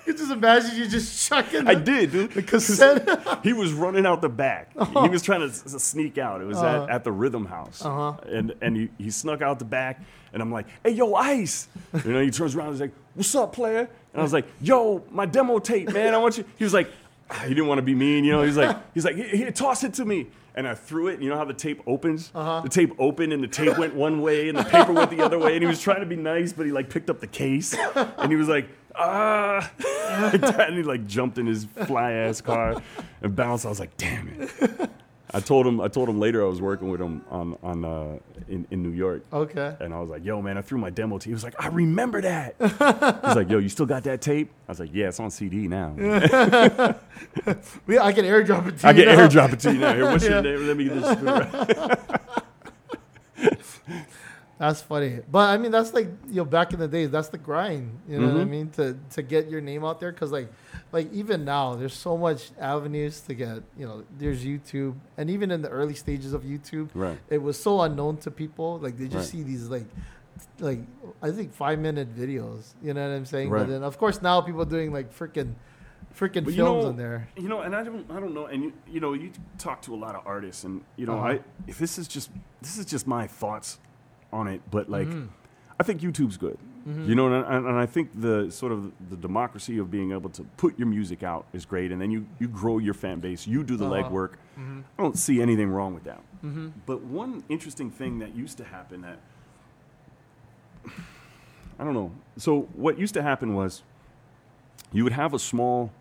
You 0.05 0.13
just 0.13 0.31
imagine 0.33 0.75
you 0.75 0.85
just 0.89 1.29
chucking 1.29 1.65
I 1.65 1.75
did, 1.75 2.11
dude. 2.11 2.31
the 2.31 2.43
cassette. 2.43 3.07
He 3.41 3.53
was 3.53 3.71
running 3.71 4.05
out 4.05 4.21
the 4.21 4.27
back. 4.27 4.69
He 4.73 5.07
was 5.07 5.21
trying 5.21 5.39
to 5.39 5.45
s- 5.47 5.63
s- 5.73 5.81
sneak 5.81 6.17
out. 6.17 6.41
It 6.41 6.45
was 6.45 6.57
Uh-huh. 6.57 6.83
at, 6.83 6.89
at 6.89 7.03
the 7.05 7.11
Rhythm 7.13 7.45
House, 7.45 7.83
Uh-huh. 7.85 8.17
and 8.29 8.53
and 8.61 8.75
he, 8.75 8.89
he 8.97 9.09
snuck 9.09 9.41
out 9.41 9.59
the 9.59 9.65
back. 9.65 10.01
And 10.33 10.41
I'm 10.41 10.51
like, 10.51 10.65
"Hey, 10.83 10.91
yo, 10.91 11.13
Ice!" 11.13 11.69
You 12.05 12.11
know, 12.11 12.21
he 12.21 12.31
turns 12.31 12.53
around. 12.53 12.67
and 12.67 12.75
He's 12.75 12.81
like, 12.81 12.91
"What's 13.13 13.33
up, 13.33 13.53
player?" 13.53 13.79
And 14.11 14.19
I 14.19 14.21
was 14.23 14.33
like, 14.33 14.45
"Yo, 14.59 15.03
my 15.09 15.25
demo 15.25 15.59
tape, 15.59 15.93
man. 15.93 16.13
I 16.13 16.17
want 16.17 16.37
you." 16.37 16.43
He 16.57 16.65
was 16.65 16.73
like, 16.73 16.91
he 17.43 17.49
didn't 17.49 17.67
want 17.67 17.79
to 17.79 17.83
be 17.83 17.95
mean, 17.95 18.23
you 18.23 18.31
know. 18.31 18.43
He's 18.43 18.57
like, 18.57 18.77
he's 18.93 19.05
like, 19.05 19.15
"Here, 19.15 19.51
toss 19.51 19.83
it 19.83 19.93
to 19.95 20.05
me." 20.05 20.27
And 20.55 20.67
I 20.67 20.75
threw 20.75 21.07
it. 21.07 21.19
You 21.19 21.29
know 21.29 21.37
how 21.37 21.45
the 21.45 21.53
tape 21.53 21.81
opens? 21.87 22.31
Uh-huh. 22.35 22.61
The 22.61 22.69
tape 22.69 22.93
opened, 22.99 23.33
and 23.33 23.43
the 23.43 23.47
tape 23.47 23.75
went 23.77 23.95
one 23.95 24.21
way, 24.21 24.49
and 24.49 24.57
the 24.57 24.63
paper 24.63 24.93
went 24.93 25.09
the 25.09 25.21
other 25.21 25.39
way. 25.39 25.53
And 25.53 25.63
he 25.63 25.67
was 25.67 25.81
trying 25.81 26.01
to 26.01 26.05
be 26.05 26.15
nice, 26.15 26.53
but 26.53 26.67
he 26.67 26.71
like 26.71 26.91
picked 26.91 27.09
up 27.09 27.19
the 27.19 27.27
case, 27.27 27.75
and 27.95 28.31
he 28.31 28.35
was 28.35 28.47
like, 28.47 28.67
"Ah!" 28.95 29.71
and 30.59 30.75
he 30.75 30.83
like 30.83 31.07
jumped 31.07 31.39
in 31.39 31.47
his 31.47 31.65
fly 31.87 32.11
ass 32.11 32.39
car 32.41 32.81
and 33.21 33.35
bounced. 33.35 33.65
I 33.65 33.69
was 33.69 33.79
like, 33.79 33.97
"Damn 33.97 34.27
it!" 34.27 34.91
I 35.35 35.39
told 35.39 35.65
him. 35.65 35.81
I 35.81 35.87
told 35.87 36.07
him 36.09 36.19
later 36.19 36.43
I 36.43 36.47
was 36.47 36.61
working 36.61 36.89
with 36.89 37.01
him 37.01 37.23
on 37.31 37.57
on 37.63 37.83
uh, 37.83 38.19
in 38.47 38.67
in 38.69 38.83
New 38.83 38.91
York, 38.91 39.23
okay. 39.33 39.75
and 39.79 39.93
I 39.93 39.99
was 39.99 40.09
like, 40.09 40.23
"Yo, 40.23 40.41
man, 40.41 40.57
I 40.57 40.61
threw 40.61 40.77
my 40.77 40.89
demo 40.91 41.17
tape." 41.17 41.29
He 41.29 41.33
was 41.33 41.43
like, 41.43 41.55
"I 41.59 41.67
remember 41.69 42.21
that." 42.21 42.55
He's 42.59 43.35
like, 43.35 43.49
"Yo, 43.49 43.57
you 43.57 43.69
still 43.69 43.87
got 43.87 44.03
that 44.03 44.21
tape?" 44.21 44.51
I 44.67 44.71
was 44.71 44.79
like, 44.79 44.91
"Yeah, 44.93 45.07
it's 45.07 45.19
on 45.19 45.31
CD 45.31 45.67
now. 45.67 45.95
I 45.97 46.95
can 47.45 48.25
airdrop 48.25 48.67
it 48.67 48.77
to 48.79 48.87
I 48.87 48.91
you. 48.91 49.03
can 49.03 49.15
now. 49.15 49.27
airdrop 49.27 49.53
it 49.53 49.59
to 49.61 49.73
you 49.73 49.79
now. 49.79 49.93
Here, 49.95 50.05
what's 50.05 50.23
Yeah. 50.23 50.41
your 50.41 50.41
name? 50.43 50.67
Let 50.67 50.77
me 50.77 50.85
just." 50.89 51.19
That's 54.65 54.81
funny, 54.81 55.19
but 55.29 55.49
I 55.49 55.57
mean 55.57 55.71
that's 55.71 55.93
like 55.93 56.07
you 56.29 56.35
know 56.35 56.45
back 56.45 56.71
in 56.71 56.79
the 56.79 56.87
days. 56.87 57.09
That's 57.11 57.27
the 57.27 57.37
grind. 57.37 57.99
You 58.07 58.17
know 58.19 58.27
what 58.27 58.37
I 58.37 58.45
Mhm. 58.45 58.49
mean 58.49 58.69
to 58.77 58.97
to 59.15 59.21
get 59.21 59.49
your 59.49 59.59
name 59.59 59.83
out 59.83 59.99
there 59.99 60.13
because 60.13 60.31
like 60.31 60.49
like 60.93 61.11
even 61.11 61.43
now, 61.43 61.75
there's 61.75 61.93
so 61.93 62.15
much 62.17 62.51
avenues 62.57 63.19
to 63.27 63.33
get. 63.33 63.57
You 63.77 63.85
know, 63.87 64.03
there's 64.17 64.45
YouTube, 64.45 64.95
and 65.17 65.29
even 65.29 65.51
in 65.51 65.61
the 65.61 65.67
early 65.69 65.95
stages 65.95 66.31
of 66.31 66.43
YouTube, 66.43 66.87
Right. 66.93 67.19
it 67.29 67.41
was 67.41 67.61
so 67.61 67.81
unknown 67.81 68.15
to 68.25 68.31
people. 68.31 68.79
Like 68.79 68.95
they 68.97 69.05
just 69.09 69.15
Right. 69.15 69.25
see 69.25 69.43
these 69.43 69.67
like, 69.67 69.87
like 70.59 70.79
I 71.21 71.31
think 71.31 71.51
five 71.51 71.79
minute 71.79 72.15
videos. 72.15 72.73
You 72.81 72.93
know 72.93 73.05
what 73.05 73.13
I'm 73.17 73.25
saying? 73.25 73.49
Right. 73.49 73.59
But 73.65 73.67
then 73.69 73.83
of 73.83 73.97
course 73.97 74.21
now 74.21 74.39
people 74.39 74.61
are 74.61 74.65
doing 74.77 74.93
like 74.93 75.11
freaking, 75.13 75.55
freaking 76.15 76.45
films 76.45 76.57
know- 76.85 76.89
in 76.91 76.95
there. 76.95 77.27
You 77.35 77.49
know, 77.49 77.59
and 77.65 77.75
I 77.75 77.83
don't, 77.83 78.09
I 78.09 78.17
don't 78.21 78.33
know, 78.33 78.45
and 78.45 78.63
you, 78.63 78.73
you 78.87 78.99
know, 79.01 79.11
you 79.11 79.31
talk 79.57 79.81
to 79.81 79.93
a 79.93 79.99
lot 80.05 80.15
of 80.15 80.21
artists, 80.25 80.63
and 80.63 80.81
you 80.95 81.05
know, 81.05 81.17
Uh-huh. 81.17 81.27
I, 81.33 81.39
if 81.67 81.77
this 81.79 81.97
is 81.97 82.07
just, 82.07 82.29
this 82.61 82.77
is 82.77 82.85
just 82.85 83.07
my 83.07 83.27
thoughts 83.27 83.79
on 84.33 84.47
it, 84.47 84.61
but 84.71 84.89
like, 84.89 85.07
Mhm. 85.07 85.27
I 85.79 85.83
think 85.83 86.01
YouTube's 86.01 86.37
good. 86.37 86.57
Mhm. 86.87 87.07
You 87.07 87.15
know, 87.15 87.27
and, 87.33 87.45
and, 87.45 87.65
and 87.67 87.77
I 87.77 87.85
think 87.85 88.09
the 88.19 88.49
sort 88.51 88.71
of 88.73 88.91
the 89.09 89.15
democracy 89.15 89.77
of 89.77 89.89
being 89.89 90.11
able 90.11 90.29
to 90.31 90.43
put 90.57 90.77
your 90.77 90.87
music 90.87 91.23
out 91.23 91.45
is 91.53 91.65
great, 91.65 91.91
and 91.91 92.01
then 92.01 92.11
you 92.11 92.25
you 92.39 92.47
grow 92.47 92.77
your 92.79 92.93
fan 92.93 93.19
base, 93.19 93.47
you 93.47 93.63
do 93.63 93.77
the 93.77 93.85
Uh-huh. 93.85 93.95
legwork. 94.09 94.31
Mhm. 94.59 94.83
I 94.97 95.01
don't 95.01 95.17
see 95.17 95.41
anything 95.41 95.69
wrong 95.71 95.93
with 95.93 96.03
that. 96.03 96.21
Mhm. 96.43 96.71
But 96.85 97.01
one 97.03 97.43
interesting 97.49 97.89
thing 97.89 98.19
that 98.19 98.35
used 98.35 98.57
to 98.57 98.63
happen 98.65 99.01
that 99.01 99.19
I 101.79 101.83
don't 101.83 101.93
know. 101.93 102.11
So 102.37 102.63
what 102.75 102.99
used 102.99 103.13
to 103.15 103.21
happen 103.23 103.53
was 103.55 103.83
you 104.91 105.03
would 105.03 105.13
have 105.13 105.33
a 105.33 105.39
small 105.39 105.91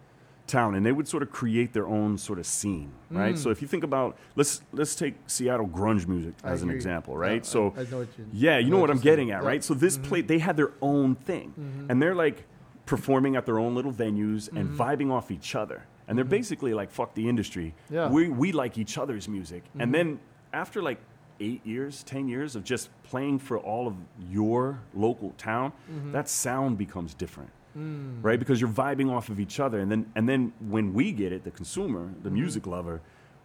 town 0.52 0.74
and 0.76 0.84
they 0.86 0.92
would 0.92 1.08
sort 1.08 1.22
of 1.22 1.30
create 1.32 1.72
their 1.72 1.86
own 1.88 2.16
sort 2.18 2.38
of 2.38 2.46
scene, 2.46 2.92
right? 3.10 3.34
Mm. 3.34 3.38
So 3.38 3.50
if 3.50 3.62
you 3.62 3.66
think 3.68 3.84
about 3.84 4.16
let's 4.36 4.60
let's 4.72 4.94
take 4.94 5.14
Seattle 5.26 5.66
grunge 5.66 6.06
music 6.06 6.34
as 6.44 6.62
an 6.62 6.70
example, 6.70 7.16
right? 7.16 7.42
I- 7.42 7.46
so 7.54 7.74
I, 7.76 7.84
know 7.90 7.98
what 8.00 8.08
you. 8.18 8.26
yeah, 8.32 8.58
you 8.58 8.66
I 8.66 8.70
know 8.70 8.78
what 8.78 8.90
I'm 8.90 8.96
saying. 8.98 9.02
getting 9.04 9.30
at, 9.32 9.42
Yeah. 9.42 9.48
right? 9.48 9.64
So 9.64 9.74
this 9.74 9.96
Mhm. 9.98 10.02
play 10.04 10.20
they 10.20 10.38
had 10.38 10.56
their 10.56 10.72
own 10.80 11.14
thing. 11.14 11.54
Mhm. 11.58 11.90
And 11.90 12.00
they're 12.02 12.14
like 12.26 12.46
performing 12.86 13.34
at 13.36 13.46
their 13.46 13.58
own 13.58 13.74
little 13.74 13.92
venues 13.92 14.48
and 14.56 14.68
Mhm. 14.70 14.76
vibing 14.76 15.10
off 15.10 15.30
each 15.30 15.54
other. 15.54 15.78
And 16.06 16.18
they're 16.18 16.24
Mhm. 16.24 16.38
basically 16.40 16.74
like 16.74 16.90
fuck 16.90 17.14
the 17.14 17.28
industry. 17.28 17.74
Yeah. 17.90 18.08
We 18.10 18.28
we 18.28 18.52
like 18.52 18.76
each 18.78 18.98
other's 18.98 19.26
music. 19.28 19.62
And 19.78 19.92
then 19.94 20.20
after 20.52 20.82
like 20.82 21.00
8 21.40 21.64
years, 21.66 22.02
10 22.04 22.28
years 22.28 22.54
of 22.56 22.62
just 22.62 22.90
playing 23.02 23.38
for 23.40 23.56
all 23.58 23.86
of 23.88 23.94
your 24.30 24.80
local 24.94 25.30
town, 25.38 25.72
Mhm. 25.90 26.12
that 26.12 26.28
sound 26.28 26.76
becomes 26.78 27.14
different. 27.14 27.50
Mm. 27.76 28.22
Right? 28.22 28.38
Because 28.38 28.60
you're 28.60 28.70
vibing 28.70 29.10
off 29.10 29.28
of 29.28 29.38
each 29.40 29.58
other 29.60 29.80
and 29.80 29.90
then 29.90 30.06
and 30.14 30.28
then 30.28 30.52
when 30.60 30.92
we 30.94 31.12
get 31.12 31.32
it, 31.32 31.44
the 31.44 31.50
consumer, 31.50 32.10
the 32.22 32.28
Mhm. 32.30 32.34
music 32.34 32.66
lover, 32.66 33.00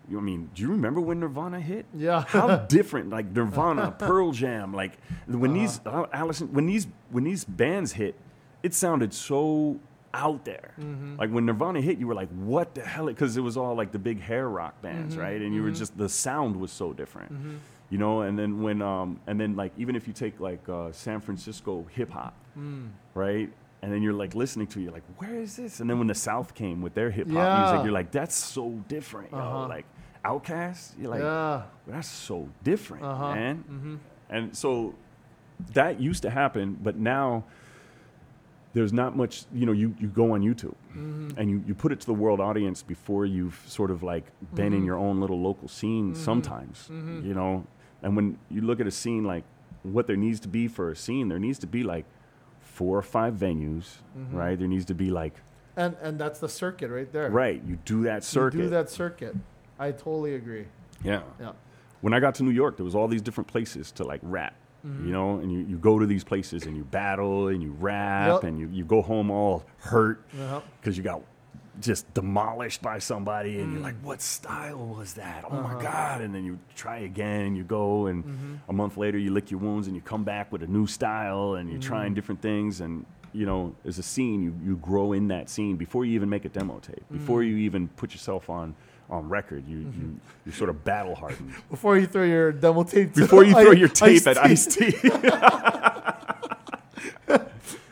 you 0.09 0.17
I 0.17 0.21
mean, 0.21 0.49
do 0.53 0.61
you 0.61 0.69
remember 0.69 0.99
when 1.01 1.19
Nirvana 1.19 1.59
hit? 1.59 1.85
Yeah. 1.93 2.23
how 2.27 2.57
different 2.77 3.09
like 3.09 3.31
Nirvana, 3.31 3.91
Pearl 3.91 4.31
Jam, 4.31 4.73
like 4.73 4.97
when 5.27 5.53
these 5.53 5.79
uh, 5.85 6.05
Allison, 6.13 6.51
when 6.53 6.65
these 6.65 6.87
when 7.11 7.23
these 7.23 7.43
bands 7.45 7.93
hit, 7.93 8.15
it 8.63 8.73
sounded 8.73 9.13
so 9.13 9.79
out 10.13 10.45
there. 10.45 10.71
Mhm. 10.79 11.17
Like 11.19 11.29
when 11.29 11.45
Nirvana 11.45 11.79
hit, 11.81 11.97
you 11.99 12.07
were 12.07 12.15
like, 12.15 12.29
"What 12.29 12.73
the 12.73 12.81
hell?" 12.81 13.05
Because 13.07 13.37
it 13.37 13.41
was 13.41 13.55
all 13.57 13.75
like 13.75 13.91
the 13.91 13.99
big 13.99 14.19
hair 14.21 14.49
rock 14.49 14.81
bands, 14.81 15.15
Mhm, 15.15 15.21
right? 15.21 15.41
And 15.41 15.53
you 15.53 15.61
were 15.61 15.71
mhm. 15.71 15.77
just 15.77 15.97
the 15.97 16.09
sound 16.09 16.55
was 16.55 16.71
so 16.71 16.91
different, 16.93 17.31
Mhm. 17.33 17.57
you 17.89 17.97
know. 17.97 18.21
And 18.21 18.39
then 18.39 18.61
when 18.63 18.81
um 18.81 19.19
and 19.27 19.39
then 19.39 19.55
like 19.55 19.73
even 19.77 19.95
if 19.95 20.07
you 20.07 20.13
take 20.13 20.39
like 20.39 20.67
uh, 20.69 20.91
San 20.93 21.19
Francisco 21.19 21.85
hip 21.91 22.09
hop, 22.11 22.33
Mm. 22.57 22.87
right? 23.13 23.49
And 23.81 23.93
then 23.93 24.01
you're 24.01 24.13
like 24.13 24.33
listening 24.35 24.67
to 24.67 24.79
it, 24.79 24.83
you're 24.83 24.91
like, 24.91 25.03
where 25.17 25.35
is 25.35 25.55
this? 25.55 25.79
And 25.79 25.89
then 25.89 25.97
when 25.99 26.07
the 26.07 26.15
South 26.15 26.55
came 26.55 26.81
with 26.81 26.93
their 26.95 27.11
hip 27.11 27.27
hop 27.27 27.35
Yeah. 27.35 27.61
music, 27.71 27.83
you're 27.85 27.93
like, 27.93 28.11
that's 28.11 28.35
so 28.35 28.71
different. 28.87 29.31
Uh-huh. 29.33 29.67
Like 29.67 29.85
Outkast, 30.25 30.93
you're 30.99 31.09
like, 31.11 31.21
yeah. 31.21 31.63
that's 31.85 32.07
so 32.07 32.49
different, 32.63 33.03
Uh-huh. 33.03 33.35
man. 33.35 33.63
Mm-hmm. 33.69 33.95
And 34.29 34.57
so 34.57 34.95
that 35.73 35.99
used 36.01 36.23
to 36.23 36.29
happen, 36.31 36.77
but 36.81 36.97
now 36.97 37.43
there's 38.73 38.93
not 38.93 39.15
much, 39.15 39.45
you 39.53 39.65
know, 39.65 39.71
you, 39.71 39.95
you 39.99 40.07
go 40.07 40.31
on 40.33 40.41
YouTube 40.41 40.75
Mm-hmm. 40.95 41.39
and 41.39 41.49
you, 41.49 41.63
you 41.67 41.75
put 41.75 41.91
it 41.91 41.99
to 41.99 42.05
the 42.07 42.13
world 42.13 42.39
audience 42.39 42.81
before 42.83 43.25
you've 43.25 43.61
sort 43.67 43.91
of 43.91 44.01
like 44.03 44.25
been 44.55 44.73
in 44.73 44.81
Mhm. 44.81 44.85
your 44.85 44.97
own 44.97 45.19
little 45.21 45.39
local 45.39 45.67
scene 45.67 46.13
Mhm. 46.13 46.17
sometimes, 46.17 46.89
Mhm. 46.91 47.23
you 47.23 47.33
know. 47.35 47.65
And 48.01 48.15
when 48.15 48.37
you 48.49 48.61
look 48.61 48.79
at 48.79 48.87
a 48.87 48.91
scene 48.91 49.23
like 49.23 49.43
what 49.83 50.07
there 50.07 50.17
needs 50.17 50.39
to 50.41 50.47
be 50.47 50.67
for 50.67 50.89
a 50.91 50.95
scene, 50.95 51.27
there 51.29 51.39
needs 51.39 51.59
to 51.59 51.67
be 51.67 51.83
like 51.83 52.05
four 52.77 52.95
or 52.97 53.01
five 53.01 53.33
venues, 53.33 53.97
Mhm. 54.15 54.33
right? 54.33 54.57
There 54.59 54.67
needs 54.67 54.85
to 54.85 54.93
be 54.93 55.09
like, 55.09 55.33
And 55.75 55.95
and 56.01 56.19
that's 56.19 56.39
the 56.39 56.47
circuit 56.49 56.91
right 56.91 57.11
there. 57.11 57.29
right, 57.31 57.59
you 57.65 57.77
do 57.85 58.03
that 58.03 58.23
circuit. 58.23 58.57
You 58.57 58.63
do 58.65 58.69
that 58.69 58.89
circuit. 58.91 59.35
I 59.79 59.91
totally 59.91 60.35
agree. 60.35 60.67
Yeah. 61.03 61.21
Yeah. 61.39 61.53
when 62.01 62.13
I 62.13 62.19
got 62.19 62.35
to 62.35 62.43
New 62.43 62.51
York, 62.51 62.77
there 62.77 62.85
was 62.85 62.93
all 62.93 63.07
these 63.07 63.23
different 63.23 63.47
places 63.47 63.91
to 63.93 64.03
like 64.03 64.19
rap, 64.23 64.53
Mhm. 64.85 65.07
you 65.07 65.11
know, 65.11 65.39
and 65.39 65.51
you, 65.51 65.59
you 65.61 65.77
go 65.79 65.97
to 65.97 66.05
these 66.05 66.23
places 66.23 66.67
and 66.67 66.77
you 66.77 66.83
battle 66.83 67.47
and 67.47 67.63
you 67.63 67.71
rap 67.79 68.27
Yep. 68.33 68.43
and 68.43 68.59
you, 68.59 68.67
you 68.71 68.85
go 68.85 69.01
home 69.01 69.31
all 69.31 69.63
hurt 69.79 70.23
Uh-huh. 70.39 70.61
because 70.79 70.95
you 70.97 71.03
got 71.03 71.21
just 71.81 72.11
demolished 72.13 72.81
by 72.81 72.99
somebody 72.99 73.59
and 73.59 73.71
you're 73.73 73.81
Mm. 73.81 73.85
like, 73.85 73.95
what 74.03 74.21
style 74.21 74.77
was 74.85 75.13
that? 75.13 75.43
Oh 75.45 75.57
Uh-huh. 75.57 75.75
my 75.75 75.81
God. 75.81 76.21
And 76.21 76.33
then 76.33 76.43
you 76.45 76.59
try 76.75 76.97
again 76.99 77.41
and 77.41 77.57
you 77.57 77.63
go 77.63 78.07
and 78.07 78.23
Mhm. 78.23 78.57
a 78.69 78.73
month 78.73 78.97
later 78.97 79.17
you 79.17 79.31
lick 79.31 79.51
your 79.51 79.59
wounds 79.59 79.87
and 79.87 79.95
you 79.95 80.01
come 80.01 80.23
back 80.23 80.51
with 80.51 80.63
a 80.63 80.67
new 80.67 80.87
style 80.87 81.55
and 81.55 81.69
you're 81.69 81.81
trying 81.81 82.11
Mm. 82.11 82.15
different 82.15 82.41
things 82.41 82.81
and 82.81 83.05
you 83.33 83.45
know, 83.45 83.75
as 83.85 83.99
a 83.99 84.03
scene, 84.03 84.41
you, 84.41 84.53
you 84.63 84.77
grow 84.77 85.11
in 85.11 85.27
that 85.27 85.47
scene 85.49 85.75
before 85.75 86.05
you 86.05 86.13
even 86.15 86.27
make 86.29 86.45
a 86.45 86.49
demo 86.49 86.79
tape, 86.79 87.03
before 87.11 87.41
Mm. 87.41 87.49
you 87.49 87.57
even 87.57 87.87
put 87.89 88.11
yourself 88.13 88.49
on 88.49 88.73
on 89.09 89.29
record. 89.29 89.63
You 89.67 89.77
Mm-hmm. 89.79 90.01
you 90.01 90.19
you 90.47 90.51
sort 90.51 90.69
of 90.69 90.83
battle 90.83 91.15
hardened. 91.15 91.53
Before 91.69 91.97
you 91.97 92.07
throw 92.07 92.23
your 92.23 92.51
demo 92.51 92.83
tape. 92.83 93.13
Before 93.13 93.43
you 93.45 93.53
throw 93.53 93.71
Ice- 93.71 93.77
your 93.77 93.87
tape 93.87 94.27
at 94.27 94.37
Ice-T. 94.37 94.85
Ice 94.85 95.01
T. 95.01 95.09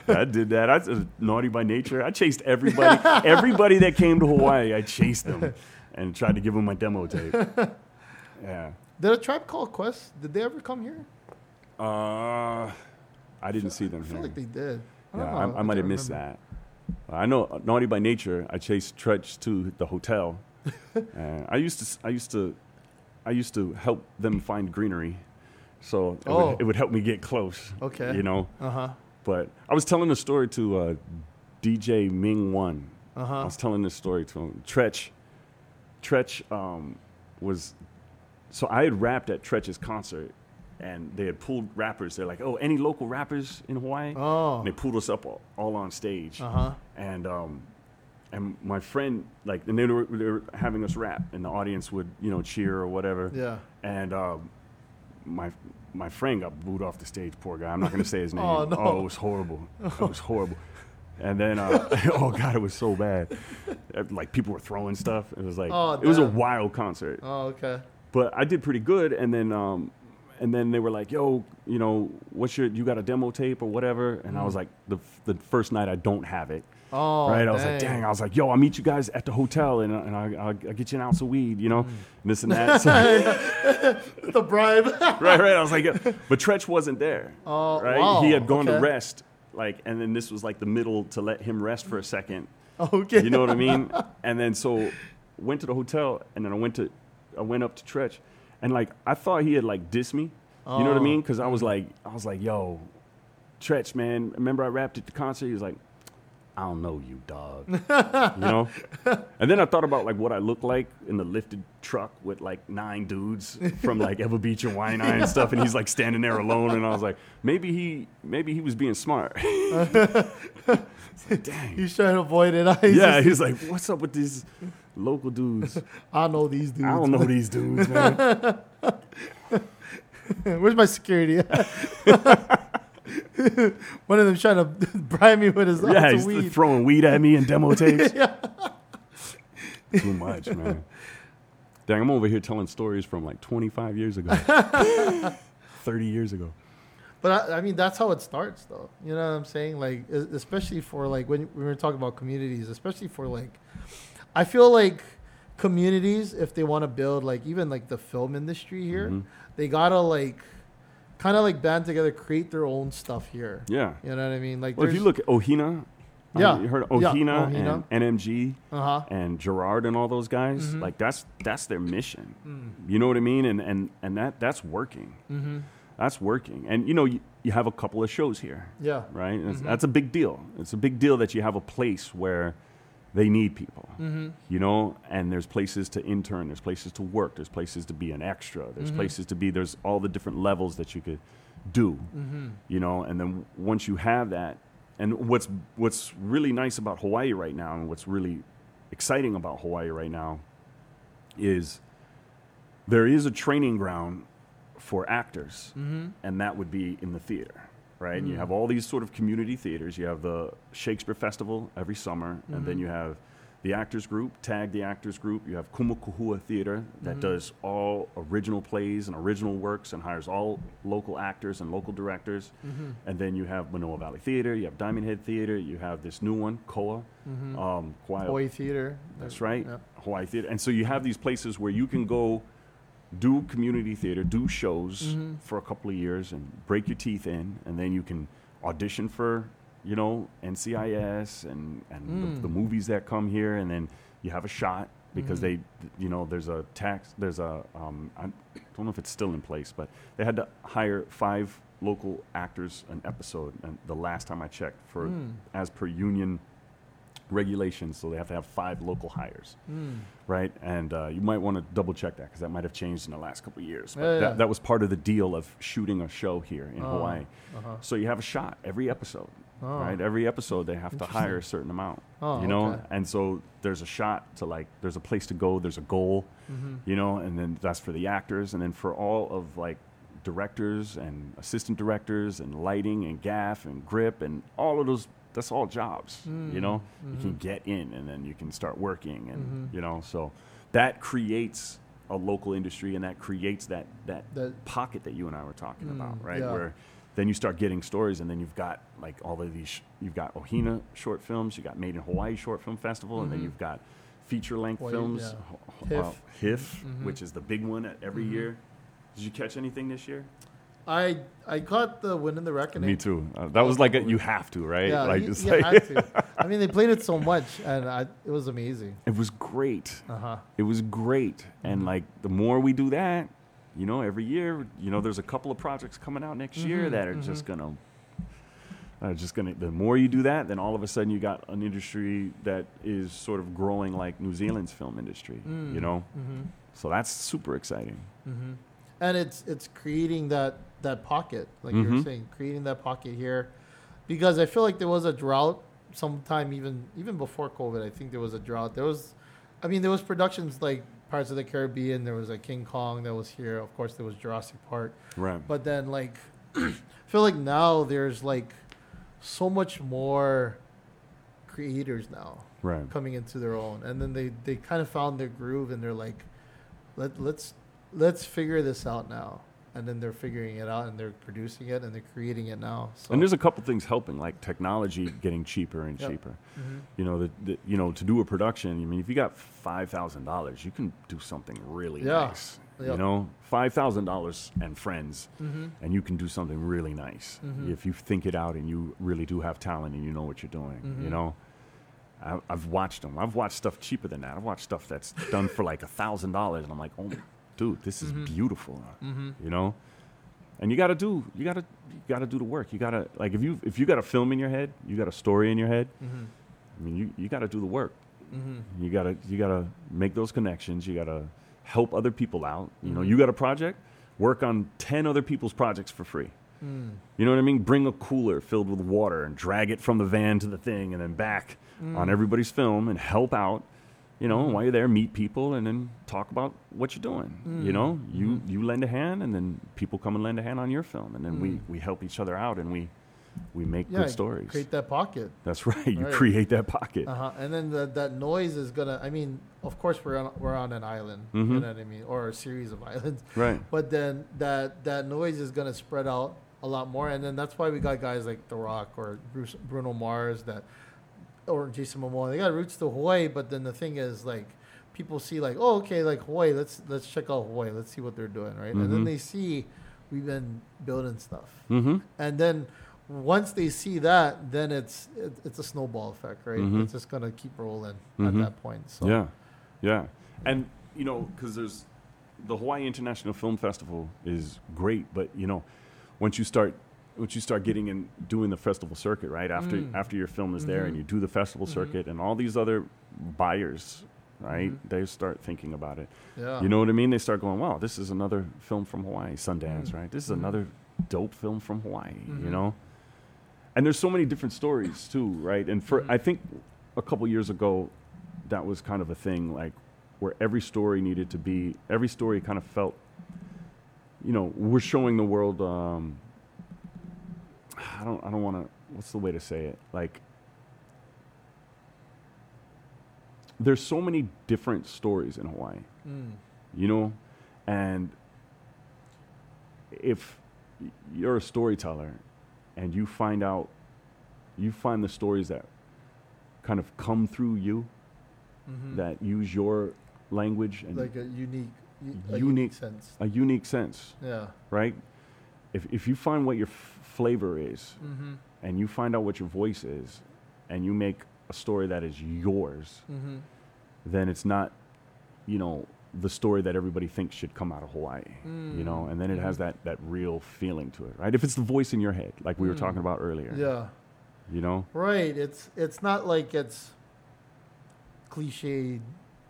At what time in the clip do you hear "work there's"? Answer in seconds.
187.02-187.50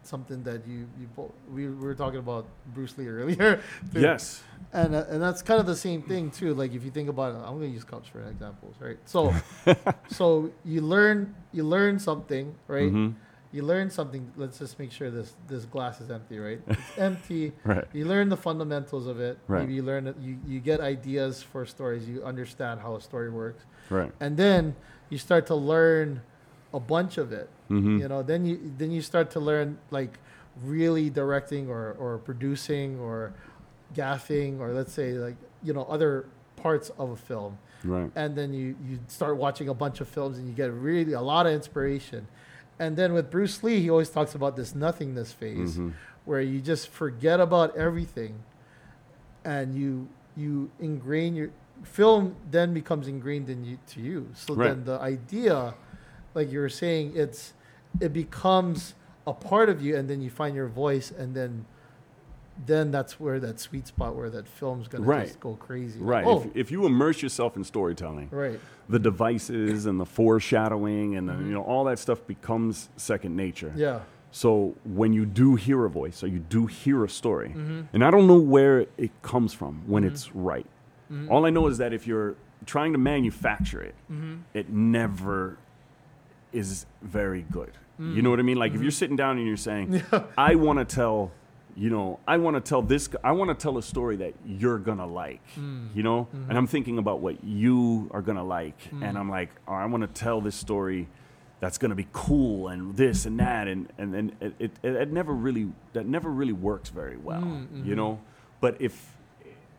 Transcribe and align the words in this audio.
something 0.07 0.43
that 0.43 0.67
you 0.67 0.87
you 0.99 1.07
we, 1.51 1.67
we 1.67 1.75
were 1.87 1.95
talking 1.95 2.19
about 2.19 2.45
Bruce 2.73 2.97
Lee 2.97 3.07
earlier. 3.17 3.61
too. 3.93 3.99
yes 4.01 4.43
And 4.73 4.95
uh, 4.95 5.05
and 5.11 5.21
that's 5.21 5.41
kind 5.41 5.59
of 5.59 5.65
the 5.65 5.75
same 5.75 6.01
thing 6.01 6.31
too. 6.31 6.53
Like 6.53 6.73
if 6.73 6.83
you 6.83 6.91
think 6.91 7.09
about 7.09 7.33
it, 7.35 7.37
I'm 7.37 7.57
going 7.57 7.69
to 7.69 7.75
use 7.79 7.83
Couch 7.83 8.07
for 8.11 8.21
examples, 8.27 8.75
right? 8.79 8.97
So 9.05 9.33
so 10.07 10.51
you 10.63 10.81
learn 10.81 11.33
you 11.51 11.63
learn 11.63 11.99
something, 11.99 12.55
right? 12.67 12.91
Mhm. 12.91 13.13
You 13.51 13.63
learn 13.63 13.89
something. 13.89 14.23
Let's 14.35 14.59
just 14.59 14.77
make 14.79 14.91
sure 14.91 15.09
this 15.09 15.33
this 15.47 15.63
glass 15.65 16.01
is 16.01 16.09
empty, 16.11 16.39
right? 16.39 16.59
It's 16.67 16.97
empty. 16.97 17.53
right 17.63 17.85
You 17.93 18.03
learn 18.05 18.27
the 18.29 18.35
fundamentals 18.37 19.07
of 19.07 19.19
it. 19.21 19.37
Right. 19.47 19.61
Maybe 19.61 19.75
you 19.75 19.83
learn 19.83 20.07
it. 20.07 20.15
You, 20.19 20.37
you 20.45 20.59
get 20.59 20.81
ideas 20.81 21.41
for 21.41 21.65
stories. 21.65 22.03
You 22.09 22.23
understand 22.25 22.81
how 22.81 22.95
a 22.95 23.01
story 23.01 23.29
works, 23.29 23.63
right 23.89 24.11
and 24.19 24.35
then 24.35 24.75
you 25.09 25.17
start 25.17 25.45
to 25.47 25.55
learn 25.55 26.19
a 26.75 26.79
bunch 26.95 27.17
of 27.23 27.31
it. 27.41 27.49
mm-hmm. 27.69 27.97
You 28.01 28.07
know, 28.11 28.21
then 28.31 28.41
you 28.45 28.55
then 28.79 28.91
you 28.95 29.01
start 29.01 29.27
to 29.35 29.39
learn 29.39 29.77
like 29.91 30.13
really 30.63 31.07
directing 31.21 31.63
or 31.75 31.83
or 32.03 32.11
producing 32.29 32.99
or 32.99 33.33
gaffing 33.93 34.59
or 34.59 34.67
let's 34.73 34.93
say 34.99 35.13
like 35.27 35.37
you 35.63 35.73
know 35.73 35.83
other 35.95 36.25
parts 36.63 36.87
of 36.97 37.09
a 37.11 37.15
film 37.29 37.57
right 37.83 38.09
and 38.15 38.35
then 38.39 38.53
you 38.53 38.67
you 38.87 38.95
start 39.07 39.35
watching 39.37 39.67
a 39.69 39.73
bunch 39.83 39.97
of 40.01 40.07
films 40.07 40.37
and 40.37 40.47
you 40.49 40.53
get 40.63 40.71
really 40.89 41.13
a 41.13 41.21
lot 41.33 41.45
of 41.45 41.53
inspiration 41.53 42.27
and 42.79 42.97
then 42.97 43.13
with 43.13 43.29
bruce 43.29 43.63
lee 43.63 43.79
he 43.79 43.89
always 43.89 44.09
talks 44.09 44.33
about 44.35 44.55
this 44.55 44.73
nothingness 44.73 45.31
phase 45.31 45.77
Mhm. 45.77 45.93
where 46.25 46.41
you 46.41 46.59
just 46.61 46.87
forget 46.89 47.39
about 47.39 47.75
everything 47.77 48.33
and 49.43 49.75
you 49.75 50.07
you 50.35 50.69
ingrain 50.79 51.35
your 51.35 51.51
film 51.83 52.35
then 52.49 52.73
becomes 52.73 53.07
ingrained 53.07 53.49
in 53.49 53.63
you 53.63 53.77
to 53.87 53.99
you 54.01 54.27
so 54.33 54.55
Right. 54.55 54.69
then 54.69 54.85
the 54.85 54.99
idea 54.99 55.73
like 56.35 56.51
you 56.51 56.59
were 56.59 56.69
saying 56.69 57.13
it's 57.15 57.53
it 57.99 58.13
becomes 58.13 58.93
a 59.25 59.33
part 59.33 59.69
of 59.69 59.81
you 59.81 59.95
and 59.97 60.07
then 60.09 60.21
you 60.21 60.29
find 60.29 60.55
your 60.55 60.67
voice 60.67 61.09
and 61.11 61.33
then 61.35 61.65
then 62.65 62.89
that's 62.89 63.19
where 63.19 63.37
that 63.39 63.59
sweet 63.59 63.85
spot 63.87 64.15
where 64.15 64.29
that 64.29 64.47
film's 64.47 64.87
gonna 64.87 65.03
Right. 65.03 65.27
just 65.27 65.39
go 65.41 65.55
crazy 65.55 65.99
Like, 65.99 66.09
right 66.09 66.25
oh 66.25 66.41
if, 66.43 66.55
if 66.55 66.71
you 66.71 66.85
immerse 66.85 67.21
yourself 67.21 67.57
in 67.57 67.63
storytelling 67.63 68.29
right 68.31 68.59
the 68.87 68.99
devices 68.99 69.85
and 69.87 69.99
the 69.99 70.05
foreshadowing 70.05 71.15
and 71.15 71.27
the, 71.27 71.33
Mhm. 71.33 71.47
you 71.47 71.53
know 71.53 71.63
all 71.63 71.83
that 71.85 71.99
stuff 71.99 72.25
becomes 72.27 72.89
second 72.97 73.35
nature 73.35 73.73
yeah 73.75 74.01
so 74.31 74.75
when 74.83 75.11
you 75.13 75.25
do 75.25 75.55
hear 75.55 75.85
a 75.85 75.89
voice 75.89 76.23
or 76.23 76.27
you 76.27 76.39
do 76.39 76.65
hear 76.65 77.03
a 77.03 77.09
story 77.09 77.49
mm-hmm. 77.49 77.81
and 77.93 78.03
i 78.05 78.11
don't 78.11 78.27
know 78.27 78.39
where 78.39 78.85
it 78.97 79.11
comes 79.21 79.53
from 79.53 79.81
when 79.87 80.03
Mhm. 80.03 80.07
it's 80.07 80.35
right 80.35 80.65
Mm-hmm. 81.11 81.31
all 81.31 81.45
i 81.45 81.49
know 81.49 81.67
is 81.67 81.77
that 81.77 81.93
if 81.93 82.07
you're 82.07 82.35
trying 82.65 82.91
to 82.93 82.97
manufacture 82.99 83.81
it 83.81 83.95
mm-hmm. 84.11 84.35
it 84.53 84.69
never 84.69 85.57
is 86.55 86.85
very 87.01 87.43
good. 87.51 87.71
You 87.97 88.21
know 88.21 88.29
what 88.29 88.39
I 88.39 88.43
mean? 88.43 88.57
Like 88.57 88.73
if 88.73 88.81
you're 88.81 88.91
sitting 88.91 89.15
down 89.15 89.37
and 89.37 89.47
you're 89.47 89.55
saying, 89.55 90.01
"I 90.37 90.55
want 90.55 90.79
to 90.79 90.85
tell," 90.95 91.31
you 91.77 91.89
know, 91.89 92.19
"I 92.27 92.35
want 92.37 92.55
to 92.57 92.61
tell 92.61 92.81
this," 92.81 93.07
I 93.23 93.31
want 93.31 93.49
to 93.51 93.55
tell 93.55 93.77
a 93.77 93.81
story 93.83 94.17
that 94.17 94.33
you're 94.45 94.79
gonna 94.79 95.07
like. 95.07 95.39
You 95.55 96.03
know, 96.03 96.27
and 96.49 96.57
I'm 96.57 96.67
thinking 96.67 96.97
about 96.97 97.21
what 97.21 97.41
you 97.45 98.09
are 98.11 98.21
gonna 98.21 98.43
like, 98.43 98.77
and 99.01 99.17
I'm 99.17 99.29
like, 99.29 99.49
oh, 99.65 99.73
"I 99.73 99.85
want 99.85 100.01
to 100.01 100.07
tell 100.23 100.41
this 100.41 100.55
story." 100.55 101.07
That's 101.61 101.77
gonna 101.77 101.95
be 101.95 102.07
cool 102.11 102.67
and 102.67 102.95
this 102.97 103.25
and 103.25 103.39
that 103.39 103.69
and 103.69 103.87
and 103.97 104.13
then 104.13 104.33
it, 104.41 104.53
it, 104.59 104.71
it, 104.83 105.11
never 105.11 105.33
really 105.33 105.71
that 105.93 106.05
never 106.05 106.29
really 106.29 106.51
works 106.53 106.89
very 106.89 107.15
well, 107.17 107.41
Mm, 107.41 107.85
you 107.85 107.93
mhm. 107.93 107.97
know. 107.97 108.19
But 108.59 108.75
if 108.81 108.93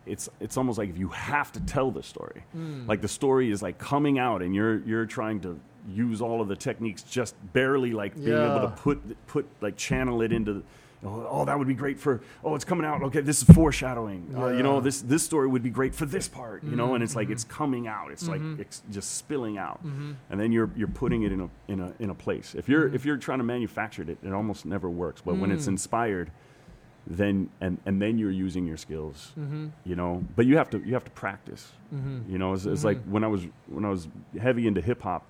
it's 0.07 0.27
it's 0.39 0.57
almost 0.57 0.79
like 0.79 0.89
if 0.89 0.97
you 0.97 1.09
have 1.09 1.51
to 1.51 1.59
tell 1.61 1.91
the 1.91 2.01
story, 2.01 2.43
Mm. 2.57 2.87
like 2.87 3.01
the 3.01 3.07
story 3.07 3.51
is 3.51 3.61
like 3.61 3.77
coming 3.77 4.17
out 4.17 4.41
and 4.41 4.55
you're 4.55 4.79
you're 4.79 5.05
trying 5.05 5.39
to 5.41 5.59
use 5.87 6.21
all 6.21 6.41
of 6.41 6.47
the 6.47 6.55
techniques 6.55 7.03
just 7.03 7.35
barely 7.53 7.91
like 7.91 8.13
being 8.15 8.29
able 8.37 8.61
to 8.61 8.73
put 8.77 9.27
put 9.27 9.47
like 9.61 9.77
channel 9.77 10.21
it 10.21 10.33
into 10.33 10.61
oh, 11.05 11.27
oh 11.29 11.45
that 11.45 11.57
would 11.57 11.67
be 11.67 11.73
great 11.73 11.97
for 11.99 12.19
oh 12.43 12.55
it's 12.55 12.65
coming 12.65 12.85
out 12.85 13.01
okay 13.01 13.21
this 13.21 13.37
is 13.41 13.55
foreshadowing 13.55 14.33
uh, 14.37 14.47
you 14.47 14.63
know 14.63 14.81
this 14.81 15.01
this 15.01 15.23
story 15.23 15.47
would 15.47 15.63
be 15.63 15.69
great 15.69 15.95
for 15.95 16.05
this 16.05 16.27
part 16.27 16.63
you 16.63 16.75
know 16.75 16.93
and 16.95 17.03
it's 17.03 17.15
like 17.15 17.29
Mhm. 17.29 17.31
it's 17.31 17.43
coming 17.45 17.87
out 17.87 18.11
it's 18.11 18.27
Mhm. 18.27 18.51
like 18.57 18.59
it's 18.59 18.81
just 18.91 19.15
spilling 19.15 19.57
out 19.57 19.79
Mm-hmm. 19.85 20.11
and 20.29 20.39
then 20.39 20.51
you're 20.51 20.69
you're 20.75 20.87
putting 20.89 21.23
it 21.23 21.31
in 21.31 21.39
a 21.41 21.49
in 21.69 21.79
a 21.79 21.93
in 21.99 22.09
a 22.09 22.15
place 22.15 22.53
if 22.55 22.67
you're 22.67 22.93
if 22.93 23.05
you're 23.05 23.17
trying 23.17 23.37
to 23.39 23.45
manufacture 23.45 24.01
it 24.01 24.17
it 24.23 24.33
almost 24.33 24.65
never 24.65 24.89
works 24.89 25.21
but 25.21 25.37
when 25.37 25.51
it's 25.51 25.65
Mm. 25.65 25.69
inspired 25.69 26.31
then 27.09 27.49
and 27.61 27.77
and 27.85 28.01
then 28.01 28.17
you're 28.17 28.31
using 28.31 28.65
your 28.67 28.75
skills 28.77 29.31
Mm-hmm. 29.39 29.67
you 29.85 29.95
know 29.95 30.23
but 30.35 30.45
you 30.45 30.57
have 30.57 30.69
to 30.71 30.79
you 30.79 30.93
have 30.93 31.05
to 31.05 31.11
practice 31.11 31.71
Mm-hmm. 31.95 32.29
you 32.29 32.37
know, 32.37 32.51
it's, 32.51 32.65
it's 32.65 32.83
like 32.83 32.97
Mhm. 33.05 33.11
when 33.11 33.23
I 33.23 33.27
was 33.27 33.47
when 33.67 33.85
I 33.85 33.89
was 33.89 34.09
heavy 34.37 34.67
into 34.67 34.81
hip 34.81 35.01
hop. 35.03 35.23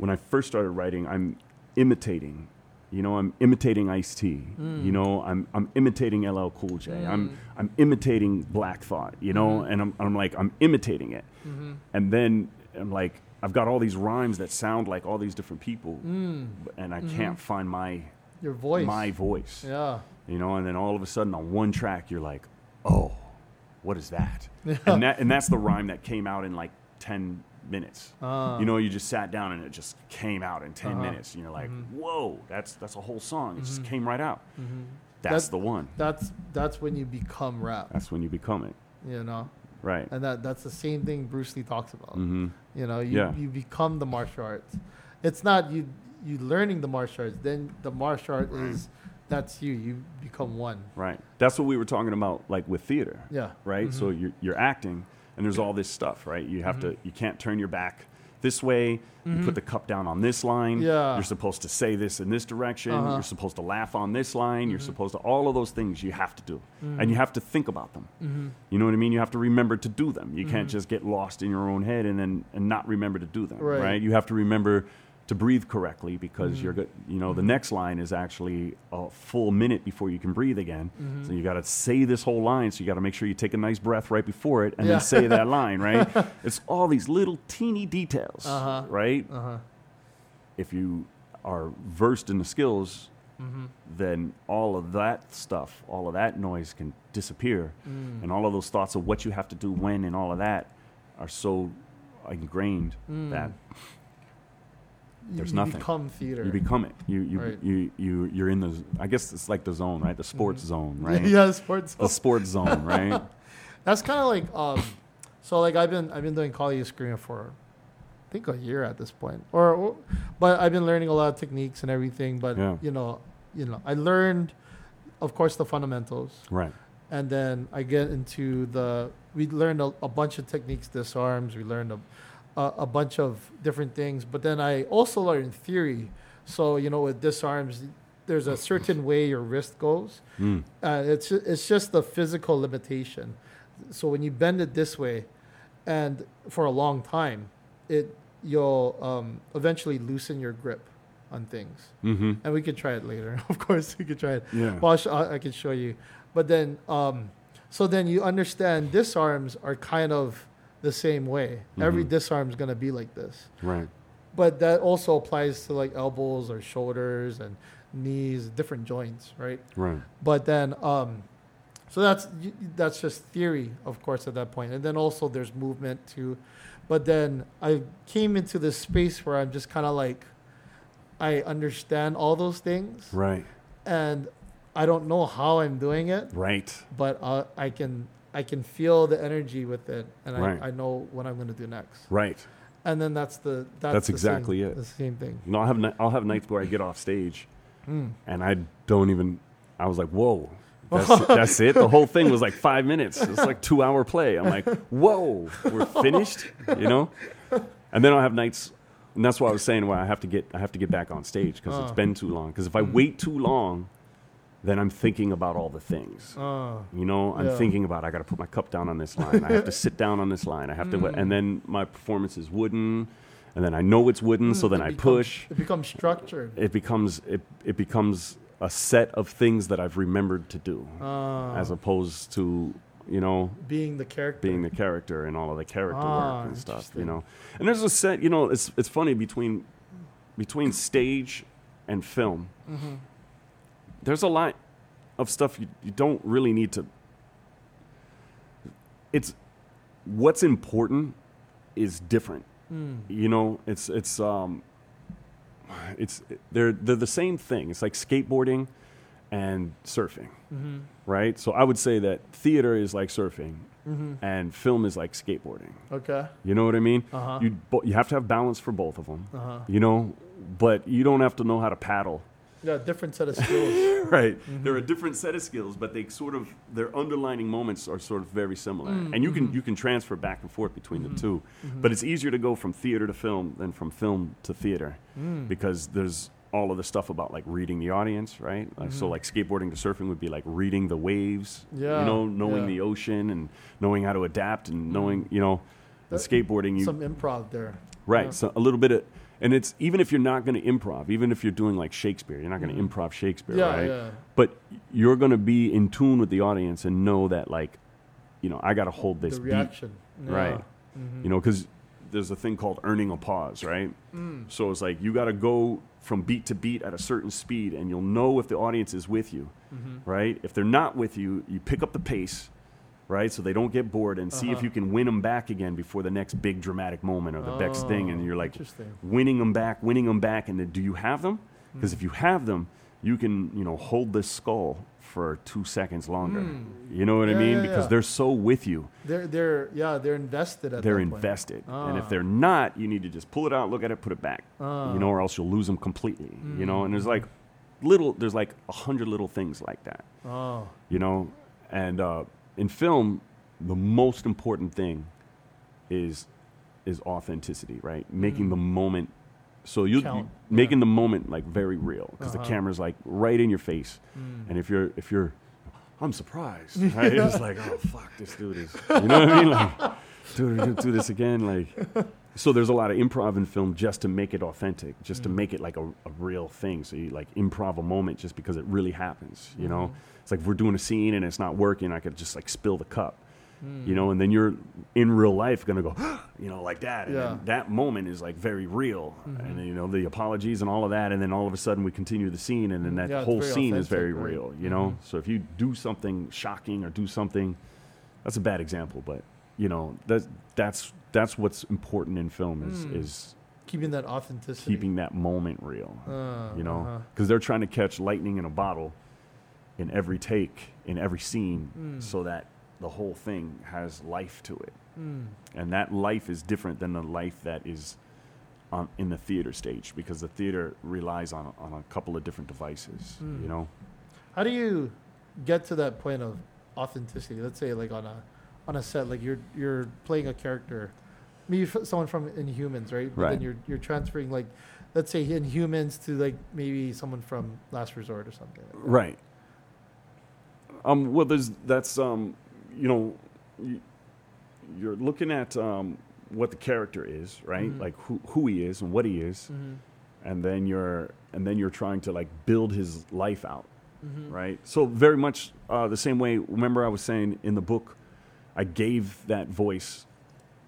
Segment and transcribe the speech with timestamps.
[0.00, 1.36] When I first started writing, I'm
[1.76, 2.48] imitating.
[2.90, 4.42] You know, I'm imitating Ice T.
[4.58, 4.84] Mm.
[4.84, 7.06] You know, I'm I'm imitating LL Cool J.
[7.06, 7.32] I'm Mm.
[7.58, 9.14] I'm imitating Black Thought.
[9.20, 9.70] You know, Mhm.
[9.72, 11.72] and I'm I'm like I'm imitating it, Mm-hmm.
[11.94, 15.60] and then I'm like I've got all these rhymes that sound like all these different
[15.60, 16.48] people, Mm.
[16.76, 17.16] and I Mhm.
[17.16, 18.02] can't find my
[18.42, 18.86] Your voice.
[18.86, 19.64] my voice.
[19.68, 20.00] Yeah.
[20.26, 22.48] You know, and then all of a sudden on one track you're like,
[22.84, 23.12] oh,
[23.82, 24.48] what is that?
[24.64, 24.76] Yeah.
[24.86, 28.12] And that and that's the rhyme that came out in like ten minutes.
[28.22, 28.58] Ah.
[28.58, 31.02] You know, you just sat down and it just came out in 10 Uh-huh.
[31.02, 31.34] minutes.
[31.34, 31.90] And you're like, Mhm.
[31.92, 33.56] whoa, that's that's a whole song.
[33.58, 33.86] It just Mhm.
[33.86, 34.40] came right out.
[34.58, 34.84] Mhm.
[35.22, 35.88] That's That- the one.
[35.96, 37.88] That's that's when you become rap.
[37.92, 38.74] That's when you become it.
[39.08, 39.48] You know,
[39.82, 40.08] Right.
[40.10, 42.14] and that that's the same thing Bruce Lee talks about.
[42.14, 43.34] hmm You know, you, Yeah.
[43.34, 44.76] you become the martial arts.
[45.22, 45.88] It's not you
[46.24, 47.38] you learning the martial arts.
[47.42, 48.88] Then the martial art is
[49.30, 49.72] that's you.
[49.72, 50.82] You become one.
[50.96, 51.18] Right.
[51.38, 53.20] That's what we were talking about, like with theater.
[53.30, 53.52] Yeah.
[53.64, 53.92] Right.
[53.94, 54.20] So Mhm.
[54.20, 55.06] you're, you're acting,
[55.40, 56.46] and there's all this stuff, right?
[56.46, 56.80] You have Mhm.
[56.82, 58.04] to, you can't turn your back
[58.42, 59.00] this way.
[59.24, 59.44] You Mhm.
[59.46, 60.82] put the cup down on this line.
[60.82, 61.14] Yeah.
[61.14, 62.92] You're supposed to say this in this direction.
[62.92, 63.12] Uh-huh.
[63.14, 64.68] You're supposed to laugh on this line.
[64.68, 64.82] You're Mhm.
[64.82, 66.60] supposed to, all of those things you have to do.
[66.84, 67.00] Mhm.
[67.00, 68.08] And you have to think about them.
[68.22, 68.48] Mm-hmm.
[68.68, 69.12] You know what I mean?
[69.12, 70.32] You have to remember to do them.
[70.36, 73.26] You can't just get lost in your own head and then and not remember to
[73.26, 73.58] do them.
[73.60, 73.80] Right.
[73.80, 74.02] Right.
[74.02, 74.84] You have to remember
[75.30, 76.62] to breathe correctly because Mhm.
[76.64, 77.46] you're go- you know the Mhm.
[77.54, 80.90] next line is actually a full minute before you can breathe again.
[81.00, 81.24] Mhm.
[81.26, 82.72] So you got to say this whole line.
[82.72, 84.88] So you got to make sure you take a nice breath right before it and
[84.88, 84.94] Yeah.
[84.94, 85.80] then say that line.
[85.80, 86.08] Right.
[86.42, 88.44] it's all these little teeny details.
[88.44, 88.86] Uh-huh.
[88.88, 89.24] Right.
[89.30, 89.58] Uh huh.
[90.56, 91.06] If you
[91.44, 93.08] are versed in the skills,
[93.40, 93.64] Mm-hmm.
[93.96, 98.22] then all of that stuff, all of that noise can disappear Mm.
[98.22, 100.38] and all of those thoughts of what you have to do when and all of
[100.38, 100.66] that
[101.18, 101.70] are so
[102.30, 103.30] ingrained Mm.
[103.30, 103.52] that
[105.30, 105.78] there's you nothing.
[105.78, 106.44] become theater.
[106.44, 106.92] you become it.
[107.06, 107.58] You you Right.
[107.62, 108.74] you you you're in the.
[108.98, 110.16] I guess it's like the zone, right?
[110.16, 110.66] The sports Mhm.
[110.66, 111.24] zone, right?
[111.24, 111.96] yeah, sports.
[112.00, 113.20] A sports zone, right?
[113.84, 114.82] That's kind of like um,
[115.42, 117.50] so like I've been I've been doing Kali escrima for,
[118.28, 119.96] I think a year at this point, or, or
[120.38, 122.38] but I've been learning a lot of techniques and everything.
[122.40, 122.76] But Yeah.
[122.82, 123.20] you know,
[123.54, 124.52] you know, I learned,
[125.20, 126.72] of course, the fundamentals, right.
[127.10, 129.10] and then I get into the.
[129.34, 131.54] We learned a, a bunch of techniques, disarms.
[131.56, 131.98] We learned a,
[132.56, 136.10] a, a bunch of different things, but then I also learned theory.
[136.44, 137.82] So you know, with disarms,
[138.26, 140.20] there's a certain way your wrist goes.
[140.38, 140.64] Mm.
[140.82, 143.36] Uh, it's it's just the physical limitation.
[143.90, 145.24] So when you bend it this way,
[145.86, 147.48] and for a long time,
[147.88, 150.88] it you'll um, eventually loosen your grip
[151.30, 151.88] on things.
[152.02, 152.32] Mm-hmm.
[152.42, 153.40] And we could try it later.
[153.48, 154.44] of course, we could try it.
[154.52, 154.78] Yeah.
[154.78, 155.96] Well, sh- I I can show you.
[156.32, 157.30] But then, um,
[157.70, 160.46] so then you understand disarms are kind of
[160.82, 161.62] the same way.
[161.80, 162.08] Every Mhm.
[162.08, 163.46] disarm is gonna be like this.
[163.62, 163.88] Right.
[164.36, 167.56] But that also applies to like elbows or shoulders and
[167.92, 169.60] knees, different joints, right?
[169.76, 169.98] Right.
[170.22, 171.24] But then, um,
[171.90, 172.28] so that's
[172.76, 174.72] that's just theory, of course, at that point.
[174.72, 176.36] And then also there's movement too.
[176.88, 180.24] But then I came into this space where I'm just kind of like,
[181.20, 183.44] I understand all those things, Right.
[183.84, 184.28] and
[184.74, 186.72] I don't know how I'm doing it, Right.
[186.96, 190.58] but uh, I can I can feel the energy with it, and Right.
[190.62, 192.06] I, I know what I'm going to do next.
[192.10, 192.38] Right.
[192.84, 194.76] And then that's the that's, That's the exactly same, it.
[194.76, 195.40] The same thing.
[195.44, 197.46] No, I'll have ni- I'll have nights where I get off stage
[197.88, 198.12] Mm.
[198.26, 198.56] and I
[198.86, 199.40] don't even.
[199.78, 200.50] I was like, whoa.
[200.90, 201.74] That's, that's it.
[201.74, 203.20] The whole thing was like five minutes.
[203.20, 204.36] It's like two hour play.
[204.38, 206.46] I'm like, whoa, we're finished.
[206.68, 207.10] You know.
[207.92, 208.72] And then I'll have nights,
[209.14, 210.90] and that's why I was saying why I have to get I have to get
[210.90, 212.48] back on stage because it's been too long.
[212.50, 212.92] Because if I Mm.
[212.92, 213.88] wait too long,
[214.62, 216.36] then I'm thinking about all the things.
[216.36, 217.56] Uh, You know, I'm Yeah.
[217.56, 219.42] thinking about I got to put my cup down on this line.
[219.44, 220.70] I have to sit down on this line.
[220.70, 221.14] I have to, Mm.
[221.16, 223.08] and then my performance is wooden,
[223.54, 225.46] and then I know it's wooden, so mm, then I becomes- push.
[225.50, 226.50] It becomes structured.
[226.56, 231.54] It becomes it, it becomes a set of things that I've remembered to do, Uh,
[231.54, 232.74] as opposed to
[233.08, 234.46] you know being the character.
[234.46, 236.90] being the character and all of the character Ah, work and stuff.
[236.94, 237.24] You know,
[237.58, 238.22] and there's a set.
[238.22, 239.64] You know, it's it's funny between
[240.36, 241.44] between stage
[241.88, 242.48] and film.
[242.68, 242.96] hmm
[244.02, 244.54] there's a lot
[245.18, 246.86] of stuff you, you don't really need to
[249.12, 249.34] it's
[250.04, 251.14] what's important
[251.76, 253.00] is different Mm.
[253.08, 254.62] you know it's it's um
[255.98, 256.22] it's
[256.52, 258.68] they're they're the same thing it's like skateboarding
[259.32, 264.54] and surfing hmm right so i would say that theater is like surfing hmm and
[264.54, 266.26] film is like skateboarding Okay.
[266.44, 267.38] you know what i mean Uh huh.
[267.42, 269.58] you bo- you have to have balance for both of them Uh huh.
[269.66, 270.14] you know
[270.56, 272.22] but you don't have to know how to paddle
[272.62, 274.06] Yeah, different set of skills.
[274.10, 274.38] right.
[274.48, 274.62] Mhm.
[274.64, 278.22] They're a different set of skills, but they sort of their underlining moments are sort
[278.22, 281.14] of very similar, Mm, and you can you can transfer back and forth between Mhm.
[281.14, 281.82] the 2 Mhm.
[281.82, 285.48] But it's easier to go from theater to film than from film to theater Mm.
[285.48, 288.68] because there's all of the stuff about like reading the audience, right?
[288.76, 289.10] Like, So Mhm.
[289.10, 292.66] like skateboarding to surfing would be like reading the waves, Yeah, you know, knowing yeah.
[292.66, 293.48] the ocean and
[293.80, 294.92] knowing how to adapt and Mm.
[294.92, 295.60] knowing, you know,
[296.10, 297.78] the That- skateboarding you some improv there.
[298.04, 298.24] right.
[298.26, 298.30] yeah.
[298.32, 299.04] So a little bit of
[299.40, 302.40] and it's even if you're not going to improv, even if you're doing like Shakespeare,
[302.40, 303.60] you're not going to improv Shakespeare, Mm-hmm.
[303.60, 303.88] Yeah, right?
[304.04, 304.10] yeah.
[304.36, 304.56] But
[304.92, 307.78] you're going to be in tune with the audience and know that like,
[308.42, 309.92] you know, I got to hold this the beat, reaction.
[310.24, 310.50] right?
[310.96, 311.02] Yeah.
[311.02, 311.24] Mhm.
[311.24, 311.66] You know, because
[312.10, 313.90] there's a thing called earning a pause, right?
[314.14, 314.44] Mm.
[314.50, 317.72] So it's like you got to go from beat to beat at a certain speed,
[317.74, 320.00] and you'll know if the audience is with you, Mhm.
[320.06, 320.40] right?
[320.42, 322.48] If they're not with you, you pick up the pace,
[323.10, 323.30] right?
[323.32, 324.64] So they don't get bored, and see if Uh-huh.
[324.64, 327.86] you can win them back again before the next big dramatic moment or the next
[327.88, 328.54] thing, and Oh, you're like
[329.02, 331.40] winning them back, winning them back, and then do you have them?
[331.74, 331.96] Because Mm.
[331.96, 332.68] if you have them,
[333.02, 336.40] you can you know hold this skull for two seconds longer.
[336.40, 336.64] Mm.
[336.92, 337.56] You know what I mean?
[337.56, 337.88] yeah, because yeah.
[337.88, 341.14] they're so with you They're they're yeah they're invested at they're that point.
[341.14, 341.64] invested.
[341.66, 342.08] And if Ah.
[342.10, 344.44] they're not, you need to just pull it out, look at it, put it back.
[344.60, 344.92] Ah.
[344.92, 346.30] You know, or else you'll lose them completely.
[346.58, 347.14] You know, and there's Mm.
[347.16, 347.24] like
[347.82, 350.04] little, there's like a hundred little things like that.
[350.24, 350.68] Oh.
[350.90, 351.28] You know,
[351.72, 352.24] and uh,
[352.56, 353.20] in film,
[353.60, 355.06] the most important thing
[355.88, 356.26] is
[356.86, 358.10] is authenticity, right?
[358.12, 358.50] Making Mm.
[358.50, 359.10] the moment.
[359.64, 360.56] So you, Count, you yeah.
[360.56, 362.42] making the moment like very real because Uh-huh.
[362.42, 364.48] the camera's like right in your face, Mm.
[364.48, 365.32] and if you're if you're,
[366.00, 366.82] I'm surprised.
[366.96, 367.12] Right?
[367.12, 368.74] it's like oh fuck, this dude is.
[368.88, 369.50] You know what I mean?
[369.50, 369.92] Like,
[370.34, 371.40] dude, we're gonna do this again.
[371.46, 371.68] Like,
[372.34, 375.28] so there's a lot of improv in film just to make it authentic, just to
[375.28, 375.34] Mm.
[375.34, 376.82] make it like a, a real thing.
[376.84, 379.54] So you like improv a moment just because it really happens.
[379.58, 380.19] You know, Mhm.
[380.30, 382.48] It's like if we're doing a scene and it's not working, I could just like
[382.48, 383.16] spill the cup.
[383.64, 383.86] Mm.
[383.86, 384.54] You know, and then you're
[384.94, 385.94] in real life gonna go,
[386.38, 387.08] you know, like that.
[387.08, 387.22] And Yeah.
[387.30, 389.14] then that moment is like very real.
[389.28, 389.40] Mhm.
[389.40, 391.10] And then, you know, the apologies and all of that.
[391.12, 393.42] And then all of a sudden we continue the scene and then that yeah, whole
[393.42, 394.30] scene is very right?
[394.32, 394.90] real, you know?
[395.00, 395.04] Mhm.
[395.04, 397.56] So if you do something shocking or do something,
[398.24, 399.22] that's a bad example, but
[399.58, 402.94] you know, that's, that's, that's what's important in film is, Mm.
[402.96, 403.34] is
[403.66, 404.70] keeping that authenticity.
[404.74, 406.98] keeping that moment real, Uh, you know, uh-huh.
[407.12, 408.92] because they're trying to catch lightning in a bottle
[409.80, 412.02] in every take, in every scene, Mm.
[412.02, 412.44] so that
[412.80, 415.26] the whole thing has life to it Mm.
[415.54, 417.96] and that life is different than the life that is
[418.72, 422.48] on, in the theater stage because the theater relies on, on a couple of different
[422.48, 423.42] devices Mm.
[423.42, 423.68] you know
[424.36, 424.92] How do you
[425.44, 426.32] get to that point of
[426.76, 427.40] authenticity?
[427.46, 428.16] Let's say like on a
[428.68, 430.92] on a set, like you're you're playing a character,
[431.48, 433.10] maybe someone from Inhumans, right?
[433.14, 433.30] But Right.
[433.32, 434.46] Then you're you're transferring like,
[434.94, 438.62] let's say Inhumans to like maybe someone from Last Resort or something.
[438.64, 438.90] Like that.
[439.00, 439.18] right
[440.84, 442.34] um well there's that's um
[442.76, 443.14] you know
[443.62, 443.80] you,
[444.78, 445.96] you're looking at um
[446.30, 447.80] what the character is right Mhm.
[447.80, 449.74] like who, who he is and what he is Mm-hmm.
[450.24, 453.64] and then you're and then you're trying to like build his life out
[454.04, 454.32] Mm-hmm.
[454.32, 454.58] right?
[454.64, 456.38] So very much uh, the same way.
[456.38, 457.96] Remember, I was saying in the book,
[458.56, 460.06] I gave that voice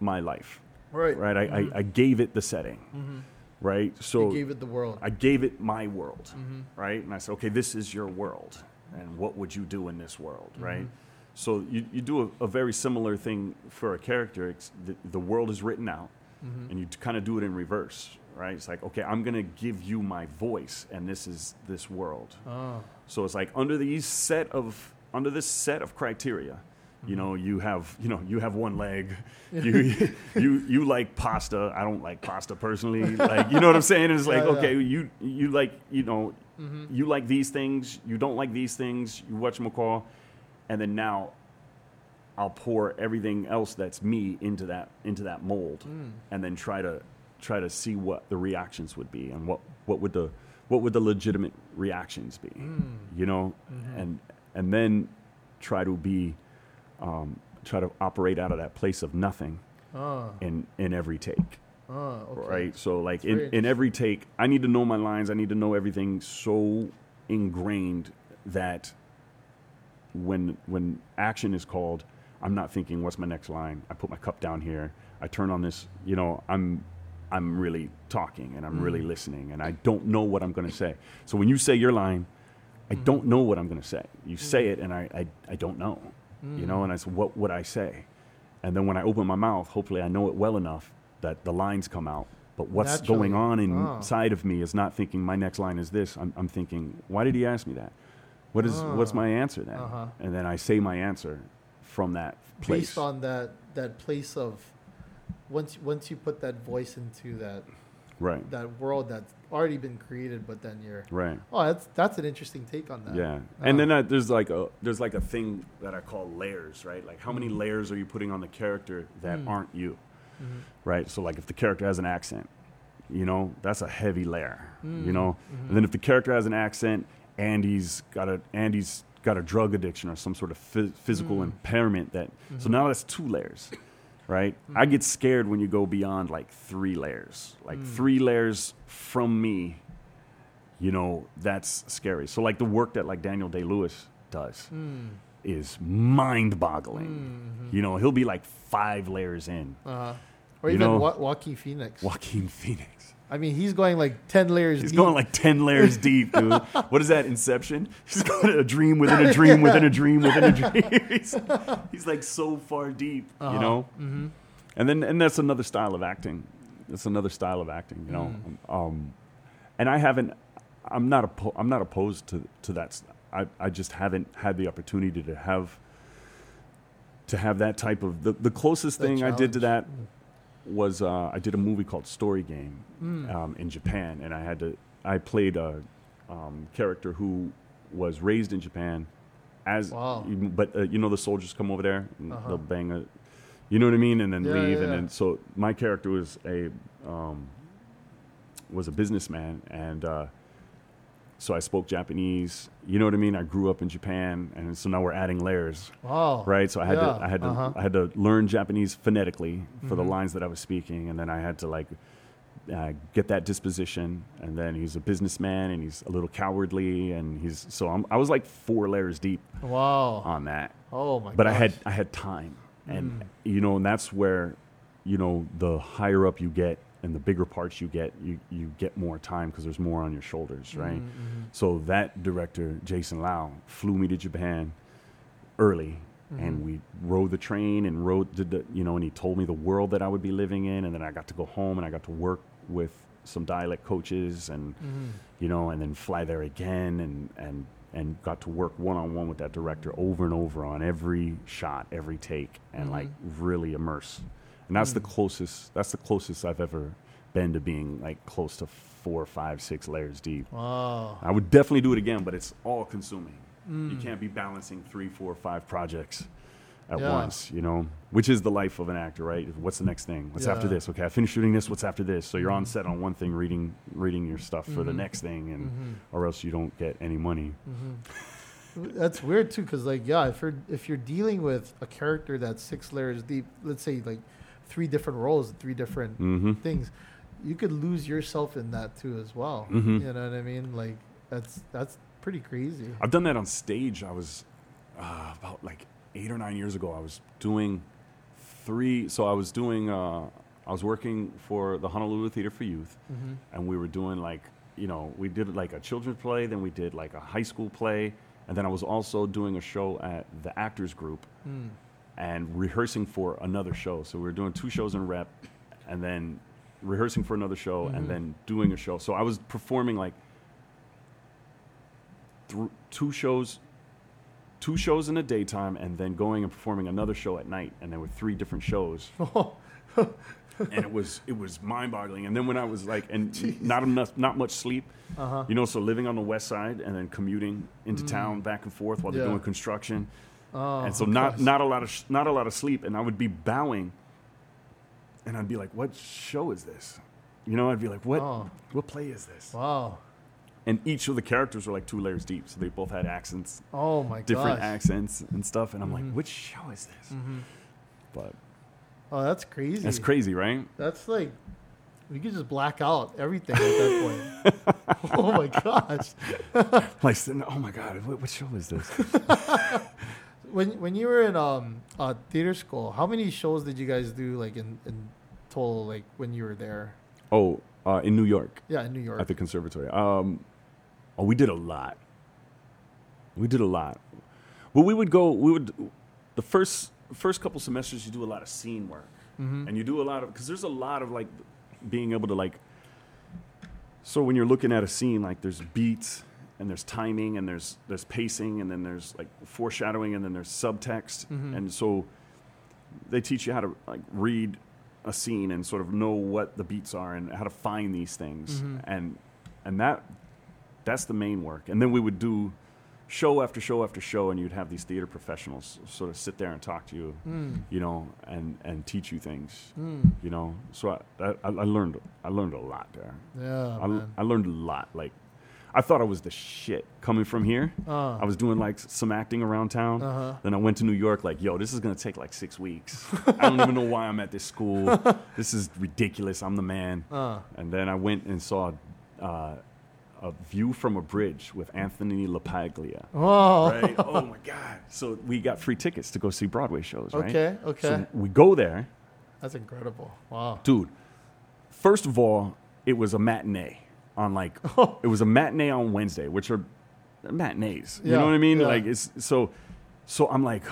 [0.01, 0.61] my life,
[0.93, 1.17] Right.
[1.17, 1.35] right?
[1.39, 3.19] I, I, I gave it the setting, Mm-hmm.
[3.63, 3.85] right?
[3.97, 4.99] you So gave it the world.
[5.01, 6.61] I gave it my world, mm-hmm.
[6.77, 7.03] right?
[7.03, 8.63] And I said, okay, this is your world,
[8.99, 10.83] and what would you do in this world, right?
[10.85, 10.89] Mhm.
[11.35, 14.49] So you, you do a, a very similar thing for a character.
[14.51, 16.09] It's the, the world is written out,
[16.45, 16.71] Mm-hmm.
[16.71, 18.55] and you kind of do it in reverse, right?
[18.57, 22.35] It's like, okay, I'm gonna give you my voice, and this is this world.
[22.49, 22.83] Oh.
[23.07, 26.59] So it's like under these set of under this set of criteria,
[27.07, 29.17] you know, you have you know you have one leg,
[29.53, 29.95] you
[30.35, 31.73] you you like pasta.
[31.77, 33.05] I don't like pasta personally.
[33.17, 34.11] Like you know what I'm saying?
[34.11, 34.59] It's like Yeah, yeah.
[34.59, 36.95] okay, you you like you know Mm-hmm.
[36.95, 39.23] you like these things, you don't like these things.
[39.29, 40.03] You watch McCall,
[40.69, 41.31] and then now
[42.37, 46.11] I'll pour everything else that's me into that into that mold Mm.
[46.31, 47.03] and then try to
[47.41, 50.31] try to see what the reactions would be and what what would the
[50.69, 52.97] what would the legitimate reactions be Mm.
[53.17, 53.99] you know Mhm.
[54.01, 54.19] and
[54.55, 55.09] and then
[55.61, 56.35] try to be
[57.01, 59.59] um, try to operate out of that place of nothing
[59.95, 60.31] Oh.
[60.41, 61.59] in in every take
[61.95, 62.27] Oh.
[62.39, 62.49] Okay.
[62.49, 65.51] right so like in, in every take i need to know my lines i need
[65.51, 66.89] to know everything so
[67.29, 68.11] ingrained
[68.47, 68.93] that
[70.15, 72.05] when when action is called
[72.43, 75.51] i'm not thinking what's my next line i put my cup down here i turn
[75.51, 76.85] on this you know i'm
[77.31, 79.07] i'm really talking and i'm really Mm.
[79.07, 81.93] listening and i don't know what i'm going to say so when you say your
[81.93, 82.27] line
[82.91, 83.05] i Mhm.
[83.05, 85.79] don't know what i'm going to say you say it and I, I i don't
[85.79, 85.99] know
[86.57, 86.85] you know Mm.
[86.85, 88.05] and i said what would i say
[88.63, 90.91] and then when i open my mouth hopefully i know it well enough
[91.23, 93.31] that the lines come out but what's Naturally.
[93.31, 93.97] going on Ah.
[93.97, 97.25] inside of me is not thinking my next line is this i'm, I'm thinking why
[97.25, 97.93] did he ask me that
[98.53, 99.17] what is what's Ah.
[99.23, 100.07] my answer then Uh-huh.
[100.21, 101.41] and then i say my answer
[101.83, 104.53] from that place based on that that place of
[105.49, 107.63] once once you put that voice into that
[108.21, 112.25] right that world that's already been created, but then you're right oh that's that's an
[112.25, 113.15] interesting take on that.
[113.15, 116.31] yeah Uh, and then uh, there's like a there's like a thing that i call
[116.45, 117.59] layers right like how many Mhm.
[117.59, 119.49] layers are you putting on the character that Mm.
[119.49, 119.97] aren't you
[120.43, 120.61] Mhm.
[120.85, 122.49] right so like if the character has an accent
[123.11, 125.13] you know that's a heavy layer you Mm.
[125.13, 125.69] know Mhm.
[125.69, 127.07] And then if the character has an accent
[127.39, 130.93] and he's got a and he's got a drug addiction or some sort of phys-
[130.95, 131.43] physical Mm.
[131.45, 132.73] impairment that so Mhm.
[132.73, 133.71] now that's two layers.
[134.29, 134.55] right?
[134.75, 139.77] I get scared when you go beyond like three layers, like three layers from me.
[140.81, 142.27] You know, that's scary.
[142.29, 145.09] So like the work that like Daniel Day Lewis does Mm.
[145.45, 145.77] is
[146.47, 147.69] mind-boggling.
[147.73, 149.77] You know, he'll be like five layers in.
[149.85, 150.15] Uh-huh.
[150.63, 152.03] Or You even know- Wa- Joaquin Phoenix.
[152.03, 152.89] Joaquin Phoenix.
[153.31, 154.83] I mean, he's going like ten layers.
[154.83, 154.99] He's deep.
[154.99, 156.53] going like 10 layers deep, dude.
[156.91, 157.89] What is that, Inception?
[158.05, 161.01] He's going a dream within a dream within a dream within a dream.
[161.09, 161.35] he's,
[161.91, 163.55] he's like so far deep, Uh-huh.
[163.55, 163.83] you know?
[163.99, 164.27] Mm-hmm.
[164.77, 166.45] And then, and that's another style of acting.
[166.91, 168.35] That's another style of acting, you know?
[168.69, 169.15] Um,
[169.79, 170.35] and I haven't,
[170.87, 173.01] I'm not, oppo- I'm not opposed to, to that.
[173.33, 175.79] I, I just haven't had the opportunity to have,
[177.29, 180.09] to have that type of, the, the closest That thing I did to that challenge.
[180.67, 183.35] Was uh, I did a movie called Story Game Mm.
[183.35, 185.83] um, in Japan, and I had to I played a
[186.31, 187.51] um, character who
[187.93, 189.07] was raised in Japan
[189.67, 190.25] as Wow.
[190.29, 192.49] but uh, you know the soldiers come over there and Uh-huh.
[192.49, 193.05] they'll bang a
[193.69, 195.01] you know what I mean and then Yeah, leave yeah, and yeah.
[195.01, 196.71] then so my character was a
[197.07, 197.49] um,
[198.71, 200.27] was a businessman and uh,
[201.43, 204.77] so I spoke Japanese you know what I mean I grew up in Japan and
[204.79, 206.45] so now we're adding layers Wow.
[206.47, 206.71] right?
[206.71, 207.73] So I had Yeah, to I had to uh-huh.
[207.77, 209.57] I had to learn Japanese phonetically
[209.89, 210.09] for the Mhm.
[210.17, 211.89] lines that I was speaking, and then I had to like
[212.73, 214.23] uh, get that disposition.
[214.41, 218.17] And then he's a businessman, and he's a little cowardly, and he's so I'm, I
[218.17, 220.23] was like four layers deep Wow.
[220.25, 220.71] on that.
[220.93, 221.33] oh my.
[221.35, 221.73] But I had.
[221.85, 222.55] I had time,
[222.87, 223.27] and Mm.
[223.55, 224.55] you know, and that's where
[225.05, 228.73] you know the higher up you get and the bigger parts you get, you you
[228.79, 231.01] get more time because there's more on your shoulders, right?
[231.01, 231.45] Mhm, mhm.
[231.53, 234.73] So that director, Jason Lau, flew me to Japan
[235.59, 235.99] early,
[236.33, 236.39] Mhm.
[236.39, 239.45] and we rode the train and rode, did the, you know, and he told me
[239.45, 241.79] the world that I would be living in, and then I got to go home
[241.79, 242.93] and I got to work with
[243.25, 245.09] some dialect coaches, and Mhm.
[245.41, 249.13] you know, and then fly there again, and and and got to work one on
[249.15, 253.75] one with that director over and over on every shot, every take, and like really
[253.75, 254.23] immerse.
[254.73, 255.05] And that's the Mm.
[255.05, 255.75] closest.
[255.75, 256.93] That's the closest I've ever
[257.35, 260.51] been to being like close to four, five, six layers deep.
[260.51, 261.19] Wow.
[261.21, 263.35] I would definitely do it again, but it's all consuming.
[263.69, 264.01] You Mm.
[264.03, 266.27] can't be balancing three, four, five projects
[266.89, 267.13] at Yeah.
[267.13, 269.47] once, you know, which is the life of an actor, right?
[269.59, 270.31] What's the next thing?
[270.33, 270.89] What's after this?
[270.89, 271.69] Okay, I finished shooting this.
[271.69, 272.25] What's after this?
[272.25, 272.69] So you're on Mhm.
[272.69, 274.97] set on one thing, reading, reading your stuff for the Mhm.
[274.97, 275.95] next thing, and Mhm.
[276.13, 277.53] or else you don't get any money.
[277.69, 278.95] Mhm.
[278.95, 282.63] That's weird too, because like yeah, if you're if you're dealing with a character that's
[282.63, 284.21] six layers deep, let's say like
[284.67, 286.53] three different roles, three different Mm-hmm.
[286.63, 286.91] things,
[287.45, 289.67] you could lose yourself in that too as well.
[289.71, 290.01] Mhm.
[290.01, 290.75] You know what I mean?
[290.77, 290.97] Like
[291.31, 292.89] that's that's pretty crazy.
[293.01, 294.03] I've done that on stage.
[294.05, 294.45] I was
[294.99, 296.93] uh, about like eight or nine years ago.
[296.93, 297.83] I was doing
[298.65, 299.09] three.
[299.09, 299.91] So I was doing.
[299.91, 300.27] Uh,
[300.65, 303.33] I was working for the Honolulu Theater for Youth, Mm-hmm.
[303.53, 304.43] and we were doing like
[304.77, 307.69] you know we did like a children's play, then we did like a high school
[307.71, 308.15] play,
[308.47, 311.71] and then I was also doing a show at the Actors Group Mm.
[312.17, 314.03] And rehearsing for another show.
[314.03, 315.29] So we were doing two shows in rep,
[315.89, 316.39] and then
[316.83, 317.97] rehearsing for another show, Mhm.
[317.97, 318.99] and then doing a show.
[318.99, 320.13] So I was performing like
[322.49, 323.59] th- two shows,
[324.61, 327.73] two shows in the daytime, and then going and performing another show at night.
[327.81, 329.11] And there were three different shows,
[329.97, 330.05] and
[330.73, 332.27] it was it was mind boggling.
[332.27, 334.85] And then when I was like, and not enough, not much sleep.
[335.17, 335.45] Uh huh.
[335.49, 338.09] You know, so living on the west side and then commuting into Mm.
[338.09, 340.07] town back and forth while they're doing construction
[340.55, 342.95] Oh, and so not not a lot of sh- not a lot of sleep and
[342.97, 343.91] i would be bowing
[345.25, 347.01] and i'd be like what show is this
[347.47, 348.51] you know i'd be like what Oh.
[348.73, 349.99] what play is this Wow.
[350.67, 353.63] and each of the characters were like two layers deep so they both had accents
[353.73, 354.65] Oh my god, different gosh.
[354.65, 355.95] accents and stuff and i'm Mhm.
[355.95, 357.39] like which show is this hmm
[358.13, 358.35] but
[359.11, 359.83] Oh, that's crazy.
[359.83, 361.33] that's crazy right That's like
[362.11, 365.13] we could just black out everything at that point.
[365.15, 366.11] oh my gosh.
[367.03, 367.17] like
[367.49, 368.91] oh my god what, what show is this
[370.53, 374.13] When when you were in um uh, theater school, how many shows did you guys
[374.13, 375.09] do like in, in
[375.51, 376.95] total like when you were there?
[377.33, 379.19] oh uh, in new york Yeah, in New York.
[379.21, 379.89] at the conservatory.
[379.89, 380.45] Um,
[381.19, 381.97] oh, we did a lot.
[383.37, 383.99] We did a lot.
[384.75, 385.33] Well, we would go.
[385.33, 385.73] We would
[386.37, 388.05] the first first couple semesters.
[388.07, 389.09] You do a lot of scene work,
[389.41, 389.67] mm-hmm.
[389.69, 391.29] and you do a lot of because there's a lot of like
[391.89, 392.59] being able to like.
[394.05, 396.25] So when you're looking at a scene, like there's beats
[396.59, 400.49] and there's timing and there's there's pacing and then there's like foreshadowing and then there's
[400.49, 401.57] subtext Mhm.
[401.57, 402.05] and so
[403.11, 404.57] they teach you how to like read
[405.05, 408.17] a scene and sort of know what the beats are and how to find these
[408.17, 408.81] things Mhm.
[408.85, 409.19] and
[409.65, 410.03] and that
[410.85, 412.53] that's the main work and then we would do
[413.09, 416.51] show after show after show and you'd have these theater professionals sort of sit there
[416.53, 417.63] and talk to you Mm.
[417.71, 420.13] you know and and teach you things Mm.
[420.23, 420.91] you know so
[421.21, 423.79] I, I, I learned i learned a lot there Yeah,
[424.17, 424.21] I.
[424.21, 425.13] I learned a lot like
[425.75, 427.73] I thought I was the shit coming from here.
[427.89, 428.17] Uh.
[428.17, 430.03] I was doing like some acting around town.
[430.03, 430.35] Uh-huh.
[430.43, 433.07] Then I went to New York, like, yo, this is gonna take like six weeks.
[433.27, 435.01] I don't even know why I'm at this school.
[435.37, 436.43] This is ridiculous.
[436.43, 437.05] I'm the man.
[437.11, 437.39] Uh.
[437.57, 438.73] And then I went and saw
[439.21, 439.55] uh,
[440.21, 443.07] a view from a bridge with Anthony LaPaglia.
[443.15, 443.71] Oh.
[443.71, 443.95] Right?
[443.99, 444.79] oh my God.
[444.89, 447.31] So we got free tickets to go see Broadway shows, right?
[447.35, 447.57] Okay.
[447.65, 447.81] Okay.
[447.81, 448.89] So we go there.
[449.41, 450.13] That's incredible.
[450.29, 450.61] Wow.
[450.63, 450.89] Dude,
[451.71, 453.81] first of all, it was a matinee
[454.17, 454.59] on like,
[455.03, 456.65] it was a matinee on Wednesday, which are
[457.31, 458.01] matinees.
[458.05, 458.61] You Yeah, know what I mean?
[458.61, 458.67] yeah.
[458.67, 459.51] Like, it's so,
[460.07, 460.65] so I'm like,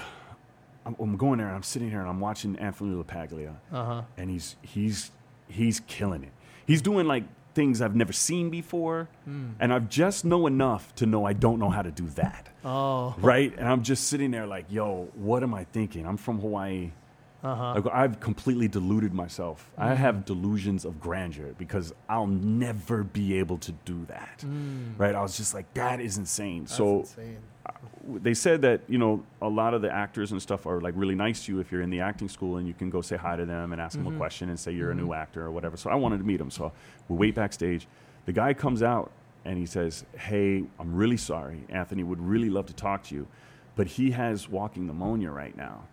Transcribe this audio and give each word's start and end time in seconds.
I'm, 0.86 0.96
I'm 0.98 1.16
going 1.16 1.38
there 1.38 1.46
and 1.46 1.56
I'm 1.56 1.62
sitting 1.62 1.90
here 1.90 2.00
and 2.00 2.08
I'm 2.08 2.20
watching 2.20 2.56
Anthony 2.58 2.94
LaPaglia 3.02 3.54
Uh 3.72 3.84
huh. 3.84 4.02
and 4.16 4.30
he's, 4.30 4.56
he's, 4.62 5.10
he's 5.48 5.80
killing 5.80 6.22
it. 6.24 6.32
He's 6.66 6.82
doing 6.82 7.06
like 7.06 7.24
things 7.54 7.82
I've 7.82 7.96
never 7.96 8.12
seen 8.12 8.48
before. 8.50 9.08
Hmm. 9.24 9.50
And 9.58 9.72
I've 9.72 9.88
just 9.88 10.24
know 10.24 10.46
enough 10.46 10.94
to 10.96 11.06
know 11.06 11.24
I 11.24 11.32
don't 11.32 11.58
know 11.58 11.68
how 11.70 11.82
to 11.82 11.90
do 11.90 12.06
that. 12.10 12.48
Oh. 12.64 13.14
Right? 13.18 13.52
And 13.58 13.68
I'm 13.68 13.82
just 13.82 14.04
sitting 14.08 14.30
there 14.30 14.46
like, 14.46 14.66
yo, 14.70 15.08
what 15.14 15.42
am 15.42 15.52
I 15.54 15.64
thinking? 15.64 16.06
I'm 16.06 16.16
from 16.16 16.40
Hawaii. 16.40 16.92
Uh 17.42 17.54
huh. 17.54 17.74
Like, 17.76 17.94
I've 17.94 18.20
completely 18.20 18.68
deluded 18.68 19.14
myself. 19.14 19.70
I 19.78 19.90
mm. 19.90 19.96
have 19.96 20.24
delusions 20.24 20.84
of 20.84 21.00
grandeur 21.00 21.54
because 21.56 21.94
I'll 22.08 22.26
never 22.26 23.02
be 23.02 23.38
able 23.38 23.58
to 23.58 23.72
do 23.84 24.04
that. 24.06 24.44
Mm. 24.44 24.98
Right? 24.98 25.14
I 25.14 25.22
was 25.22 25.36
just 25.36 25.54
like, 25.54 25.72
that 25.74 26.00
is 26.00 26.18
insane. 26.18 26.66
so 26.66 26.96
uh, 26.96 27.00
insane. 27.00 27.38
they 28.06 28.34
said 28.34 28.60
that 28.62 28.82
you 28.88 28.98
know 28.98 29.24
a 29.40 29.48
lot 29.48 29.72
of 29.72 29.80
the 29.80 29.90
actors 29.90 30.32
and 30.32 30.42
stuff 30.42 30.66
are 30.66 30.80
like 30.80 30.94
really 30.96 31.14
nice 31.14 31.46
to 31.46 31.52
you 31.52 31.60
if 31.60 31.72
you're 31.72 31.82
in 31.82 31.90
the 31.90 32.00
acting 32.00 32.28
school 32.28 32.58
and 32.58 32.68
you 32.68 32.74
can 32.74 32.90
go 32.90 33.00
say 33.00 33.16
hi 33.16 33.36
to 33.36 33.46
them 33.46 33.72
and 33.72 33.80
ask 33.80 33.96
them 33.96 34.06
a 34.06 34.10
mm-hmm. 34.10 34.18
question 34.18 34.50
and 34.50 34.60
say 34.60 34.72
you're 34.72 34.90
a 34.90 34.94
new 34.94 35.04
mm-hmm. 35.04 35.14
actor 35.14 35.42
or 35.42 35.50
whatever. 35.50 35.76
So 35.78 35.88
I 35.88 35.94
wanted 35.94 36.18
to 36.18 36.24
meet 36.24 36.40
him. 36.40 36.50
So 36.50 36.72
we 37.08 37.16
wait 37.16 37.34
backstage. 37.34 37.86
The 38.26 38.32
guy 38.32 38.52
comes 38.52 38.82
out 38.82 39.10
and 39.46 39.56
he 39.56 39.64
says, 39.64 40.04
"Hey, 40.18 40.64
I'm 40.78 40.94
really 40.94 41.16
sorry. 41.16 41.64
Anthony 41.70 42.02
would 42.02 42.20
really 42.20 42.50
love 42.50 42.66
to 42.66 42.74
talk 42.74 43.02
to 43.04 43.14
you, 43.14 43.26
but 43.76 43.86
he 43.86 44.10
has 44.10 44.48
walking 44.48 44.86
pneumonia 44.86 45.30
right 45.30 45.56
now, 45.56 45.84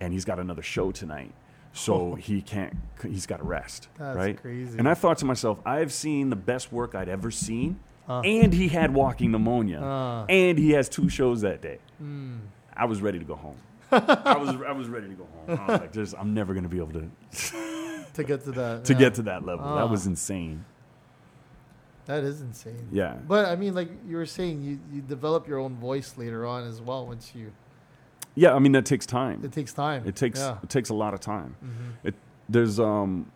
and 0.00 0.12
he's 0.12 0.24
got 0.24 0.38
another 0.38 0.62
show 0.62 0.90
tonight." 0.92 1.32
So 1.72 2.16
he 2.16 2.42
can't. 2.42 2.74
He's 3.02 3.26
got 3.26 3.36
to 3.36 3.44
rest, 3.44 3.88
That's 3.96 4.16
right? 4.16 4.40
crazy. 4.40 4.76
And 4.76 4.88
I 4.88 4.94
thought 4.94 5.18
to 5.18 5.24
myself, 5.24 5.60
I've 5.64 5.92
seen 5.92 6.28
the 6.30 6.34
best 6.36 6.72
work 6.72 6.96
I'd 6.96 7.08
ever 7.08 7.30
seen, 7.30 7.78
Uh. 8.08 8.22
and 8.24 8.52
he 8.52 8.66
had 8.66 8.92
walking 8.92 9.30
pneumonia, 9.30 9.80
Uh. 9.80 10.26
and 10.28 10.58
he 10.58 10.72
has 10.72 10.88
two 10.88 11.08
shows 11.08 11.42
that 11.42 11.62
day. 11.62 11.78
Hmm. 11.98 12.38
I 12.76 12.86
was 12.86 13.00
ready 13.00 13.20
to 13.20 13.24
go 13.24 13.36
home. 13.36 13.56
I 13.92 14.36
was 14.36 14.48
I 14.66 14.72
was 14.72 14.88
ready 14.88 15.08
to 15.08 15.14
go 15.14 15.26
home. 15.32 15.58
I 15.60 15.72
was 15.72 15.80
like, 15.80 15.92
There's, 15.92 16.12
I'm 16.14 16.34
never 16.34 16.54
gonna 16.54 16.68
be 16.68 16.78
able 16.78 16.92
to 17.00 17.08
To 18.14 18.24
get 18.24 18.42
to 18.44 18.50
that. 18.52 18.84
to 18.86 18.92
yeah. 18.94 18.98
get 18.98 19.14
to 19.14 19.22
that 19.22 19.44
level. 19.46 19.64
Ah. 19.64 19.76
That 19.78 19.90
was 19.90 20.06
insane. 20.06 20.64
That 22.06 22.24
is 22.24 22.40
insane. 22.40 22.88
Yeah. 22.90 23.14
But 23.28 23.46
I 23.46 23.54
mean, 23.54 23.74
like 23.74 23.90
you 24.08 24.16
were 24.16 24.26
saying, 24.26 24.62
you, 24.62 24.80
you 24.92 25.00
develop 25.02 25.46
your 25.46 25.58
own 25.60 25.76
voice 25.76 26.14
later 26.18 26.44
on 26.46 26.66
as 26.66 26.80
well. 26.80 27.06
Once 27.06 27.32
you, 27.34 27.52
Yeah, 28.40 28.54
I 28.54 28.58
mean 28.58 28.72
that 28.72 28.86
takes 28.86 29.04
time. 29.04 29.44
it 29.44 29.52
takes 29.52 29.72
time. 29.74 30.02
It 30.06 30.16
takes 30.16 30.38
Yeah. 30.40 30.56
it 30.62 30.70
takes 30.70 30.88
a 30.88 30.94
lot 30.94 31.12
of 31.12 31.20
time. 31.20 31.56
Mhm. 31.62 32.08
It 32.08 32.14
there's 32.48 32.80
um 32.80 33.30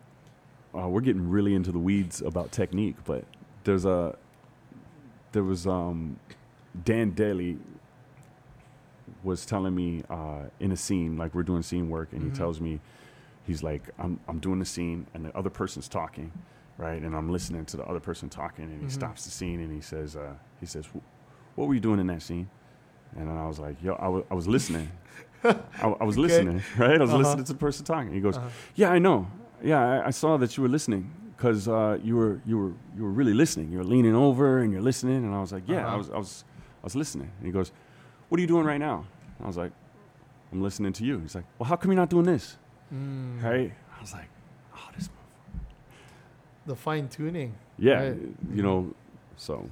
uh, 0.77 0.87
we're 0.89 1.01
getting 1.09 1.29
really 1.29 1.53
into 1.53 1.71
the 1.71 1.77
weeds 1.79 2.21
about 2.21 2.51
technique, 2.51 2.95
but 3.05 3.23
there's 3.65 3.85
a 3.85 4.15
there 5.33 5.43
was 5.43 5.67
um 5.67 6.19
Dan 6.83 7.11
Daly 7.11 7.59
was 9.23 9.45
telling 9.45 9.75
me 9.75 10.03
uh, 10.09 10.45
in 10.59 10.71
a 10.71 10.75
scene 10.77 11.17
like 11.17 11.35
we're 11.35 11.43
doing 11.43 11.61
scene 11.61 11.87
work, 11.89 12.11
and 12.11 12.21
Mhm. 12.21 12.25
he 12.25 12.31
tells 12.31 12.59
me 12.59 12.79
he's 13.45 13.61
like 13.61 13.83
I'm 13.99 14.19
I'm 14.27 14.39
doing 14.39 14.57
the 14.59 14.65
scene, 14.65 15.05
and 15.13 15.23
the 15.25 15.37
other 15.37 15.51
person's 15.51 15.87
talking, 15.87 16.31
right, 16.79 17.01
and 17.01 17.15
I'm 17.15 17.29
listening 17.31 17.65
to 17.65 17.77
the 17.77 17.85
other 17.85 17.99
person 17.99 18.27
talking, 18.29 18.65
and 18.65 18.81
he 18.81 18.87
Mhm. 18.87 18.91
stops 18.91 19.25
the 19.25 19.31
scene 19.31 19.59
and 19.59 19.71
he 19.71 19.81
says 19.81 20.15
uh, 20.15 20.33
he 20.59 20.65
says 20.65 20.85
what 21.55 21.67
were 21.67 21.75
you 21.75 21.79
doing 21.79 21.99
in 21.99 22.07
that 22.07 22.23
scene? 22.23 22.49
And 23.15 23.29
then 23.29 23.37
I 23.37 23.47
was 23.47 23.59
like, 23.59 23.75
yo, 23.83 23.93
I 23.93 24.07
wa- 24.07 24.23
I 24.29 24.33
was 24.33 24.47
listening. 24.47 24.89
I, 25.43 25.55
I 26.01 26.03
was 26.03 26.17
listening, 26.17 26.61
right? 26.77 26.97
I 26.97 27.01
was 27.01 27.09
Uh-huh. 27.09 27.17
listening 27.19 27.45
to 27.45 27.53
the 27.53 27.59
person 27.59 27.85
talking. 27.85 28.13
He 28.13 28.19
goes, 28.19 28.37
Uh-huh. 28.37 28.49
yeah, 28.75 28.89
I 28.91 28.99
know. 28.99 29.27
Yeah, 29.63 29.79
I, 30.01 30.07
I 30.07 30.11
saw 30.11 30.37
that 30.37 30.55
you 30.57 30.63
were 30.63 30.69
listening 30.69 31.09
because 31.37 31.67
uh, 31.67 31.97
you 32.03 32.15
were 32.17 32.41
you 32.45 32.57
were 32.57 32.73
you 32.97 33.03
were 33.03 33.11
really 33.11 33.33
listening. 33.33 33.71
You 33.71 33.77
were 33.79 33.83
leaning 33.95 34.15
over 34.15 34.59
and 34.59 34.71
you're 34.73 34.81
listening. 34.81 35.23
And 35.25 35.33
I 35.33 35.39
was 35.39 35.51
like, 35.53 35.63
yeah, 35.67 35.77
I 35.77 35.87
Uh-huh. 35.89 35.97
was 35.97 36.09
I 36.09 36.17
was 36.17 36.43
I 36.83 36.85
was 36.85 36.95
listening. 36.95 37.29
And 37.37 37.45
he 37.45 37.51
goes, 37.51 37.71
what 38.29 38.37
are 38.37 38.41
you 38.41 38.47
doing 38.47 38.65
right 38.65 38.79
now? 38.79 39.05
I 39.43 39.47
was 39.47 39.57
like, 39.57 39.71
I'm 40.51 40.61
listening 40.61 40.93
to 40.93 41.03
you. 41.05 41.19
He's 41.19 41.35
like, 41.35 41.45
well, 41.57 41.67
how 41.69 41.75
come 41.77 41.91
you're 41.91 41.99
not 42.01 42.09
doing 42.09 42.25
this? 42.25 42.57
Mm. 42.93 43.43
Right? 43.43 43.71
I 43.97 44.01
was 44.01 44.13
like, 44.13 44.29
oh, 44.75 44.89
this. 44.95 45.09
The 46.65 46.75
fine 46.75 47.07
tuning. 47.07 47.53
Yeah, 47.77 48.01
Right. 48.01 48.17
you 48.53 48.63
know, 48.63 48.93
so. 49.37 49.69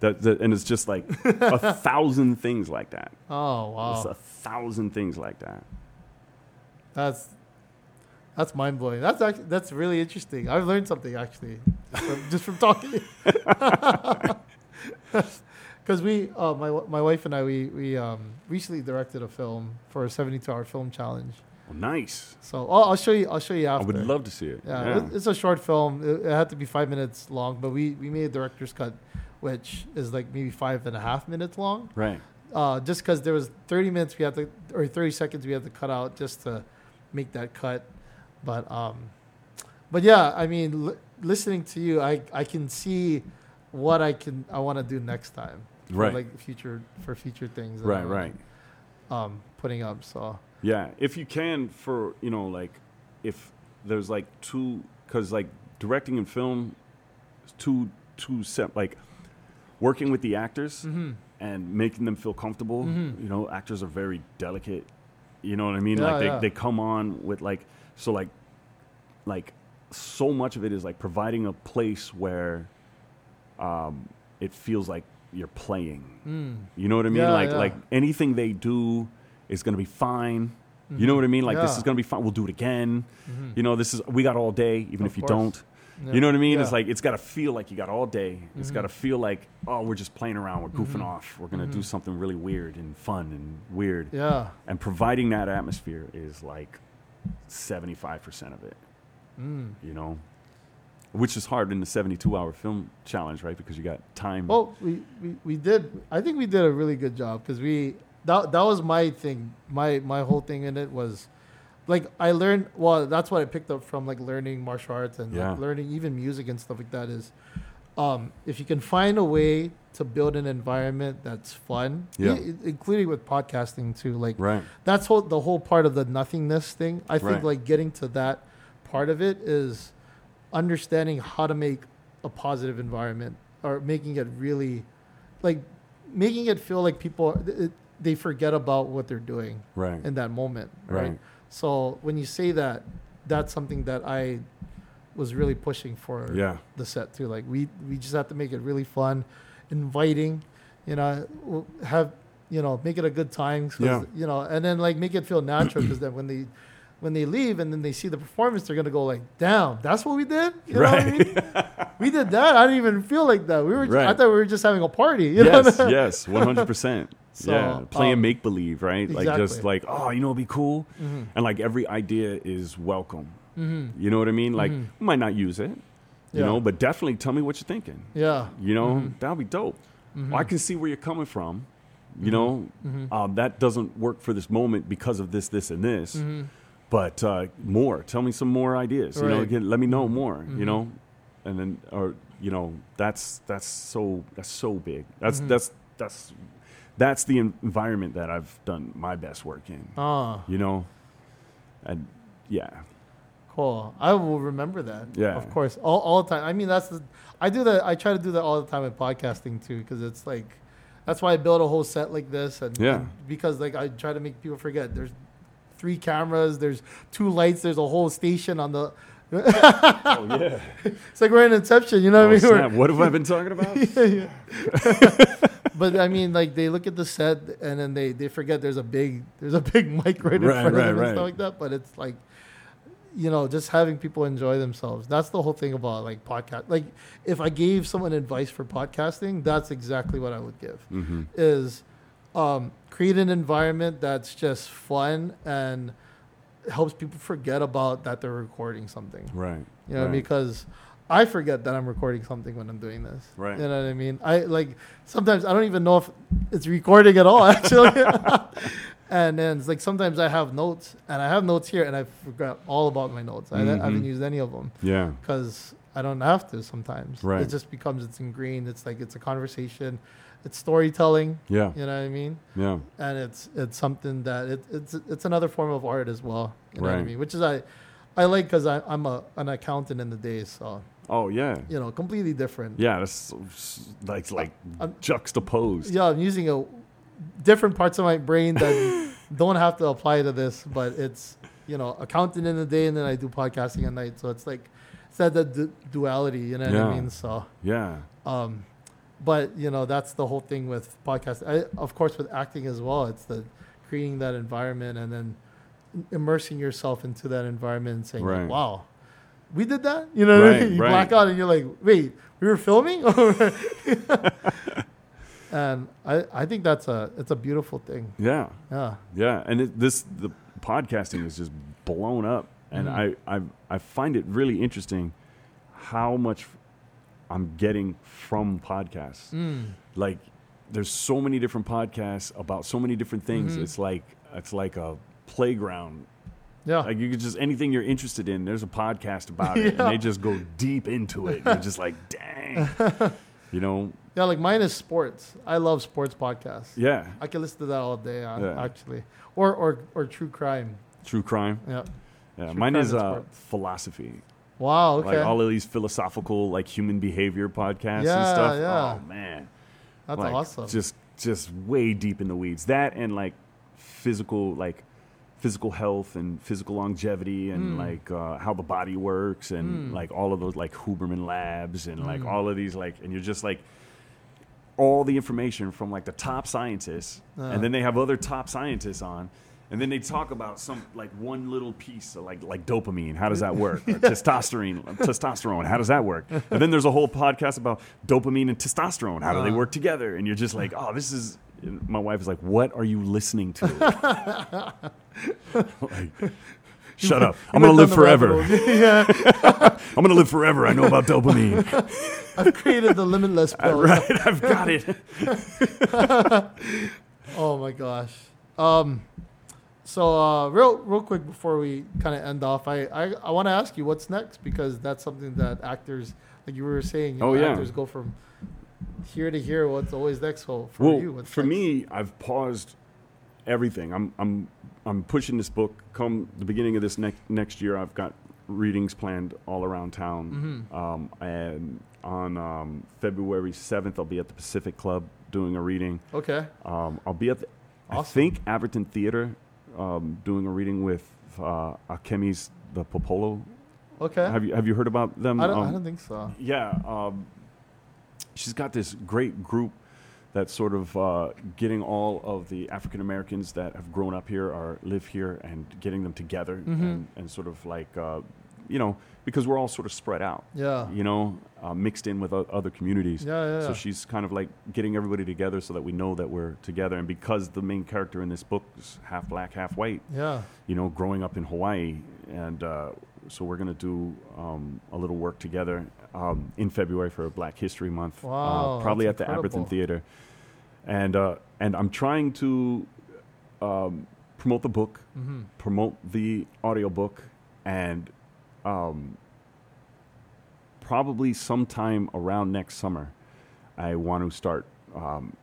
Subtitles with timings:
[0.00, 3.12] That, that, and it's just like a thousand things like that.
[3.30, 5.64] Oh It's wow, a thousand things like that.
[6.94, 7.28] that's
[8.36, 9.00] that's mind blowing.
[9.00, 10.48] That's actually that's really interesting.
[10.50, 11.58] I've learned something actually
[11.94, 13.00] from, just from talking.
[15.10, 19.76] Because we, uh, my my wife and I, we we um, recently directed a film
[19.88, 21.34] for a 72 hour film challenge.
[21.70, 22.36] Oh, nice.
[22.42, 23.28] So I'll, I'll show you.
[23.30, 23.82] I'll show you after.
[23.84, 24.60] I would love to see it.
[24.66, 24.96] Yeah, Yeah.
[25.06, 26.02] it- it's a short film.
[26.06, 28.92] It, it had to be five minutes long, but we, we made a director's cut,
[29.40, 31.90] which is like maybe five and a half minutes long.
[31.94, 32.20] Right.
[32.54, 35.64] Uh, just because there was 30 minutes we had to, or 30 seconds we had
[35.64, 36.62] to cut out just to
[37.12, 37.84] make that cut.
[38.44, 38.96] But um,
[39.90, 43.22] but yeah, I mean, li- listening to you, I I can see
[43.72, 45.60] what I can I want to do next time.
[45.86, 46.14] for, Right.
[46.14, 47.80] like future for future things.
[47.82, 48.34] that Right, I'm, right.
[49.10, 50.02] Um, putting up.
[50.04, 52.72] So Yeah, if you can, for you know, like
[53.22, 53.50] if
[53.84, 55.46] there's like two, because like
[55.78, 56.74] directing and film,
[57.46, 58.96] is two two set like
[59.80, 61.12] working with the actors mm-hmm.
[61.40, 62.84] and making them feel comfortable.
[62.84, 63.22] Mhm.
[63.22, 64.84] You know, actors are very delicate.
[65.42, 65.98] You know what I mean?
[65.98, 66.38] Yeah, like they, yeah.
[66.38, 67.64] they come on with like
[67.96, 68.28] so like
[69.26, 69.52] like
[69.90, 72.66] so much of it is like providing a place where
[73.58, 74.08] um,
[74.40, 76.04] it feels like you're playing.
[76.26, 76.56] mm.
[76.76, 77.22] You know what I mean?
[77.22, 79.08] Yeah, like like anything they do
[79.48, 80.52] is gonna be fine.
[80.96, 81.44] You know what I mean?
[81.44, 82.22] Like this is gonna be fine.
[82.22, 83.04] We'll do it again.
[83.28, 83.56] Mhm.
[83.56, 85.30] You know, this is we got all day, even Of if you course.
[85.30, 85.64] don't.
[86.04, 86.12] Yeah.
[86.12, 86.60] You know what I mean?
[86.60, 88.40] It's like it's gotta feel like you got all day.
[88.58, 88.74] It's Mhm.
[88.74, 90.62] gotta feel like oh, we're just playing around.
[90.62, 91.04] We're goofing Mhm.
[91.04, 91.38] off.
[91.38, 91.84] We're gonna do Mhm.
[91.84, 94.08] something really weird and fun and weird.
[94.12, 94.48] yeah.
[94.66, 96.78] And providing that atmosphere is like
[97.48, 98.76] seventy five percent of it.
[99.40, 99.72] Mm.
[99.82, 100.18] You know,
[101.12, 103.56] which is hard in the seventy two hour film challenge, right?
[103.56, 104.48] Because you got time.
[104.48, 106.02] Well, we, we, we did.
[106.10, 107.94] I think we did a really good job because we
[108.26, 109.54] that that was my thing.
[109.68, 111.28] My my whole thing in it was
[111.86, 112.66] like I learned.
[112.76, 115.50] Well, that's what I picked up from like learning martial arts and Yeah.
[115.50, 117.08] like, learning even music and stuff like that.
[117.08, 117.32] Is
[117.98, 122.32] um, if you can find a way to build an environment that's fun, Yeah.
[122.34, 124.18] i- including with podcasting too.
[124.18, 124.62] Like right.
[124.84, 127.02] that's whole the whole part of the nothingness thing.
[127.08, 127.44] I think Right.
[127.44, 128.42] like getting to that
[128.84, 129.92] part of it is
[130.52, 131.80] understanding how to make
[132.24, 134.84] a positive environment or making it really,
[135.42, 135.60] like,
[136.12, 140.04] making it feel like people it, they forget about what they're doing Right.
[140.04, 141.02] in that moment, right?
[141.10, 141.18] Right.
[141.48, 142.82] So when you say that,
[143.26, 144.40] that's something that I
[145.14, 146.58] was really pushing for Yeah.
[146.76, 147.26] the set too.
[147.26, 149.24] Like we we just have to make it really fun,
[149.70, 150.42] inviting,
[150.86, 151.26] you know,
[151.82, 152.12] have
[152.50, 153.70] you know make it a good time.
[153.78, 154.02] Yeah.
[154.14, 156.46] You know, and then like make it feel natural because then when they
[157.00, 160.04] when they leave and then they see the performance, they're gonna go like, "Damn, that's
[160.04, 161.34] what we did." You know what I mean?
[161.98, 162.56] we did that.
[162.56, 163.64] I didn't even feel like that.
[163.64, 163.86] We were.
[163.86, 164.06] Right.
[164.08, 165.24] I thought we were just having a party.
[165.26, 165.60] You know?
[165.62, 167.10] yes, yes, one hundred percent.
[167.38, 169.10] So, Yeah, playing um, make believe, right?
[169.10, 171.22] Like just like, oh, you know, it'd be cool, Mm-hmm.
[171.34, 173.28] and like every idea is welcome.
[173.58, 174.52] You know what I mean?
[174.54, 174.86] Like, Mhm.
[175.00, 176.46] we might not use it, you Yeah.
[176.46, 178.00] know, but definitely tell me what you're thinking.
[178.14, 178.48] Yeah.
[178.60, 179.18] You know, Mhm.
[179.20, 179.76] that'll be dope.
[180.16, 180.30] Mhm.
[180.30, 181.66] Well, I can see where you're coming from.
[182.22, 183.12] You know, Mhm.
[183.12, 186.16] um, that doesn't work for this moment because of this, this, and this.
[186.88, 189.20] But uh, more, tell me some more ideas.
[189.20, 190.46] You know, again, let me know more.
[190.56, 190.88] You know,
[191.44, 195.04] and then or you know, that's that's so that's so big.
[195.20, 196.32] That's that's that's
[196.98, 199.86] that's the environment that I've done my best work in.
[199.98, 200.86] Ah, You know,
[201.84, 202.06] and
[202.48, 202.70] yeah,
[203.50, 203.94] cool.
[204.00, 205.08] I will remember that.
[205.14, 205.34] Yeah.
[205.36, 205.76] Of course.
[205.82, 206.44] All, all the time.
[206.44, 207.02] I mean, that's the,
[207.40, 207.84] I do that.
[207.84, 210.46] I try to do that all the time in podcasting too, because it's like,
[211.04, 212.62] that's why I build a whole set like this.
[212.62, 212.96] And, Yeah.
[212.96, 215.10] and because like I try to make people forget there's
[215.78, 216.82] three cameras, there's
[217.12, 218.92] two lights, there's a whole station on the,
[219.32, 220.60] oh yeah.
[220.84, 222.58] it's like we're in Inception, you know Oh, what I mean?
[222.58, 222.72] Snap.
[222.72, 223.76] What have I been talking about?
[223.96, 225.36] yeah, yeah.
[225.78, 228.76] but I mean, like they look at the set and then they, they forget there's
[228.76, 231.08] a big there's a big mic right in Right, front right, of them right.
[231.08, 231.58] and stuff like that.
[231.58, 232.14] But it's like,
[233.16, 235.06] you know, just having people enjoy themselves.
[235.06, 236.64] That's the whole thing about like podcast.
[236.68, 236.84] Like
[237.24, 240.84] if I gave someone advice for podcasting, that's exactly what I would give.
[240.92, 241.22] mm-hmm.
[241.36, 241.82] Is
[242.34, 245.92] um, create an environment that's just fun and
[246.70, 249.30] helps people forget about that they're recording something.
[249.32, 249.64] Right.
[249.88, 250.66] You know, because
[251.08, 253.24] I forget that I'm recording something when I'm doing this.
[253.36, 253.56] Right.
[253.58, 254.18] You know what I mean?
[254.24, 256.10] I like sometimes I don't even know if
[256.50, 257.90] it's recording at all actually.
[259.10, 262.04] and then it's like sometimes I have notes and I have notes here and I
[262.24, 263.52] forgot all about my notes.
[263.52, 264.04] I, I haven't Mhm.
[264.04, 265.12] used any of them Yeah.
[265.20, 267.22] because I don't have to sometimes.
[267.22, 267.42] Right.
[267.42, 268.66] It just becomes it's ingrained.
[268.68, 269.98] It's like it's a conversation.
[270.44, 271.38] It's storytelling.
[271.48, 271.72] Yeah.
[271.76, 272.38] You know what I mean?
[272.56, 272.78] Yeah.
[272.98, 276.52] and it's it's something that it, it's it's another form of art as well.
[276.74, 277.18] You know what I mean?
[277.18, 277.62] Which is I
[278.18, 281.58] I like because I'm a an accountant in the day, so Oh yeah.
[281.68, 282.78] you know, completely different.
[282.78, 282.98] Yeah.
[282.98, 283.32] That's
[284.06, 284.50] like like
[284.80, 285.92] I'm- juxtaposed.
[285.94, 286.64] Yeah, I'm using a
[287.42, 291.76] different parts of my brain that don't have to apply to this, but it's you
[291.76, 294.20] know, accounting in the day, and then I do podcasting at night.
[294.20, 294.68] So it's like
[295.08, 296.38] it's that du- duality.
[296.40, 297.10] You know what I mean?
[297.10, 297.44] So.
[297.62, 297.98] Yeah.
[298.24, 298.64] Um,
[299.24, 301.46] but you know that's the whole thing with podcast.
[301.46, 303.44] I, of course, with acting as well, it's the
[303.88, 305.36] creating that environment and then
[306.12, 308.84] immersing yourself into that environment and saying, like, "Wow,
[309.54, 310.74] we did that." You know, what I mean?
[310.74, 310.90] you right.
[310.90, 313.04] black out and you're like, "Wait, we were filming."
[315.52, 318.12] and I, I think that's a it's a beautiful thing.
[318.18, 318.48] Yeah.
[318.70, 318.94] Yeah.
[319.14, 321.52] Yeah, and it, this the podcasting is just
[321.84, 323.16] blown up, and Mhm.
[323.26, 323.40] I, I
[323.70, 325.12] I find it really interesting
[325.74, 326.46] how much
[327.30, 329.30] I'm getting from podcasts.
[329.32, 329.66] Mm.
[329.94, 330.18] Like,
[330.70, 333.56] there's so many different podcasts about so many different things.
[333.56, 333.62] Mhm.
[333.62, 334.04] It's like
[334.34, 334.96] it's like a
[335.26, 336.06] playground.
[336.66, 336.80] Yeah.
[336.80, 338.44] Like you could just anything you're interested in.
[338.44, 339.84] There's a podcast about it, Yeah.
[339.84, 341.42] and they just go deep into it.
[341.46, 342.68] You're just like, dang,
[343.52, 343.92] you know?
[344.16, 344.24] yeah.
[344.24, 345.34] Like mine is sports.
[345.46, 346.72] I love sports podcasts.
[346.76, 348.62] Yeah, I can listen to that all day, uh, Yeah.
[348.64, 349.04] actually,
[349.36, 350.76] or or or true crime.
[351.04, 351.60] true crime.
[351.68, 351.84] Yeah.
[352.36, 354.20] Yeah, True mine is uh, philosophy.
[354.58, 354.96] Wow.
[354.98, 355.16] Okay.
[355.18, 358.56] like all of these philosophical like human behavior podcasts and stuff.
[358.58, 358.98] yeah.
[359.02, 359.48] Oh man,
[360.06, 360.66] That's Like, awesome.
[360.68, 362.66] Just just way deep in the weeds.
[362.66, 363.32] That and like
[363.76, 364.82] physical like
[365.38, 367.78] physical health and physical longevity and Mm.
[367.78, 369.94] like uh, how the body works and Mm.
[369.94, 372.26] like all of those like Huberman labs and like Mm.
[372.32, 373.60] all of these like and you're just like
[374.76, 377.44] all the information from like the top scientists Uh.
[377.44, 379.30] and then they have other top scientists on
[379.70, 383.28] and then they talk about some like one little piece of like like dopamine how
[383.28, 387.08] does that work Or testosterone testosterone how does that work and then there's a whole
[387.08, 389.54] podcast about dopamine and testosterone how do they Uh.
[389.56, 392.74] work together and you're just like oh this is and my wife is like what
[392.74, 394.90] are you listening to?
[395.80, 396.32] Like,
[396.96, 397.36] shut up.
[397.52, 398.70] I'm gonna live down the rabbit forever.
[398.72, 399.04] yeah,
[399.96, 400.66] i'm gonna live forever.
[400.66, 401.64] I know about dopamine.
[402.36, 403.80] I've created the limitless pill.
[403.80, 404.84] right i've got it.
[407.36, 408.14] Oh my gosh.
[408.58, 409.02] Um,
[409.84, 413.46] so uh, real real quick before we kind of end off, I I, I want
[413.46, 416.14] to ask you what's next because that's something that actors,
[416.46, 417.50] like you were saying, you Oh, know, yeah.
[417.52, 418.14] actors go from
[419.06, 419.68] here to here.
[419.68, 420.44] What's always next?
[420.44, 421.50] For well, you, what's for next?
[421.50, 422.76] me, I've paused
[423.46, 423.92] everything.
[423.92, 424.48] I'm I'm
[424.84, 425.82] I'm pushing this book.
[425.92, 428.14] Come the beginning of this next next year, I've got
[428.48, 430.66] readings planned all around town.
[430.70, 430.76] Mhm.
[430.76, 435.02] Um, and on um, February 7th, I'll be at the Pacific Club
[435.32, 435.98] doing a reading.
[436.14, 436.46] Okay.
[436.64, 437.48] Um, I'll be at, the,
[437.90, 439.34] I think, Aberton Theater
[439.76, 441.02] um, doing a reading with
[441.38, 443.42] uh, Akiemi's The Popolo.
[444.00, 444.22] Okay.
[444.22, 445.40] Have you have you heard about them?
[445.40, 445.58] I don't.
[445.58, 446.30] Um, I don't think so.
[446.38, 447.26] yeah, um,
[448.36, 449.72] she's got this great group
[450.32, 454.46] that's sort of uh, getting all of the African Americans that have grown up here
[454.50, 456.80] or live here and getting them together Mhm.
[456.80, 458.20] and, and sort of like, uh,
[458.68, 460.90] you know, because we're all sort of spread out, Yeah.
[460.90, 463.24] you know, uh, mixed in with o- other communities.
[463.24, 463.44] Yeah.
[463.46, 463.60] Yeah.
[463.62, 463.74] So yeah.
[463.74, 466.96] she's kind of like getting everybody together so that we know that we're together.
[466.98, 470.42] And because the main character in this book is half black, half white, yeah.
[470.66, 471.96] you know, growing up in Hawaii.
[472.30, 472.90] And uh,
[473.28, 477.58] so we're going to do um, a little work together um, in February for Black
[477.58, 478.24] History Month.
[478.24, 479.64] uh, probably that's at the Aberton incredible.
[479.66, 480.02] Theater.
[480.86, 482.86] And, uh, and I'm trying to
[483.60, 484.06] um,
[484.38, 485.40] promote the book, Mm-hmm.
[485.58, 487.22] promote the audiobook,
[487.64, 488.10] and
[488.64, 489.16] um,
[490.80, 493.12] probably sometime around next summer,
[493.78, 495.34] I want to start um,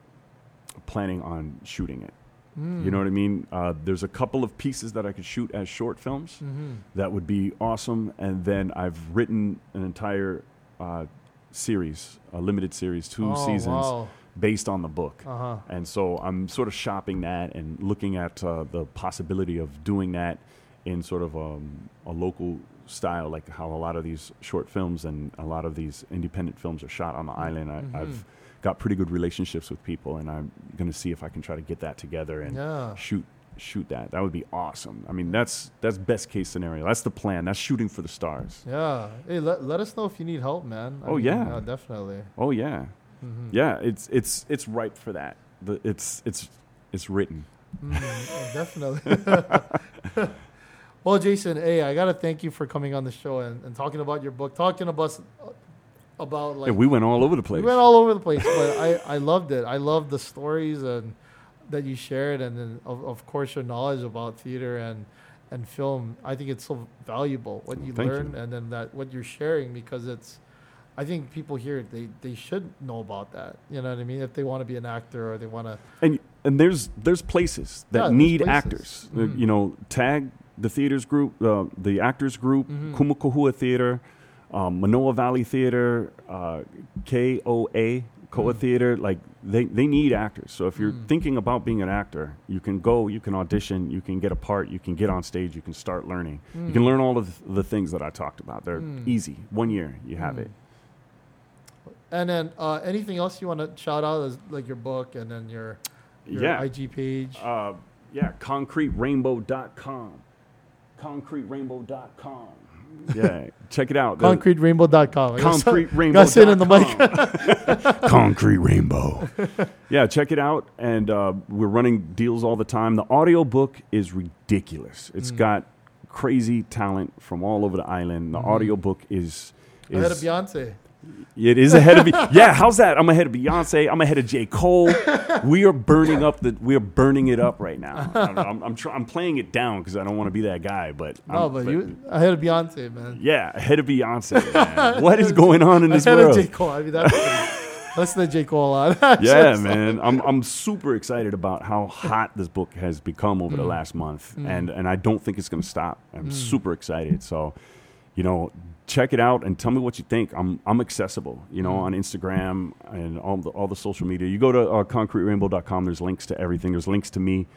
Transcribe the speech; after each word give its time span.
planning 0.86 1.22
on 1.22 1.60
shooting 1.64 2.02
it. 2.04 2.14
Mm. 2.60 2.86
You 2.86 2.92
know 2.92 3.00
what 3.00 3.08
I 3.08 3.12
mean? 3.12 3.48
Uh, 3.52 3.74
there's 3.84 4.04
a 4.04 4.08
couple 4.08 4.44
of 4.44 4.56
pieces 4.60 4.94
that 4.94 5.06
I 5.08 5.12
could 5.12 5.26
shoot 5.26 5.50
as 5.56 5.68
short 5.68 6.00
films 6.00 6.34
Mm-hmm. 6.44 6.74
that 6.96 7.12
would 7.12 7.26
be 7.28 7.52
awesome. 7.60 8.14
And 8.20 8.46
then 8.46 8.72
I've 8.76 8.98
written 9.16 9.60
an 9.74 9.84
entire 9.84 10.44
uh, 10.80 11.06
series, 11.52 12.20
a 12.34 12.42
limited 12.42 12.74
series, 12.74 13.08
two 13.08 13.32
oh, 13.32 13.46
seasons, 13.46 13.68
Wow. 13.86 14.08
based 14.40 14.68
on 14.68 14.82
the 14.82 14.88
book. 14.88 15.24
Uh 15.26 15.38
huh. 15.38 15.58
And 15.70 15.88
so 15.88 16.18
I'm 16.18 16.48
sort 16.48 16.68
of 16.68 16.74
shopping 16.74 17.22
that 17.22 17.56
and 17.56 17.82
looking 17.82 18.16
at 18.18 18.44
uh, 18.44 18.64
the 18.72 18.86
possibility 18.86 19.58
of 19.60 19.84
doing 19.84 20.14
that 20.14 20.40
in 20.86 21.02
sort 21.04 21.22
of 21.22 21.36
um, 21.38 21.90
a 22.06 22.12
local 22.12 22.60
style, 22.88 23.30
like 23.30 23.48
how 23.50 23.68
a 23.68 23.78
lot 23.78 23.96
of 23.96 24.04
these 24.04 24.32
short 24.42 24.70
films 24.70 25.06
and 25.06 25.32
a 25.38 25.46
lot 25.46 25.64
of 25.64 25.76
these 25.76 26.06
independent 26.12 26.60
films 26.60 26.84
are 26.84 26.90
shot 26.90 27.16
on 27.16 27.26
the 27.28 27.32
island. 27.34 27.72
I, 27.72 27.82
Mhm. 27.82 27.96
I've 27.96 28.26
got 28.62 28.80
pretty 28.80 28.96
good 28.96 29.12
relationships 29.12 29.70
with 29.70 29.82
people, 29.84 30.18
and 30.18 30.30
I'm 30.30 30.52
going 30.78 30.92
to 30.92 30.98
see 30.98 31.12
if 31.12 31.22
I 31.24 31.30
can 31.30 31.42
try 31.42 31.56
to 31.56 31.62
get 31.62 31.80
that 31.82 31.98
together 31.98 32.42
and 32.42 32.56
Yeah. 32.56 32.96
shoot 32.96 33.24
shoot 33.58 33.88
that. 33.90 34.12
That 34.12 34.22
would 34.22 34.32
be 34.32 34.44
awesome. 34.52 35.06
I 35.08 35.12
mean, 35.12 35.32
that's 35.32 35.72
that's 35.82 35.98
best 35.98 36.30
case 36.30 36.50
scenario. 36.50 36.86
That's 36.86 37.02
the 37.02 37.12
plan. 37.12 37.46
That's 37.46 37.60
shooting 37.60 37.90
for 37.90 38.02
the 38.02 38.08
stars. 38.08 38.64
Yeah. 38.68 39.10
Hey, 39.28 39.40
let, 39.40 39.64
let 39.64 39.80
us 39.80 39.96
know 39.96 40.06
if 40.06 40.20
you 40.20 40.26
need 40.26 40.42
help, 40.42 40.66
man. 40.66 41.02
I 41.04 41.08
Oh, 41.10 41.16
mean, 41.16 41.26
yeah. 41.26 41.60
definitely. 41.66 42.22
Oh 42.38 42.52
yeah, 42.52 42.86
Mm-hmm. 43.24 43.50
yeah. 43.52 43.80
It's 43.82 44.10
it's 44.12 44.46
it's 44.50 44.68
ripe 44.68 44.98
for 44.98 45.14
that. 45.14 45.38
The, 45.62 45.80
it's 45.84 46.22
it's 46.26 46.50
it's 46.92 47.10
written. 47.10 47.46
Mm, 47.84 48.54
definitely. 48.54 50.28
well, 51.04 51.20
Jason, 51.20 51.58
hey, 51.58 51.82
I 51.82 51.94
gotta 51.94 52.14
thank 52.14 52.44
you 52.44 52.52
for 52.52 52.66
coming 52.68 52.94
on 52.94 53.04
the 53.04 53.12
show 53.12 53.40
and, 53.40 53.64
and 53.64 53.76
talking 53.76 54.00
about 54.00 54.22
your 54.24 54.32
book, 54.32 54.56
talking 54.56 54.88
about 54.88 55.20
about 56.20 56.58
like 56.58 56.68
Yeah, 56.68 56.74
we 56.74 56.88
went 56.88 57.04
all 57.04 57.24
over 57.24 57.36
the 57.36 57.44
place. 57.44 57.62
we 57.62 57.66
went 57.68 57.80
all 57.80 57.96
over 57.96 58.14
the 58.14 58.20
place, 58.20 58.44
but 58.44 58.78
I, 58.78 59.16
I 59.16 59.18
loved 59.18 59.52
it. 59.52 59.66
I 59.66 59.78
loved 59.78 60.10
the 60.12 60.20
stories 60.20 60.84
and 60.84 61.16
that 61.74 61.84
you 61.86 61.96
shared, 61.96 62.40
and 62.42 62.58
then 62.58 62.80
of, 62.86 63.04
of 63.04 63.26
course 63.26 63.56
your 63.56 63.64
knowledge 63.64 64.02
about 64.02 64.40
theater 64.40 64.78
and 64.78 65.06
and 65.52 65.68
film. 65.68 66.16
I 66.24 66.36
think 66.36 66.50
it's 66.50 66.66
so 66.66 66.88
valuable 67.06 67.62
what 67.66 67.78
you 67.86 67.94
Thank 67.94 68.10
you. 68.10 68.16
learn, 68.18 68.36
and 68.36 68.52
then 68.54 68.70
that 68.70 68.94
what 68.96 69.12
you're 69.14 69.24
sharing 69.40 69.74
because 69.74 70.08
it's. 70.08 70.40
I 70.96 71.04
think 71.06 71.32
people 71.32 71.56
here 71.56 71.84
they 71.92 72.08
they 72.22 72.36
should 72.36 72.66
know 72.80 73.00
about 73.00 73.32
that. 73.34 73.58
You 73.72 73.82
know 73.82 73.90
what 73.90 74.00
I 74.00 74.04
mean? 74.04 74.22
If 74.22 74.34
they 74.34 74.44
want 74.44 74.62
to 74.62 74.66
be 74.66 74.76
an 74.78 74.86
actor 74.86 75.34
or 75.34 75.38
they 75.40 75.48
want 75.48 75.66
to. 75.68 75.78
and 76.04 76.20
and 76.46 76.60
there's 76.60 76.90
there's 77.06 77.22
places 77.24 77.86
that 77.92 78.04
Yeah, 78.12 78.18
need 78.24 78.42
places. 78.42 78.58
actors. 78.66 79.10
Mhm. 79.16 79.40
You 79.40 79.48
know, 79.48 79.76
tag 79.90 80.30
the 80.56 80.70
theaters 80.70 81.04
group, 81.06 81.32
uh, 81.42 81.66
the 81.76 82.00
actors 82.00 82.38
group, 82.38 82.68
Mhm. 82.70 82.94
Kumu 82.96 83.16
Kahua 83.18 83.52
Theater, 83.56 84.02
um, 84.54 84.80
Manoa 84.82 85.14
Valley 85.14 85.44
Theater, 85.44 86.14
uh, 86.30 86.62
KOA 87.10 88.04
Koa 88.34 88.54
Mhm. 88.54 88.58
Theater. 88.58 88.98
Like 88.98 89.20
they 89.44 89.66
they 89.66 89.86
need 89.86 90.12
actors. 90.12 90.52
So 90.52 90.66
if 90.66 90.80
you're 90.80 90.92
Mm. 90.92 91.06
thinking 91.08 91.38
about 91.38 91.64
being 91.64 91.82
an 91.84 91.90
actor, 91.90 92.34
you 92.48 92.60
can 92.60 92.80
go, 92.80 93.08
you 93.08 93.20
can 93.20 93.36
audition, 93.36 93.92
you 93.92 94.02
can 94.02 94.20
get 94.20 94.32
a 94.32 94.36
part, 94.36 94.70
you 94.70 94.80
can 94.80 94.96
get 94.96 95.08
on 95.10 95.22
stage, 95.22 95.56
you 95.56 95.62
can 95.62 95.74
start 95.74 96.08
learning. 96.08 96.40
You 96.56 96.74
can 96.74 96.82
Mm. 96.82 96.86
learn 96.86 97.00
all 97.00 97.18
of 97.20 97.42
the 97.46 97.64
things 97.64 97.92
that 97.92 98.02
I 98.02 98.10
talked 98.10 98.40
about. 98.40 98.66
They're 98.66 98.82
Mm. 98.82 99.08
easy. 99.08 99.38
One 99.52 99.70
year, 99.70 100.00
you 100.04 100.16
have 100.18 100.36
Mm. 100.38 100.40
it. 100.46 100.52
And 102.12 102.28
then 102.30 102.52
uh, 102.58 102.80
anything 102.84 103.18
else 103.18 103.40
you 103.42 103.48
want 103.48 103.60
to 103.60 103.70
shout 103.76 104.04
out 104.04 104.24
as 104.24 104.38
like 104.50 104.68
your 104.68 104.78
book 104.78 105.14
and 105.16 105.30
then 105.30 105.48
your 105.50 105.78
your 106.26 106.42
yeah. 106.42 106.62
IG 106.64 106.88
page. 106.88 107.38
Uh, 107.44 107.74
yeah, 108.14 108.32
concreterainbow.com. 108.40 110.12
Concreterainbow.com. 111.00 112.48
Yeah, 113.14 113.48
check 113.70 113.92
it 113.92 113.98
out. 113.98 114.20
The- 114.20 114.28
ConcreteRainbow.com. 114.36 115.36
I 115.36 115.40
gotta- 115.42 115.58
ConcreteRainbow. 115.72 116.14
gotta 116.14 116.28
say 116.30 116.50
in 116.50 116.58
the 116.58 116.66
mic. 116.66 118.02
Concrete 118.10 118.58
Rainbow. 118.60 119.30
yeah, 119.90 120.08
check 120.08 120.32
it 120.32 120.40
out. 120.40 120.68
And 120.78 121.10
uh, 121.10 121.34
we're 121.50 121.68
running 121.68 122.14
deals 122.14 122.44
all 122.44 122.56
the 122.56 122.64
time. 122.66 122.96
The 122.96 123.06
audio 123.10 123.44
book 123.44 123.82
is 123.92 124.14
ridiculous. 124.14 125.12
It's 125.14 125.32
Mm. 125.32 125.38
got 125.38 125.66
crazy 126.10 126.64
talent 126.64 127.14
from 127.22 127.44
all 127.44 127.66
over 127.66 127.76
the 127.78 127.88
island. 127.88 128.34
The 128.34 128.40
Mhm. 128.40 128.46
audio 128.48 128.76
book 128.76 129.02
is. 129.10 129.54
is 129.90 129.98
Ahead 130.00 130.12
of 130.12 130.18
Beyonce. 130.20 130.74
It 131.36 131.58
is 131.58 131.74
ahead 131.74 131.98
of 131.98 132.06
me. 132.06 132.12
yeah. 132.32 132.54
How's 132.54 132.78
that? 132.78 132.98
I'm 133.00 133.10
ahead 133.10 133.26
of 133.26 133.34
Beyonce. 133.34 133.92
I'm 133.92 134.00
ahead 134.02 134.20
of 134.20 134.28
J 134.28 134.46
Cole. 134.46 134.94
We 135.44 135.66
are 135.66 135.74
burning 135.74 136.24
up 136.24 136.40
the. 136.42 136.56
We 136.62 136.76
are 136.76 136.80
burning 136.80 137.28
it 137.30 137.40
up 137.40 137.60
right 137.60 137.80
now. 137.80 138.12
I'm 138.14 138.38
I'm, 138.38 138.64
I'm, 138.64 138.76
try, 138.76 138.94
I'm 138.94 139.06
playing 139.06 139.38
it 139.38 139.52
down 139.52 139.80
because 139.82 139.98
I 139.98 140.04
don't 140.04 140.16
want 140.16 140.28
to 140.28 140.32
be 140.32 140.42
that 140.42 140.62
guy. 140.62 140.92
But 140.92 141.20
No, 141.28 141.34
I'm- 141.34 141.44
Oh, 141.44 141.50
but 141.50 141.66
you 141.66 141.98
ahead 142.08 142.34
of 142.34 142.40
Beyonce, 142.40 142.94
man. 142.94 143.18
yeah, 143.20 143.52
ahead 143.56 143.80
of 143.80 143.88
Beyonce. 143.88 144.54
man. 144.54 145.02
what 145.02 145.20
is 145.20 145.32
going 145.32 145.64
on 145.64 145.84
in 145.84 145.90
this 145.90 146.06
ahead 146.06 146.20
world? 146.20 146.32
Ahead 146.38 146.46
of 146.46 146.52
J 146.52 146.56
Cole. 146.56 146.70
I 146.70 146.82
mean, 146.84 146.92
that's 146.92 147.98
listen 147.98 148.22
to 148.26 148.28
J 148.32 148.44
Cole 148.44 148.70
a 148.70 148.94
lot. 148.94 148.98
yeah, 149.24 149.56
man. 149.56 150.00
I'm 150.04 150.22
I'm 150.22 150.44
super 150.44 150.96
excited 150.96 151.34
about 151.34 151.64
how 151.64 151.88
hot 151.88 152.30
this 152.38 152.48
book 152.48 152.76
has 152.76 153.00
become 153.00 153.42
over 153.42 153.58
the 153.58 153.64
Mm. 153.64 153.68
last 153.70 153.96
month, 153.96 154.36
Mm. 154.38 154.48
and 154.48 154.70
and 154.70 154.88
I 154.88 154.98
don't 154.98 155.20
think 155.20 155.40
it's 155.40 155.50
going 155.50 155.64
to 155.64 155.68
stop. 155.68 155.98
I'm 156.14 156.28
Mm. 156.30 156.32
super 156.34 156.74
excited. 156.74 157.24
So, 157.24 157.56
you 158.14 158.22
know, 158.24 158.52
check 158.86 159.14
it 159.14 159.20
out 159.20 159.46
and 159.46 159.58
tell 159.58 159.72
me 159.72 159.80
what 159.80 159.98
you 159.98 160.06
think. 160.08 160.34
I'm 160.36 160.60
I'm 160.66 160.82
accessible, 160.82 161.44
you 161.52 161.62
know, 161.62 161.76
on 161.76 161.94
Instagram 161.94 162.74
and 162.92 163.18
all 163.20 163.38
the 163.38 163.50
all 163.50 163.68
the 163.68 163.76
social 163.76 164.08
media. 164.08 164.28
You 164.28 164.38
go 164.38 164.52
to 164.52 164.70
uh, 164.70 164.84
concreterainbow.com. 164.84 165.86
There's 165.86 166.02
links 166.02 166.26
to 166.28 166.40
everything. 166.40 166.72
There's 166.74 166.88
links 166.88 167.10
to 167.12 167.20
me. 167.20 167.48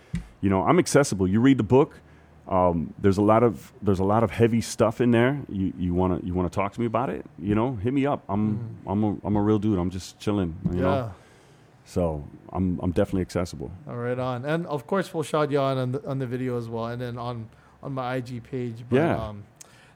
You 0.40 0.50
know, 0.50 0.62
I'm 0.62 0.78
accessible. 0.78 1.26
You 1.28 1.40
read 1.40 1.58
the 1.58 1.64
book. 1.64 2.00
Um, 2.48 2.94
there's 2.98 3.18
a 3.18 3.22
lot 3.22 3.42
of 3.42 3.72
there's 3.82 3.98
a 3.98 4.04
lot 4.04 4.22
of 4.22 4.30
heavy 4.30 4.60
stuff 4.60 5.00
in 5.00 5.10
there. 5.10 5.40
You 5.48 5.72
you 5.76 5.94
wanna 5.94 6.20
you 6.22 6.32
wanna 6.32 6.48
talk 6.48 6.72
to 6.74 6.80
me 6.80 6.86
about 6.86 7.10
it? 7.10 7.26
You 7.40 7.54
know, 7.56 7.74
hit 7.74 7.92
me 7.92 8.06
up. 8.06 8.22
I'm 8.28 8.58
Mm. 8.86 8.90
I'm 8.92 9.04
a 9.04 9.16
I'm 9.24 9.36
a 9.36 9.42
real 9.42 9.58
dude. 9.58 9.78
I'm 9.78 9.90
just 9.90 10.20
chilling. 10.20 10.54
You 10.70 10.76
Yeah. 10.76 10.82
know, 10.82 11.10
so 11.84 12.24
I'm 12.52 12.78
I'm 12.82 12.92
definitely 12.92 13.22
accessible. 13.22 13.72
All 13.88 13.96
right, 13.96 14.18
on 14.18 14.44
and 14.44 14.64
of 14.68 14.86
course 14.86 15.12
we'll 15.12 15.24
shout 15.24 15.50
you 15.50 15.58
on 15.58 15.76
on 15.76 15.92
the, 15.92 16.06
on 16.08 16.18
the 16.20 16.26
video 16.26 16.56
as 16.56 16.68
well, 16.68 16.86
and 16.86 17.00
then 17.02 17.18
on 17.18 17.48
on 17.82 17.92
my 17.94 18.14
IG 18.16 18.42
page. 18.44 18.84
But, 18.88 18.96
Yeah. 18.96 19.16
Um, 19.28 19.42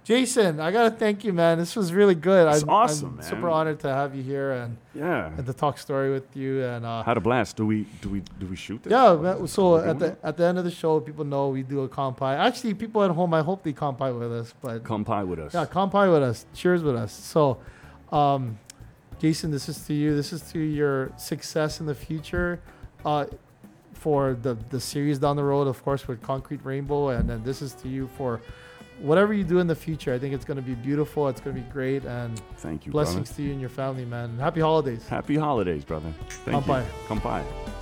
Jason, 0.02 0.60
I 0.60 0.72
gotta 0.72 0.90
thank 0.90 1.24
you, 1.24 1.32
man. 1.32 1.58
This 1.58 1.76
was 1.76 1.92
really 1.92 2.14
good. 2.14 2.48
It's 2.48 2.62
I'm, 2.62 2.70
awesome, 2.70 3.08
I'm 3.10 3.16
man. 3.16 3.24
super 3.24 3.48
honored 3.50 3.80
to 3.80 3.88
have 3.88 4.14
you 4.14 4.22
here 4.22 4.52
and, 4.52 4.76
Yeah. 4.94 5.26
and 5.36 5.44
to 5.46 5.52
talk 5.52 5.78
story 5.78 6.10
with 6.10 6.34
you. 6.34 6.64
And 6.64 6.86
uh, 6.86 7.02
Had 7.02 7.18
a 7.18 7.20
blast. 7.20 7.56
Do 7.56 7.66
we 7.66 7.86
do 8.00 8.08
we 8.08 8.20
do 8.38 8.46
we 8.46 8.56
shoot 8.56 8.82
this? 8.82 8.90
yeah, 8.90 9.14
man, 9.14 9.46
so 9.46 9.76
at 9.76 9.98
the 9.98 10.16
at 10.22 10.36
the 10.38 10.44
end 10.44 10.56
of 10.58 10.64
the 10.64 10.70
show, 10.70 11.00
people 11.00 11.24
know 11.24 11.48
we 11.48 11.62
do 11.62 11.80
a 11.82 11.88
kampai. 11.88 12.36
Actually, 12.36 12.74
people 12.74 13.02
at 13.04 13.10
home, 13.10 13.34
I 13.34 13.42
hope 13.42 13.62
they 13.62 13.74
kampai 13.74 14.18
with 14.18 14.32
us, 14.32 14.54
but 14.62 14.84
Come 14.84 15.04
pie 15.04 15.22
with 15.22 15.38
us. 15.38 15.52
Yeah, 15.54 15.66
kampai 15.66 16.10
with 16.10 16.22
us. 16.22 16.46
Cheers 16.54 16.82
with 16.82 16.96
us. 16.96 17.12
So, 17.12 17.58
um, 18.10 18.58
Jason, 19.18 19.50
this 19.50 19.68
is 19.68 19.84
to 19.86 19.92
you. 19.94 20.16
This 20.16 20.32
is 20.32 20.40
to 20.52 20.58
your 20.58 21.12
success 21.18 21.78
in 21.78 21.86
the 21.86 21.94
future. 21.94 22.60
Uh, 23.04 23.26
for 23.92 24.32
the 24.32 24.56
the 24.70 24.80
series 24.80 25.18
down 25.18 25.36
the 25.36 25.44
road, 25.44 25.66
of 25.68 25.82
course, 25.84 26.08
with 26.08 26.22
Concrete 26.22 26.64
Rainbow, 26.64 27.10
and 27.10 27.28
then 27.28 27.42
this 27.44 27.60
is 27.60 27.74
to 27.74 27.88
you 27.88 28.08
for 28.16 28.40
whatever 29.00 29.32
you 29.32 29.44
do 29.44 29.58
in 29.58 29.66
the 29.66 29.74
future. 29.74 30.12
I 30.14 30.18
think 30.18 30.34
it's 30.34 30.44
going 30.44 30.56
to 30.56 30.62
be 30.62 30.74
beautiful. 30.74 31.28
It's 31.28 31.40
going 31.40 31.56
to 31.56 31.62
be 31.62 31.68
great, 31.70 32.04
and 32.04 32.40
Thank 32.58 32.86
you, 32.86 32.92
blessings 32.92 33.30
to 33.32 33.42
you 33.42 33.52
and 33.52 33.60
your 33.60 33.70
family, 33.70 34.04
man. 34.04 34.38
Happy 34.38 34.60
holidays. 34.60 35.06
Happy 35.08 35.36
holidays, 35.36 35.84
brother. 35.84 36.12
Thank 36.28 36.54
Come 36.54 36.62
you. 36.62 36.68
by. 36.68 36.84
Come 37.08 37.18
by. 37.18 37.79